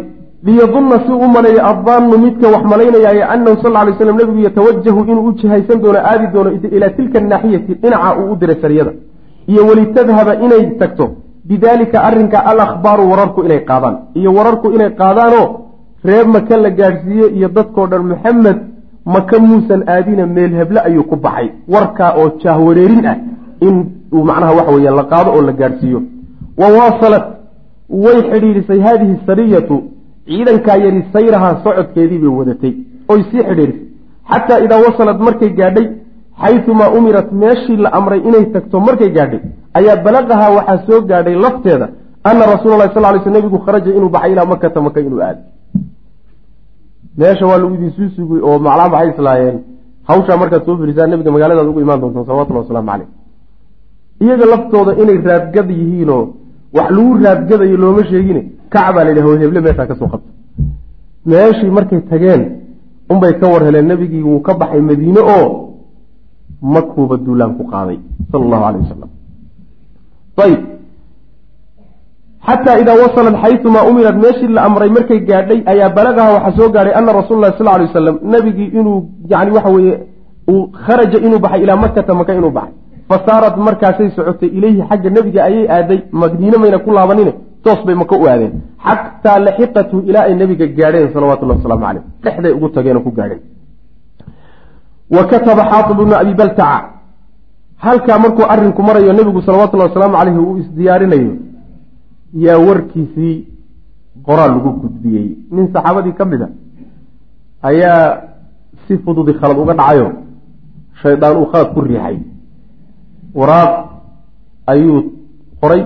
liyadunna 0.47 0.97
si 1.07 1.13
u 1.25 1.29
maleeya 1.37 1.63
addaannu 1.73 2.19
midka 2.25 2.47
wax 2.55 2.63
malaynayaay 2.73 3.23
anahu 3.35 3.57
sal 3.63 3.75
ly 3.87 3.93
slam 3.99 4.17
nabigu 4.21 4.41
yatawajahu 4.47 5.01
inuu 5.11 5.25
u 5.29 5.33
jihaysan 5.41 5.79
doono 5.83 5.99
aadi 6.11 6.27
doono 6.35 6.51
ilaa 6.77 6.93
tilka 6.99 7.19
anaaxiyati 7.19 7.75
dhinaca 7.83 8.11
uu 8.21 8.33
u 8.33 8.37
diray 8.41 8.57
sariyada. 8.65 8.93
Iyo 9.53 9.63
walitadhaba 9.69 10.33
inay 10.45 10.63
tagto 10.81 11.07
bidaalika 11.49 12.03
arrinka 12.09 12.39
alakhbaaru 12.51 13.11
wararku 13.11 13.45
inay 13.45 13.61
qaadaan. 13.71 13.97
Iyo 14.15 14.31
wararku 14.35 14.71
inay 14.73 14.91
qaadaanoo 15.01 15.47
reer 16.05 16.27
maka 16.27 16.57
la 16.57 16.71
gaadhsiiye 16.71 17.27
iyo 17.37 17.49
dadkoo 17.49 17.87
dhan 17.87 18.03
maxamed 18.13 18.59
maka 19.05 19.39
muusan 19.39 19.83
aadina 19.89 20.27
meel 20.27 20.53
heble 20.61 20.81
ayuu 20.81 21.05
ku 21.05 21.17
baxay. 21.17 21.49
Warkaa 21.69 22.13
oo 22.21 22.29
jaahwareerin 22.43 23.07
ah 23.07 23.17
in 23.61 23.77
uu 24.15 24.25
macnaha 24.25 24.53
waxa 24.59 24.73
weeye 24.77 24.91
la 24.91 25.05
qaado 25.13 25.31
oo 25.37 25.43
la 25.43 25.53
gaadhsiiyo 25.53 26.03
wa 26.61 26.69
waasalat 26.79 27.25
way 28.05 28.19
xidhiidhisay 28.31 28.81
haadihi 28.87 29.15
sariyatu 29.27 29.77
ciidankaa 30.27 30.77
yari 30.85 31.05
sayrahaa 31.13 31.55
socodkeedii 31.65 32.19
bay 32.19 32.33
wadatay. 32.39 32.73
Oy 33.09 33.21
sii 33.31 33.43
xidhiidhisay. 33.49 33.87
Xataa 34.31 34.59
idaa 34.65 34.81
wasalad 34.87 35.19
markay 35.27 35.51
gaadhay 35.61 35.87
xaytumaa 36.43 36.91
umirat 36.99 37.33
meeshii 37.33 37.77
la 37.77 37.93
amray 37.99 38.21
inay 38.29 38.45
tagto 38.55 38.81
markay 38.81 39.11
gaadhay 39.17 39.41
ayaa 39.79 39.97
balaqahaa 40.07 40.51
waxaa 40.59 40.79
soo 40.87 41.01
gaadhay 41.11 41.37
lafteeda 41.45 41.87
ana 42.29 42.43
rasuula 42.53 42.77
lahi 42.81 42.95
sal 42.95 43.05
ly 43.15 43.21
sl 43.25 43.33
nebigu 43.37 43.59
kharaja 43.67 43.91
inuu 43.99 44.11
baxay 44.15 44.33
ilaa 44.35 44.49
makata 44.53 44.81
maka 44.87 45.01
inuu 45.01 45.21
aado 45.27 45.43
meesha 47.19 47.45
waa 47.51 47.59
lagu 47.63 47.75
idin 47.79 47.91
suu 47.97 48.09
sugay 48.17 48.41
oo 48.49 48.59
maclaan 48.59 48.93
waxay 48.95 49.11
islaayeen. 49.15 49.59
Hawshaa 50.09 50.37
markaad 50.43 50.63
soo 50.67 50.77
firisaan 50.81 51.11
nabiga 51.11 51.31
magaaladaad 51.35 51.69
ugu 51.71 51.81
imaan 51.85 52.01
doontaan 52.03 52.27
salawatullahi 52.29 52.65
wasalaamu 52.65 52.91
caleyh 52.91 53.09
iyaga 54.25 54.45
laftooda 54.53 54.93
inay 55.03 55.19
raadgad 55.31 55.69
yihiinoo 55.81 56.23
wax 56.77 56.89
lagu 56.97 57.13
raadgadayo 57.25 57.77
looma 57.83 58.03
sheegine 58.11 58.43
kac 58.73 58.87
baa 58.95 59.05
la 59.05 59.11
yidhaha 59.13 59.39
heble 59.43 59.61
meeshaa 59.67 59.87
ka 59.91 59.95
soo 60.01 60.09
qabta 60.13 60.31
meeshii 61.31 61.71
markay 61.77 62.01
tageen 62.11 62.43
unbay 63.13 63.33
ka 63.41 63.47
war 63.53 63.63
heleen 63.67 63.87
nebigii 63.91 64.23
wuu 64.29 64.41
ka 64.47 64.53
baxay 64.61 64.83
madiine 64.91 65.21
oo 65.37 65.49
makuuba 66.75 67.17
duulaan 67.27 67.53
ku 67.59 67.65
qaaday 67.73 67.99
sala 68.31 68.45
allahu 68.47 68.65
aleyh 68.69 68.83
wasalam 68.85 69.11
ayb 70.47 70.61
xataa 72.47 72.77
idaa 72.83 72.97
wasalat 73.03 73.37
xaytumaa 73.45 73.85
umirat 73.91 74.17
meeshii 74.25 74.49
la 74.57 74.63
amray 74.69 74.91
markay 74.97 75.21
gaadhay 75.31 75.61
ayaa 75.73 75.89
balagaha 75.99 76.31
waxaa 76.37 76.57
soo 76.59 76.69
gaadhay 76.75 76.95
ana 77.01 77.13
rasuula 77.21 77.41
lahi 77.47 77.59
sal 77.59 77.67
lay 77.67 77.87
wasalam 77.89 78.17
nabigii 78.35 78.69
inuu 78.81 78.99
yani 79.33 79.51
waxa 79.57 79.71
weeye 79.77 79.95
uu 80.53 80.63
kharaja 80.85 81.19
inuu 81.27 81.39
baxay 81.45 81.63
ilaa 81.65 81.77
makata 81.85 82.15
maka 82.21 82.35
inuu 82.41 82.51
baxay. 82.59 82.75
Fa 83.09 83.17
saarat 83.27 83.57
markaasay 83.67 84.11
socotay 84.17 84.49
ileyhi 84.59 84.83
xagga 84.89 85.11
nebiga 85.17 85.41
ayay 85.49 85.65
aaday 85.77 86.01
madiine 86.23 86.57
mayna 86.63 86.79
ku 86.85 86.91
laabanine 86.97 87.33
toos 87.65 87.81
bay 87.87 87.95
maka 88.03 88.15
u 88.23 88.27
aadeen. 88.33 88.53
Xataa 88.87 89.39
laxiqathu 89.47 89.97
ilaa 90.09 90.25
ay 90.29 90.35
nebiga 90.43 90.67
gaadheen 90.79 91.09
salawatullahi 91.15 91.59
wasalaamu 91.61 91.85
caleyh 91.87 92.03
dhexday 92.25 92.53
ugu 92.57 92.69
tageenoo 92.77 93.03
ku 93.07 93.11
gaadheen. 93.19 93.41
Wa 95.17 95.23
kataba 95.31 95.63
xaatib 95.71 95.97
bnu 96.01 96.15
abi 96.23 96.35
baltaca 96.41 96.79
halkaa 97.85 98.19
markuu 98.25 98.45
arrinku 98.53 98.83
marayo 98.89 99.13
nebigu 99.19 99.41
salawatullahi 99.43 99.89
wasalaamu 99.91 100.17
caleyhi 100.19 100.39
uu 100.47 100.57
isdiyaarinayo 100.63 101.33
yaa 102.45 102.59
warkiisii 102.67 103.35
qoraal 104.27 104.51
lagu 104.57 104.71
gudbiyey. 104.83 105.27
Nin 105.55 105.65
saxaabadii 105.75 106.13
ka 106.19 106.25
mid 106.31 106.43
a 106.43 106.49
ayaa 107.69 108.05
si 108.87 108.99
fududi 109.05 109.33
khalad 109.41 109.59
uga 109.63 109.75
dhacayo 109.81 110.07
shaydaan 111.03 111.37
uu 111.41 111.47
khalad 111.53 111.69
ku 111.75 111.81
riixay. 111.81 112.17
Waraaq 113.39 113.73
ayuu 114.73 114.99
qoray 115.61 115.83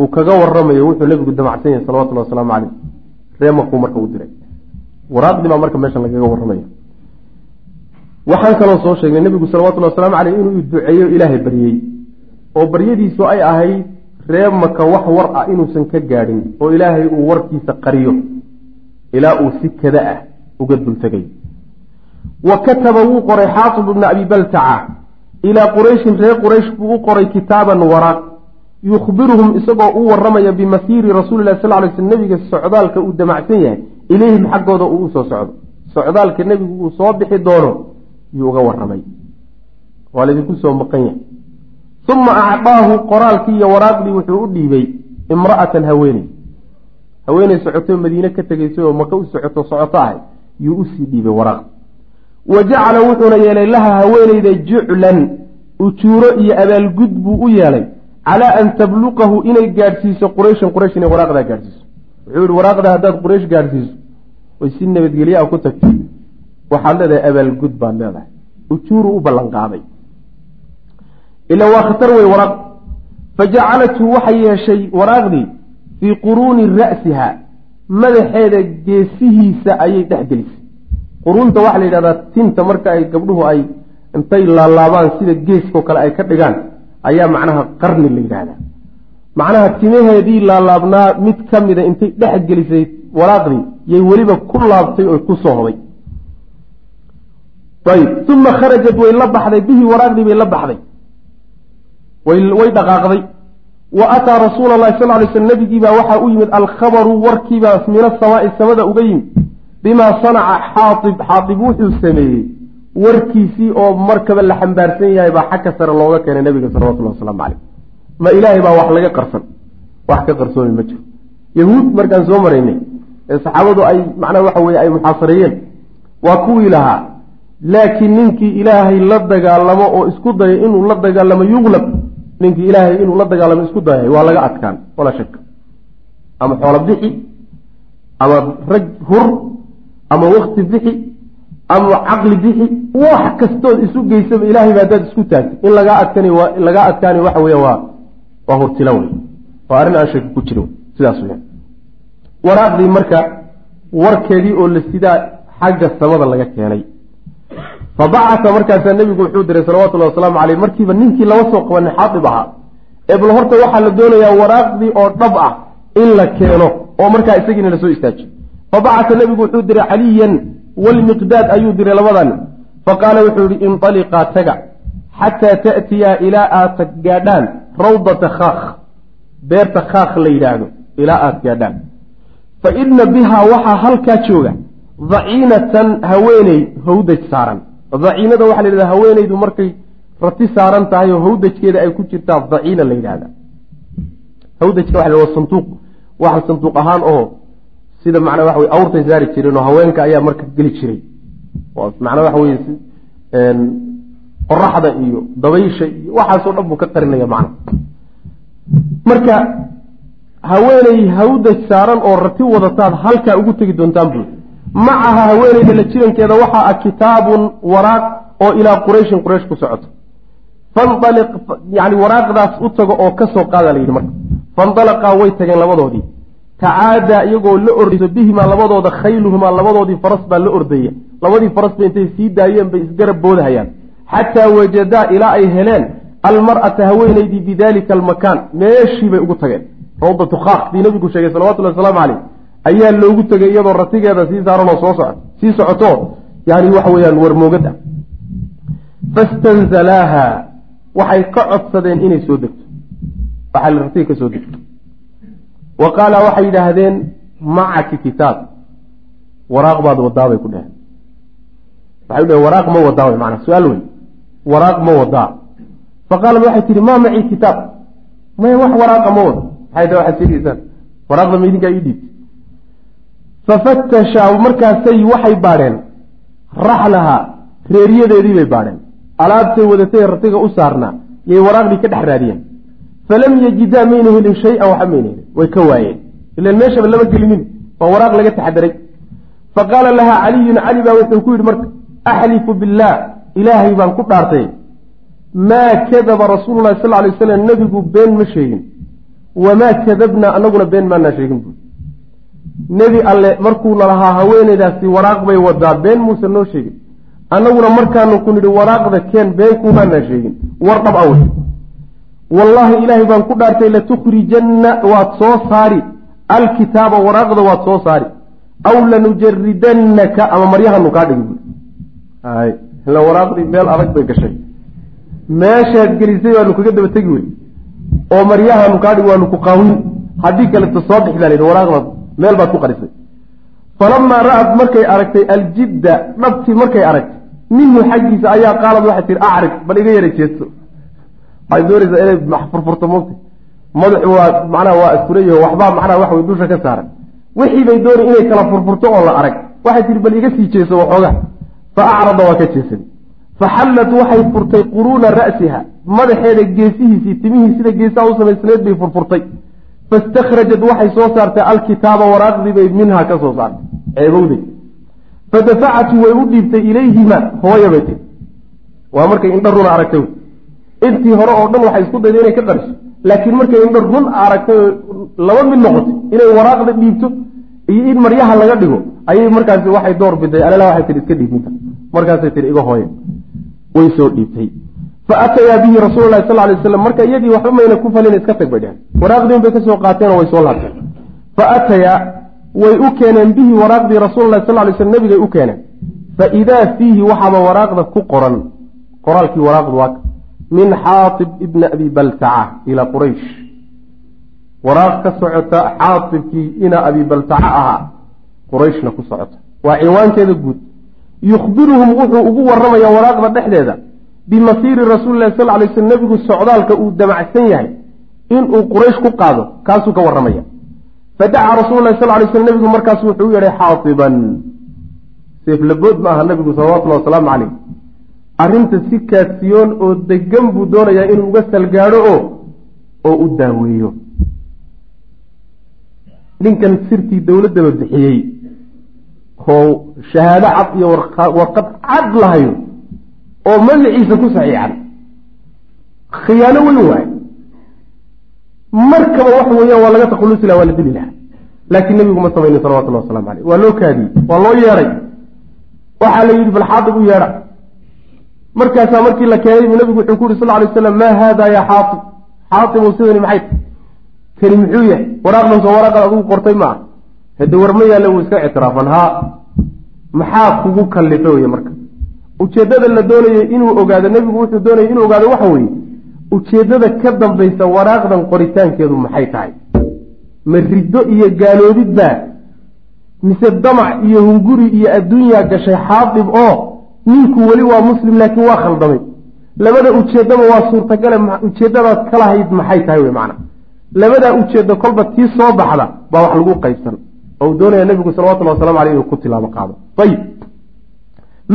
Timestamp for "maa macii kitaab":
266.80-267.56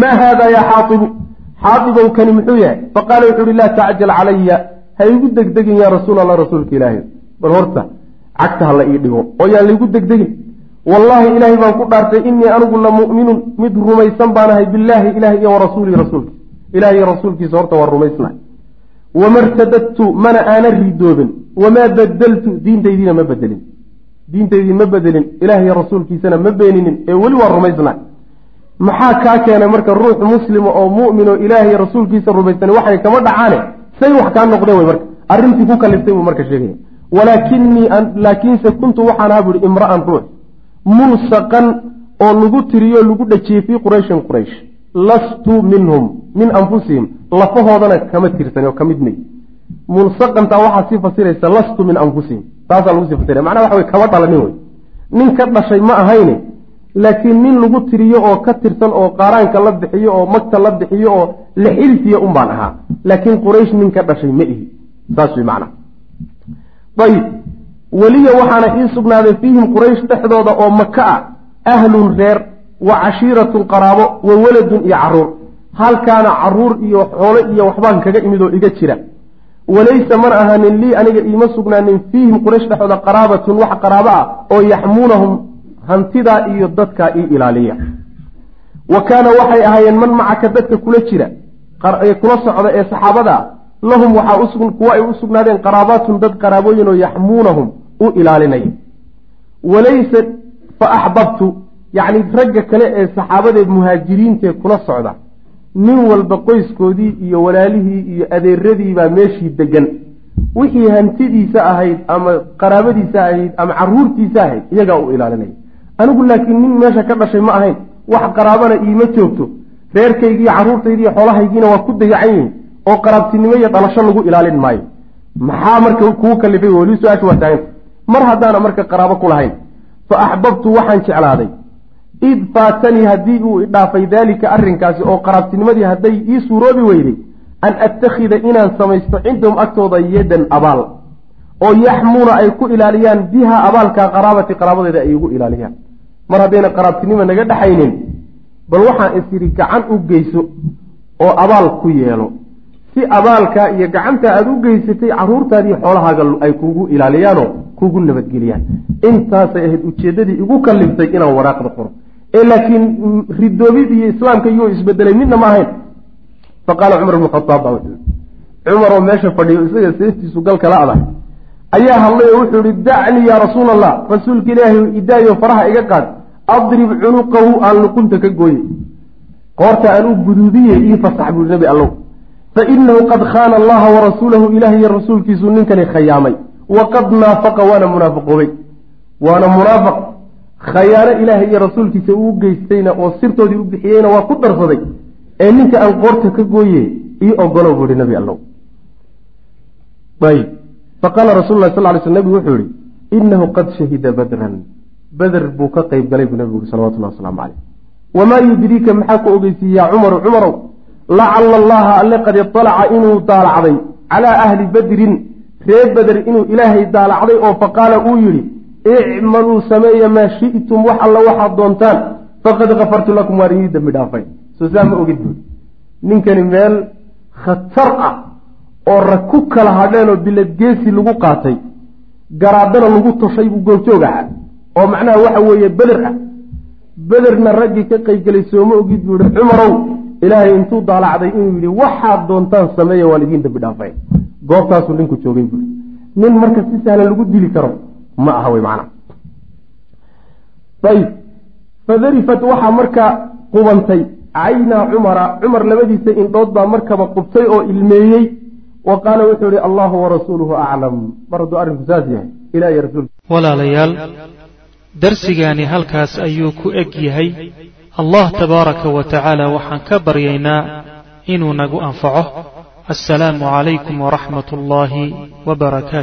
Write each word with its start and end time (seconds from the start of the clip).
maa 0.02 0.16
haada 0.22 0.46
yaa 0.56 0.66
xaaibu 0.72 1.08
xaaibow 1.64 2.08
kani 2.18 2.32
muxuu 2.38 2.58
yahay 2.64 2.78
faqaala 2.96 3.26
wuxu 3.30 3.41
uhi 3.46 3.54
laa 3.62 3.70
tacjal 3.80 4.12
calaya. 4.18 4.58
Ha 4.98 5.04
igu 5.14 5.28
degdegin 5.38 5.78
yaa 5.82 5.89
rasuul 5.98 6.20
allah 6.24 6.36
rasuulka 6.44 6.76
ilaahay. 6.78 7.02
Bal 7.41 7.52
horta 7.58 7.82
cagta 8.39 8.64
ha 8.68 8.74
la 8.80 8.84
ii 8.91 8.98
dhigo 9.04 9.20
oo 9.41 9.48
yaan 9.54 9.66
laigu 9.70 9.86
degdegin. 9.96 10.30
Wallaahi 10.91 11.28
ilaahay 11.38 11.58
baan 11.64 11.74
ku 11.80 11.84
dhaartay 11.91 12.22
inii 12.30 12.50
anigu 12.56 12.78
la 12.86 12.91
mu'minun 13.00 13.38
mid 13.64 13.74
rumaysan 13.88 14.30
baanahay 14.38 14.66
billaahi 14.74 15.10
ilahi 15.18 15.38
iyo 15.41 15.50
warasuulihi 15.56 15.98
rasuulka 16.04 16.32
ilahi 16.78 16.96
iyo 16.98 17.06
rasuulkiisa 17.14 17.56
horta 17.60 17.76
waa 17.80 17.89
rumaysnahay 17.96 18.36
wama 19.22 19.39
rtadadtu 19.46 20.04
mana 20.24 20.39
aana 20.54 20.70
ridoobin 20.82 21.30
wamaa 21.64 21.88
badaltu 21.98 22.50
diintaydiina 22.66 23.14
ma 23.20 23.24
bedelin. 23.32 23.62
Diintaydii 24.32 24.74
ma 24.82 24.86
bedelin. 24.94 25.26
Ilaah 25.44 25.60
iyo 25.66 25.74
rasuulkiisana 25.82 26.38
ma 26.46 26.52
beeninin. 26.60 26.96
Ee 27.10 27.14
weli 27.24 27.36
waa 27.41 27.50
rumaysnahay 27.58 27.98
maxaa 28.80 29.14
kaa 29.24 29.38
keenay 29.46 29.68
marka 29.68 29.94
ruux 29.94 30.18
muslima 30.20 30.70
oo 30.70 30.90
mu'min 30.90 31.28
oo 31.30 31.36
ilaah 31.36 31.66
iyo 31.68 31.78
rasuulkiisa 31.78 32.32
rumaysan 32.32 32.70
waxay 32.70 32.98
kama 33.02 33.20
dhacaane? 33.22 33.58
Say 34.00 34.12
wax 34.12 34.34
kaa 34.34 34.46
noqdeen 34.46 34.78
wey 34.78 34.86
marka. 34.86 35.06
Arrintii 35.30 35.66
ku 35.66 35.78
kaliftay 35.78 36.14
buu 36.14 36.24
marka 36.24 36.44
sheegaya. 36.44 36.76
Walaakinii 37.12 37.90
laakiinse 38.16 38.72
kuntu 38.72 39.06
waxaan 39.06 39.32
ahaa 39.32 39.42
buuhi 39.44 39.60
imra'an 39.66 40.02
ruux 40.08 40.24
mulsaqan 40.86 41.66
oo 42.20 42.34
lagu 42.42 42.62
tiriyo 42.72 43.04
lagu 43.04 43.26
dhajiyey 43.26 43.62
fii 43.62 43.80
qurayshin 43.86 44.22
quraysh. 44.28 44.54
Lastu 44.96 45.62
minhum 45.64 46.04
min 46.36 46.50
anfusihim. 46.56 47.08
Lafahoodana 47.32 47.98
kama 48.12 48.30
tirsan 48.30 48.66
oo 48.66 48.72
ka 48.74 48.84
mid. 48.86 49.00
May 49.00 49.16
mulsaqantaa 49.88 50.60
waxaa 50.66 50.86
sii 50.90 51.00
fasiraysa 51.00 51.50
lastu 51.50 51.84
min 51.86 51.98
anfusihim. 51.98 52.42
Taasaa 52.68 52.94
lagu 52.94 53.06
sii 53.10 53.18
fasiraya. 53.18 53.44
Macnaha 53.44 53.66
waxa 53.66 53.76
wey 53.78 53.86
kama 53.92 54.08
dhalanin 54.08 54.42
wey 54.46 54.54
nin 55.12 55.36
ka 55.38 55.46
dhashay 55.46 55.80
ma 55.80 55.94
ahayne 56.04 56.36
laakiin 56.96 57.41
nin 57.44 57.62
lagu 57.62 57.80
tiriyo 57.89 58.20
oo 58.24 58.38
ka 58.46 58.54
tirsan 58.54 58.91
oo 58.94 59.10
qaaraanka 59.18 59.60
la 59.60 59.72
bixiyo 59.72 60.12
oo 60.18 60.26
magta 60.26 60.60
la 60.60 60.72
bixiyo 60.72 61.10
oo 61.14 61.26
la 61.56 61.70
xilfiya 61.70 62.20
un 62.20 62.34
baan 62.34 62.50
ahaa. 62.52 62.74
Laakiin 63.06 63.38
quraysh 63.46 63.74
nin 63.74 63.91
ka 63.91 64.02
dhashay 64.04 64.32
ma 64.32 64.44
ihi. 64.44 64.68
Saas 65.16 65.36
wey 65.36 65.44
macnaha 65.44 65.72
ayib. 67.06 67.24
Weliya 67.91 68.32
waxaana 68.39 68.68
ii 68.80 68.88
sugnaaday 68.96 69.34
fiihim 69.41 69.74
quraysh 69.74 70.02
dhexdooda 70.10 70.52
oo 70.64 70.70
maka 70.70 71.04
ah 71.14 71.20
ahlun 71.74 72.18
reer 72.18 72.39
wa 72.88 72.96
cashiiratun 73.04 73.64
qaraabo 73.72 74.06
wa 74.28 74.34
waladun 74.44 74.82
iyo 74.86 74.96
carruur. 75.02 75.28
Halkaana 75.80 76.30
carruur 76.41 76.74
iyo 76.88 77.02
xoolo 77.18 77.39
iyo 77.54 77.66
waxbaan 77.70 78.02
kaga 78.04 78.20
imid 78.20 78.41
oo 78.41 78.50
iga 78.58 78.70
jira. 78.80 78.96
Walaysa 79.68 80.18
mana 80.18 80.36
ahaanin 80.41 80.76
lii 80.82 80.96
aniga 80.96 81.22
iima 81.30 81.48
sugnaanin 81.56 82.00
fiihim 82.12 82.38
quraysh 82.46 82.68
dhexdooda 82.70 82.98
qaraabatun 83.06 83.56
wax 83.62 83.72
qaraabo 83.84 84.10
ah 84.10 84.24
oo 84.54 84.62
yaxmuunahum 84.62 85.32
hantidaa 85.88 86.48
iyo 86.48 86.68
dadkaa 86.68 87.10
ii 87.16 87.28
ilaaliya. 87.36 87.76
Wa 88.90 89.02
kaana 89.02 89.30
waxay 89.30 89.66
ahaayeen 89.66 89.96
man 89.96 90.12
macaka 90.12 90.48
dadka 90.50 90.78
kula 90.78 91.00
jira 91.10 91.30
kula 92.22 92.36
socda 92.46 92.70
ee 92.74 92.84
saxaabada 92.90 93.34
ah 93.38 93.46
lahum 93.82 94.16
waxaa 94.16 94.70
kuwa 94.78 94.94
ay 94.94 95.02
u 95.02 95.14
sugnaadeen 95.14 95.58
qaraabaatun 95.58 96.20
dad 96.20 96.38
qaraabooyin 96.38 96.88
oo 96.88 96.94
yaxmuunahum 96.94 97.72
u 98.00 98.10
ilaalinaya 98.20 98.72
walaysa 99.64 100.24
fa 100.80 100.92
axbabtu 100.98 101.56
yacni 101.94 102.24
ragga 102.34 102.62
kale 102.62 102.86
ee 102.96 103.08
saxaabadee 103.16 103.66
muhaajiriintee 103.66 104.54
kula 104.54 104.80
socda 104.86 105.16
nin 105.76 106.00
walba 106.10 106.38
qoyskoodii 106.38 107.16
iyo 107.26 107.44
walaalihii 107.44 108.02
iyo 108.14 108.26
adeeradiibaa 108.36 109.10
meeshii 109.10 109.50
degan 109.50 109.88
wixii 110.56 110.90
hantidiisa 110.96 111.66
ahayd 111.72 111.98
ama 112.08 112.32
qaraabadiisa 112.58 113.26
ahayd 113.26 113.52
ama 113.58 113.74
caruurtiisa 113.74 114.44
ahayd 114.44 114.64
iyagaa 114.72 115.00
u 115.00 115.12
ilaalinaya 115.12 115.62
anigu 115.98 116.24
laakiin 116.30 116.60
nin 116.62 116.74
meesha 116.80 117.04
ka 117.04 117.16
dhashay 117.16 117.41
ma 117.41 117.52
ahayn. 117.58 117.76
Wax 118.08 118.24
qaraabana 118.38 118.76
iima 118.88 119.06
joogto. 119.16 119.50
Reerkaygiiyo 119.96 120.52
carruurtaydiiyo 120.58 121.12
xoolahaygiina 121.18 121.68
waa 121.72 121.78
ku 121.86 121.91
dayacan 122.00 122.30
yihiin 122.30 122.50
oo 122.89 122.98
qaraabtinimo 123.06 123.56
iyo 123.56 123.70
dhalasho 123.74 124.02
lagu 124.08 124.22
ilaalin 124.28 124.58
maayo. 124.64 124.82
Maxaa 125.39 125.80
marka 125.82 126.12
kuu 126.22 126.36
kalifay? 126.41 126.70
Weli 126.70 126.98
su'aasha 127.02 127.26
waa 127.26 127.36
taaganta 127.41 127.68
mar 128.08 128.22
haddaana 128.30 128.60
marka 128.60 128.84
qaraabo 128.91 129.16
ku 129.22 129.28
lahayn 129.30 129.52
fa 130.10 130.16
axbabtu 130.26 130.74
waxaan 130.78 131.02
jeclaaday. 131.08 131.48
Id 132.30 132.39
faatanii 132.54 133.06
haddii 133.12 133.39
uu 133.44 133.62
idhaafay 133.62 134.06
daalika 134.06 134.50
arrinkaasi 134.56 135.02
oo 135.04 135.18
qaraabtinimadii 135.18 135.84
hadday 135.91 136.16
ii 136.34 136.41
suuroobi 136.48 136.82
weyday 136.89 137.16
an 137.62 137.74
attakhida 137.86 138.38
inaan 138.50 138.72
samaysto 138.78 139.18
cindahum 139.26 139.58
agtooda 139.64 139.98
yadan 140.16 140.46
abaal 140.50 140.80
oo 141.66 141.74
yaxmuuna 141.88 142.34
ay 142.41 142.49
ku 142.59 142.64
ilaaliyaan 142.76 143.20
biha 143.34 143.55
abaalka 143.68 144.03
qaraabati 144.16 144.53
qaraabadeeda 144.61 144.99
ay 145.05 145.11
igu 145.16 145.28
ilaaliyaan. 145.36 145.74
Mar 146.30 146.39
haddayna 146.43 146.70
qaraabtinimo 146.78 147.24
naga 147.30 147.43
dhexaynin 147.51 147.91
bal 148.72 148.82
waxaan 148.89 149.11
is 149.20 149.26
yidhi 149.34 149.47
gacan 149.59 149.84
u 149.93 149.95
geyso 150.09 150.41
oo 151.26 151.34
abaal 151.43 151.68
ku 151.82 151.88
yeelo. 151.89 152.28
Si 152.93 153.01
abaalkaa 153.18 153.68
iyo 153.76 153.88
gacantaa 153.95 154.32
aada 154.38 154.49
u 154.51 154.61
geysatay 154.66 155.09
carruurtaadii 155.18 155.76
xoolahaaga 155.84 156.24
ay 156.45 156.51
kugu 156.61 156.88
ilaaliyaanoo 156.93 157.47
kugu 157.80 157.99
nabadgeliyaan. 157.99 158.61
Intaasay 159.09 159.64
ahayd 159.68 159.82
ujeeddadii 159.89 160.38
igu 160.43 160.55
kaliftay 160.66 161.07
inaan 161.16 161.34
waraaqda 161.38 161.70
qoro. 161.78 161.89
Ee 162.38 162.43
laakiin 162.49 162.84
ridoobid 163.39 163.89
iyo 163.97 164.07
islaamka 164.14 164.49
iyuu 164.49 164.68
isbedelay 164.76 165.14
midna 165.22 165.38
ma 165.41 165.47
ahayn. 165.51 165.68
Fa 166.66 166.74
qaala 166.80 166.95
cumar 166.99 167.16
bnu 167.20 167.30
khataab 167.36 167.61
baa 167.66 167.74
wuxuu 167.76 167.97
cumar 168.66 168.91
oo 168.95 169.01
meesha 169.07 169.30
fadhiyo 169.38 169.59
isaga 169.68 169.91
seeftiisu 169.99 170.39
galka 170.47 170.68
la 170.74 170.78
adag 170.84 170.99
ayaa 171.78 172.00
hadlay 172.06 172.28
oo 172.34 172.40
wuxuu 172.42 172.64
ihi 172.68 172.74
dacnii 172.88 173.28
yaa 173.30 173.40
rasuula 173.46 173.72
allah 173.76 173.94
rasuulka 174.14 174.52
ilaahay 174.54 174.98
idaayo 175.00 175.36
faraha 175.42 175.70
iga 175.70 175.84
qaad. 175.92 176.06
Adrib 176.56 176.90
cunuqahu 177.02 177.52
aan 177.66 177.78
luqunta 177.84 178.18
ka 178.24 178.30
gooye. 178.30 178.62
Qoorta 179.60 179.88
aan 179.96 180.06
u 180.12 180.16
guduudiye 180.26 180.76
ii 180.90 180.98
fasax 181.04 181.30
buui 181.36 181.48
nabi 181.54 181.66
allow. 181.74 181.90
Fa 182.56 182.62
inahu 182.74 183.08
qad 183.12 183.22
khaana 183.34 183.56
allaha 183.62 183.88
warasuulahu 183.96 184.46
ilaah 184.58 184.74
iyo 184.80 184.88
rasuulkiisuu 184.98 185.50
ninkani 185.56 185.86
khayaamay. 185.94 186.34
Waqad 186.70 187.08
naafaqa 187.22 187.62
waana 187.70 187.88
munaafiqoobay. 187.94 188.50
Waana 189.26 189.48
munaafiq 189.58 189.98
khayaano 190.74 191.12
ilaahay 191.22 191.48
iyo 191.50 191.60
rasuulkiisa 191.60 192.12
uu 192.14 192.34
geystayna 192.42 192.92
oo 192.92 193.10
sirtoodii 193.22 193.60
u 193.64 193.64
bixiyeyna 193.72 194.08
waa 194.14 194.22
ku 194.28 194.34
darsaday. 194.42 194.80
Ee 195.40 195.52
ninka 195.52 195.78
aan 195.84 195.94
qoorta 196.02 196.28
ka 196.38 196.44
gooye 196.44 196.84
ii 197.26 197.34
ogolow 197.44 197.74
buu 197.76 197.86
ihi 197.86 197.96
nabi 197.96 198.16
allow 198.16 198.38
faqaala 201.04 201.32
rasul 201.41 201.58
lah 201.60 201.70
sal 201.76 201.84
ly 201.95 201.99
sl 202.04 202.16
nabigu 202.18 202.36
wuxuu 202.38 202.58
yihi 202.62 202.72
inahu 203.18 203.45
qad 203.56 203.68
shahida 203.78 204.10
badran. 204.18 204.56
Beder 205.20 205.45
buu 205.58 205.70
ka 205.76 205.82
qeyb 205.91 206.06
galay 206.12 206.26
buu 206.26 206.38
nabigu 206.41 206.66
salawatullah 206.72 207.12
wasalaamu 207.14 207.39
caleyh 207.41 207.60
wamaa 208.18 208.41
yudriika 208.49 208.93
maxaa 208.99 209.18
ku 209.24 209.30
ogeysiiye 209.36 209.84
cumaru 209.91 210.18
cumarow 210.26 210.54
lacala 211.20 211.56
allaha 211.62 211.91
alle 212.01 212.18
qad 212.26 212.36
iطalaca 212.43 212.84
inuu 212.95 213.18
daalacday 213.30 213.76
calaa 214.12 214.36
ahli 214.45 214.64
badrin. 214.76 215.14
Reer 215.68 215.88
beder 215.95 216.18
inuu 216.30 216.45
ilaahay 216.54 216.84
daalacday 216.95 217.38
oo 217.45 217.54
faqaala 217.62 217.97
uu 218.10 218.18
yidhi 218.26 218.41
icmaluu 218.95 219.62
sameeya 219.72 220.10
maa 220.10 220.30
shi'tum 220.39 220.80
wax 220.88 220.97
alla 221.06 221.20
waxaad 221.28 221.54
doontaan 221.60 221.97
faqad 222.43 222.70
kafartu 222.80 223.12
lakum 223.20 223.36
waan 223.39 223.51
idii 223.58 223.74
dembi 223.76 223.91
dhaafay. 223.95 224.24
Soo 224.58 224.70
saa 224.74 224.84
ma 224.84 224.95
ogid 225.04 225.20
buui 225.24 225.38
ninkani 226.08 226.43
meel 226.43 226.76
khatar 227.43 227.91
ah 228.08 228.14
oo 228.92 229.00
rag 229.10 229.24
ku 229.32 229.38
kala 229.54 229.72
hadheen 229.80 230.10
oo 230.10 230.18
biladgeesi 230.26 230.92
lagu 230.98 231.14
qaatay 231.24 231.58
garaadana 232.42 232.90
lagu 232.96 233.12
toshay 233.22 233.48
buu 233.50 233.64
goobjoog 233.68 234.04
ahaa. 234.04 234.28
oo 234.78 234.88
macnaha 234.88 235.18
waxa 235.26 235.40
weeye 235.48 235.70
beder 235.70 236.02
ah. 236.10 236.14
Bederna 237.10 237.52
raggii 237.52 237.88
ka 237.90 237.98
qeybgelay 238.06 238.44
sooma 238.52 238.76
ogid 238.76 239.02
buu 239.06 239.18
yihi 239.20 239.32
cumarow 239.36 239.74
ilaahay 240.22 240.56
intuu 240.56 240.82
daalacday 240.90 241.30
inuu 241.30 241.54
yidhi 241.56 241.68
waxaad 241.82 242.22
doontaan 242.28 242.68
sameeya 242.76 243.08
waan 243.08 243.24
idiin 243.26 243.42
dambi 243.46 243.60
dhaafay 243.64 243.92
goobtaasuu 244.50 244.96
ninku 244.98 245.16
joogay 245.24 245.44
buui 245.52 245.66
nin 246.16 246.34
marka 246.42 246.62
si 246.70 246.76
sahlan 246.86 247.08
lagu 247.12 247.26
dili 247.34 247.50
karo 247.56 247.70
ma 248.26 248.32
aha 248.40 248.50
wey 248.54 248.62
macana 248.62 248.90
ayib 250.92 251.10
fadarifat 251.88 252.42
waxaa 252.52 252.72
marka 252.80 253.04
qubantay. 253.54 254.04
Caynaa 254.34 254.88
cumara 254.92 255.24
cumar 255.42 255.64
labadiisa 255.72 256.12
indhood 256.22 256.50
baa 256.56 256.66
markaba 256.66 257.06
qubtay 257.16 257.46
oo 257.54 257.62
ilmeeyey 257.72 258.26
wa 258.90 258.96
qaala 259.06 259.24
wuxuu 259.30 259.50
ihi 259.54 259.60
allahu 259.68 259.96
warasuuluhu 260.04 260.54
aclam 260.66 260.96
mar 261.32 261.40
hadduu 261.44 261.58
arrinku 261.64 261.84
saas 261.90 262.06
yahay 262.14 262.28
ilah 262.56 262.70
iyo 262.74 262.82
rasuul 262.86 263.06
walaalayaal 263.34 263.92
darsigaani 265.04 265.64
halkaas 265.74 266.14
ayuu 266.28 266.52
ku 266.62 266.68
eg 266.82 266.92
yahay 267.08 267.30
allah 268.02 268.26
tabaaraka 268.40 268.88
wa 268.96 269.04
tacaala 269.12 269.46
waxaan 269.56 269.82
ka 269.90 269.96
baryaynaa 270.08 270.62
inuu 271.34 271.54
nagu 271.62 271.78
anfaco. 271.88 272.24
Assalaamu 272.94 273.46
calaykum 273.54 273.96
waraxmat 274.06 274.48
ullaahi 274.58 275.04
wbarakaatu 275.48 275.96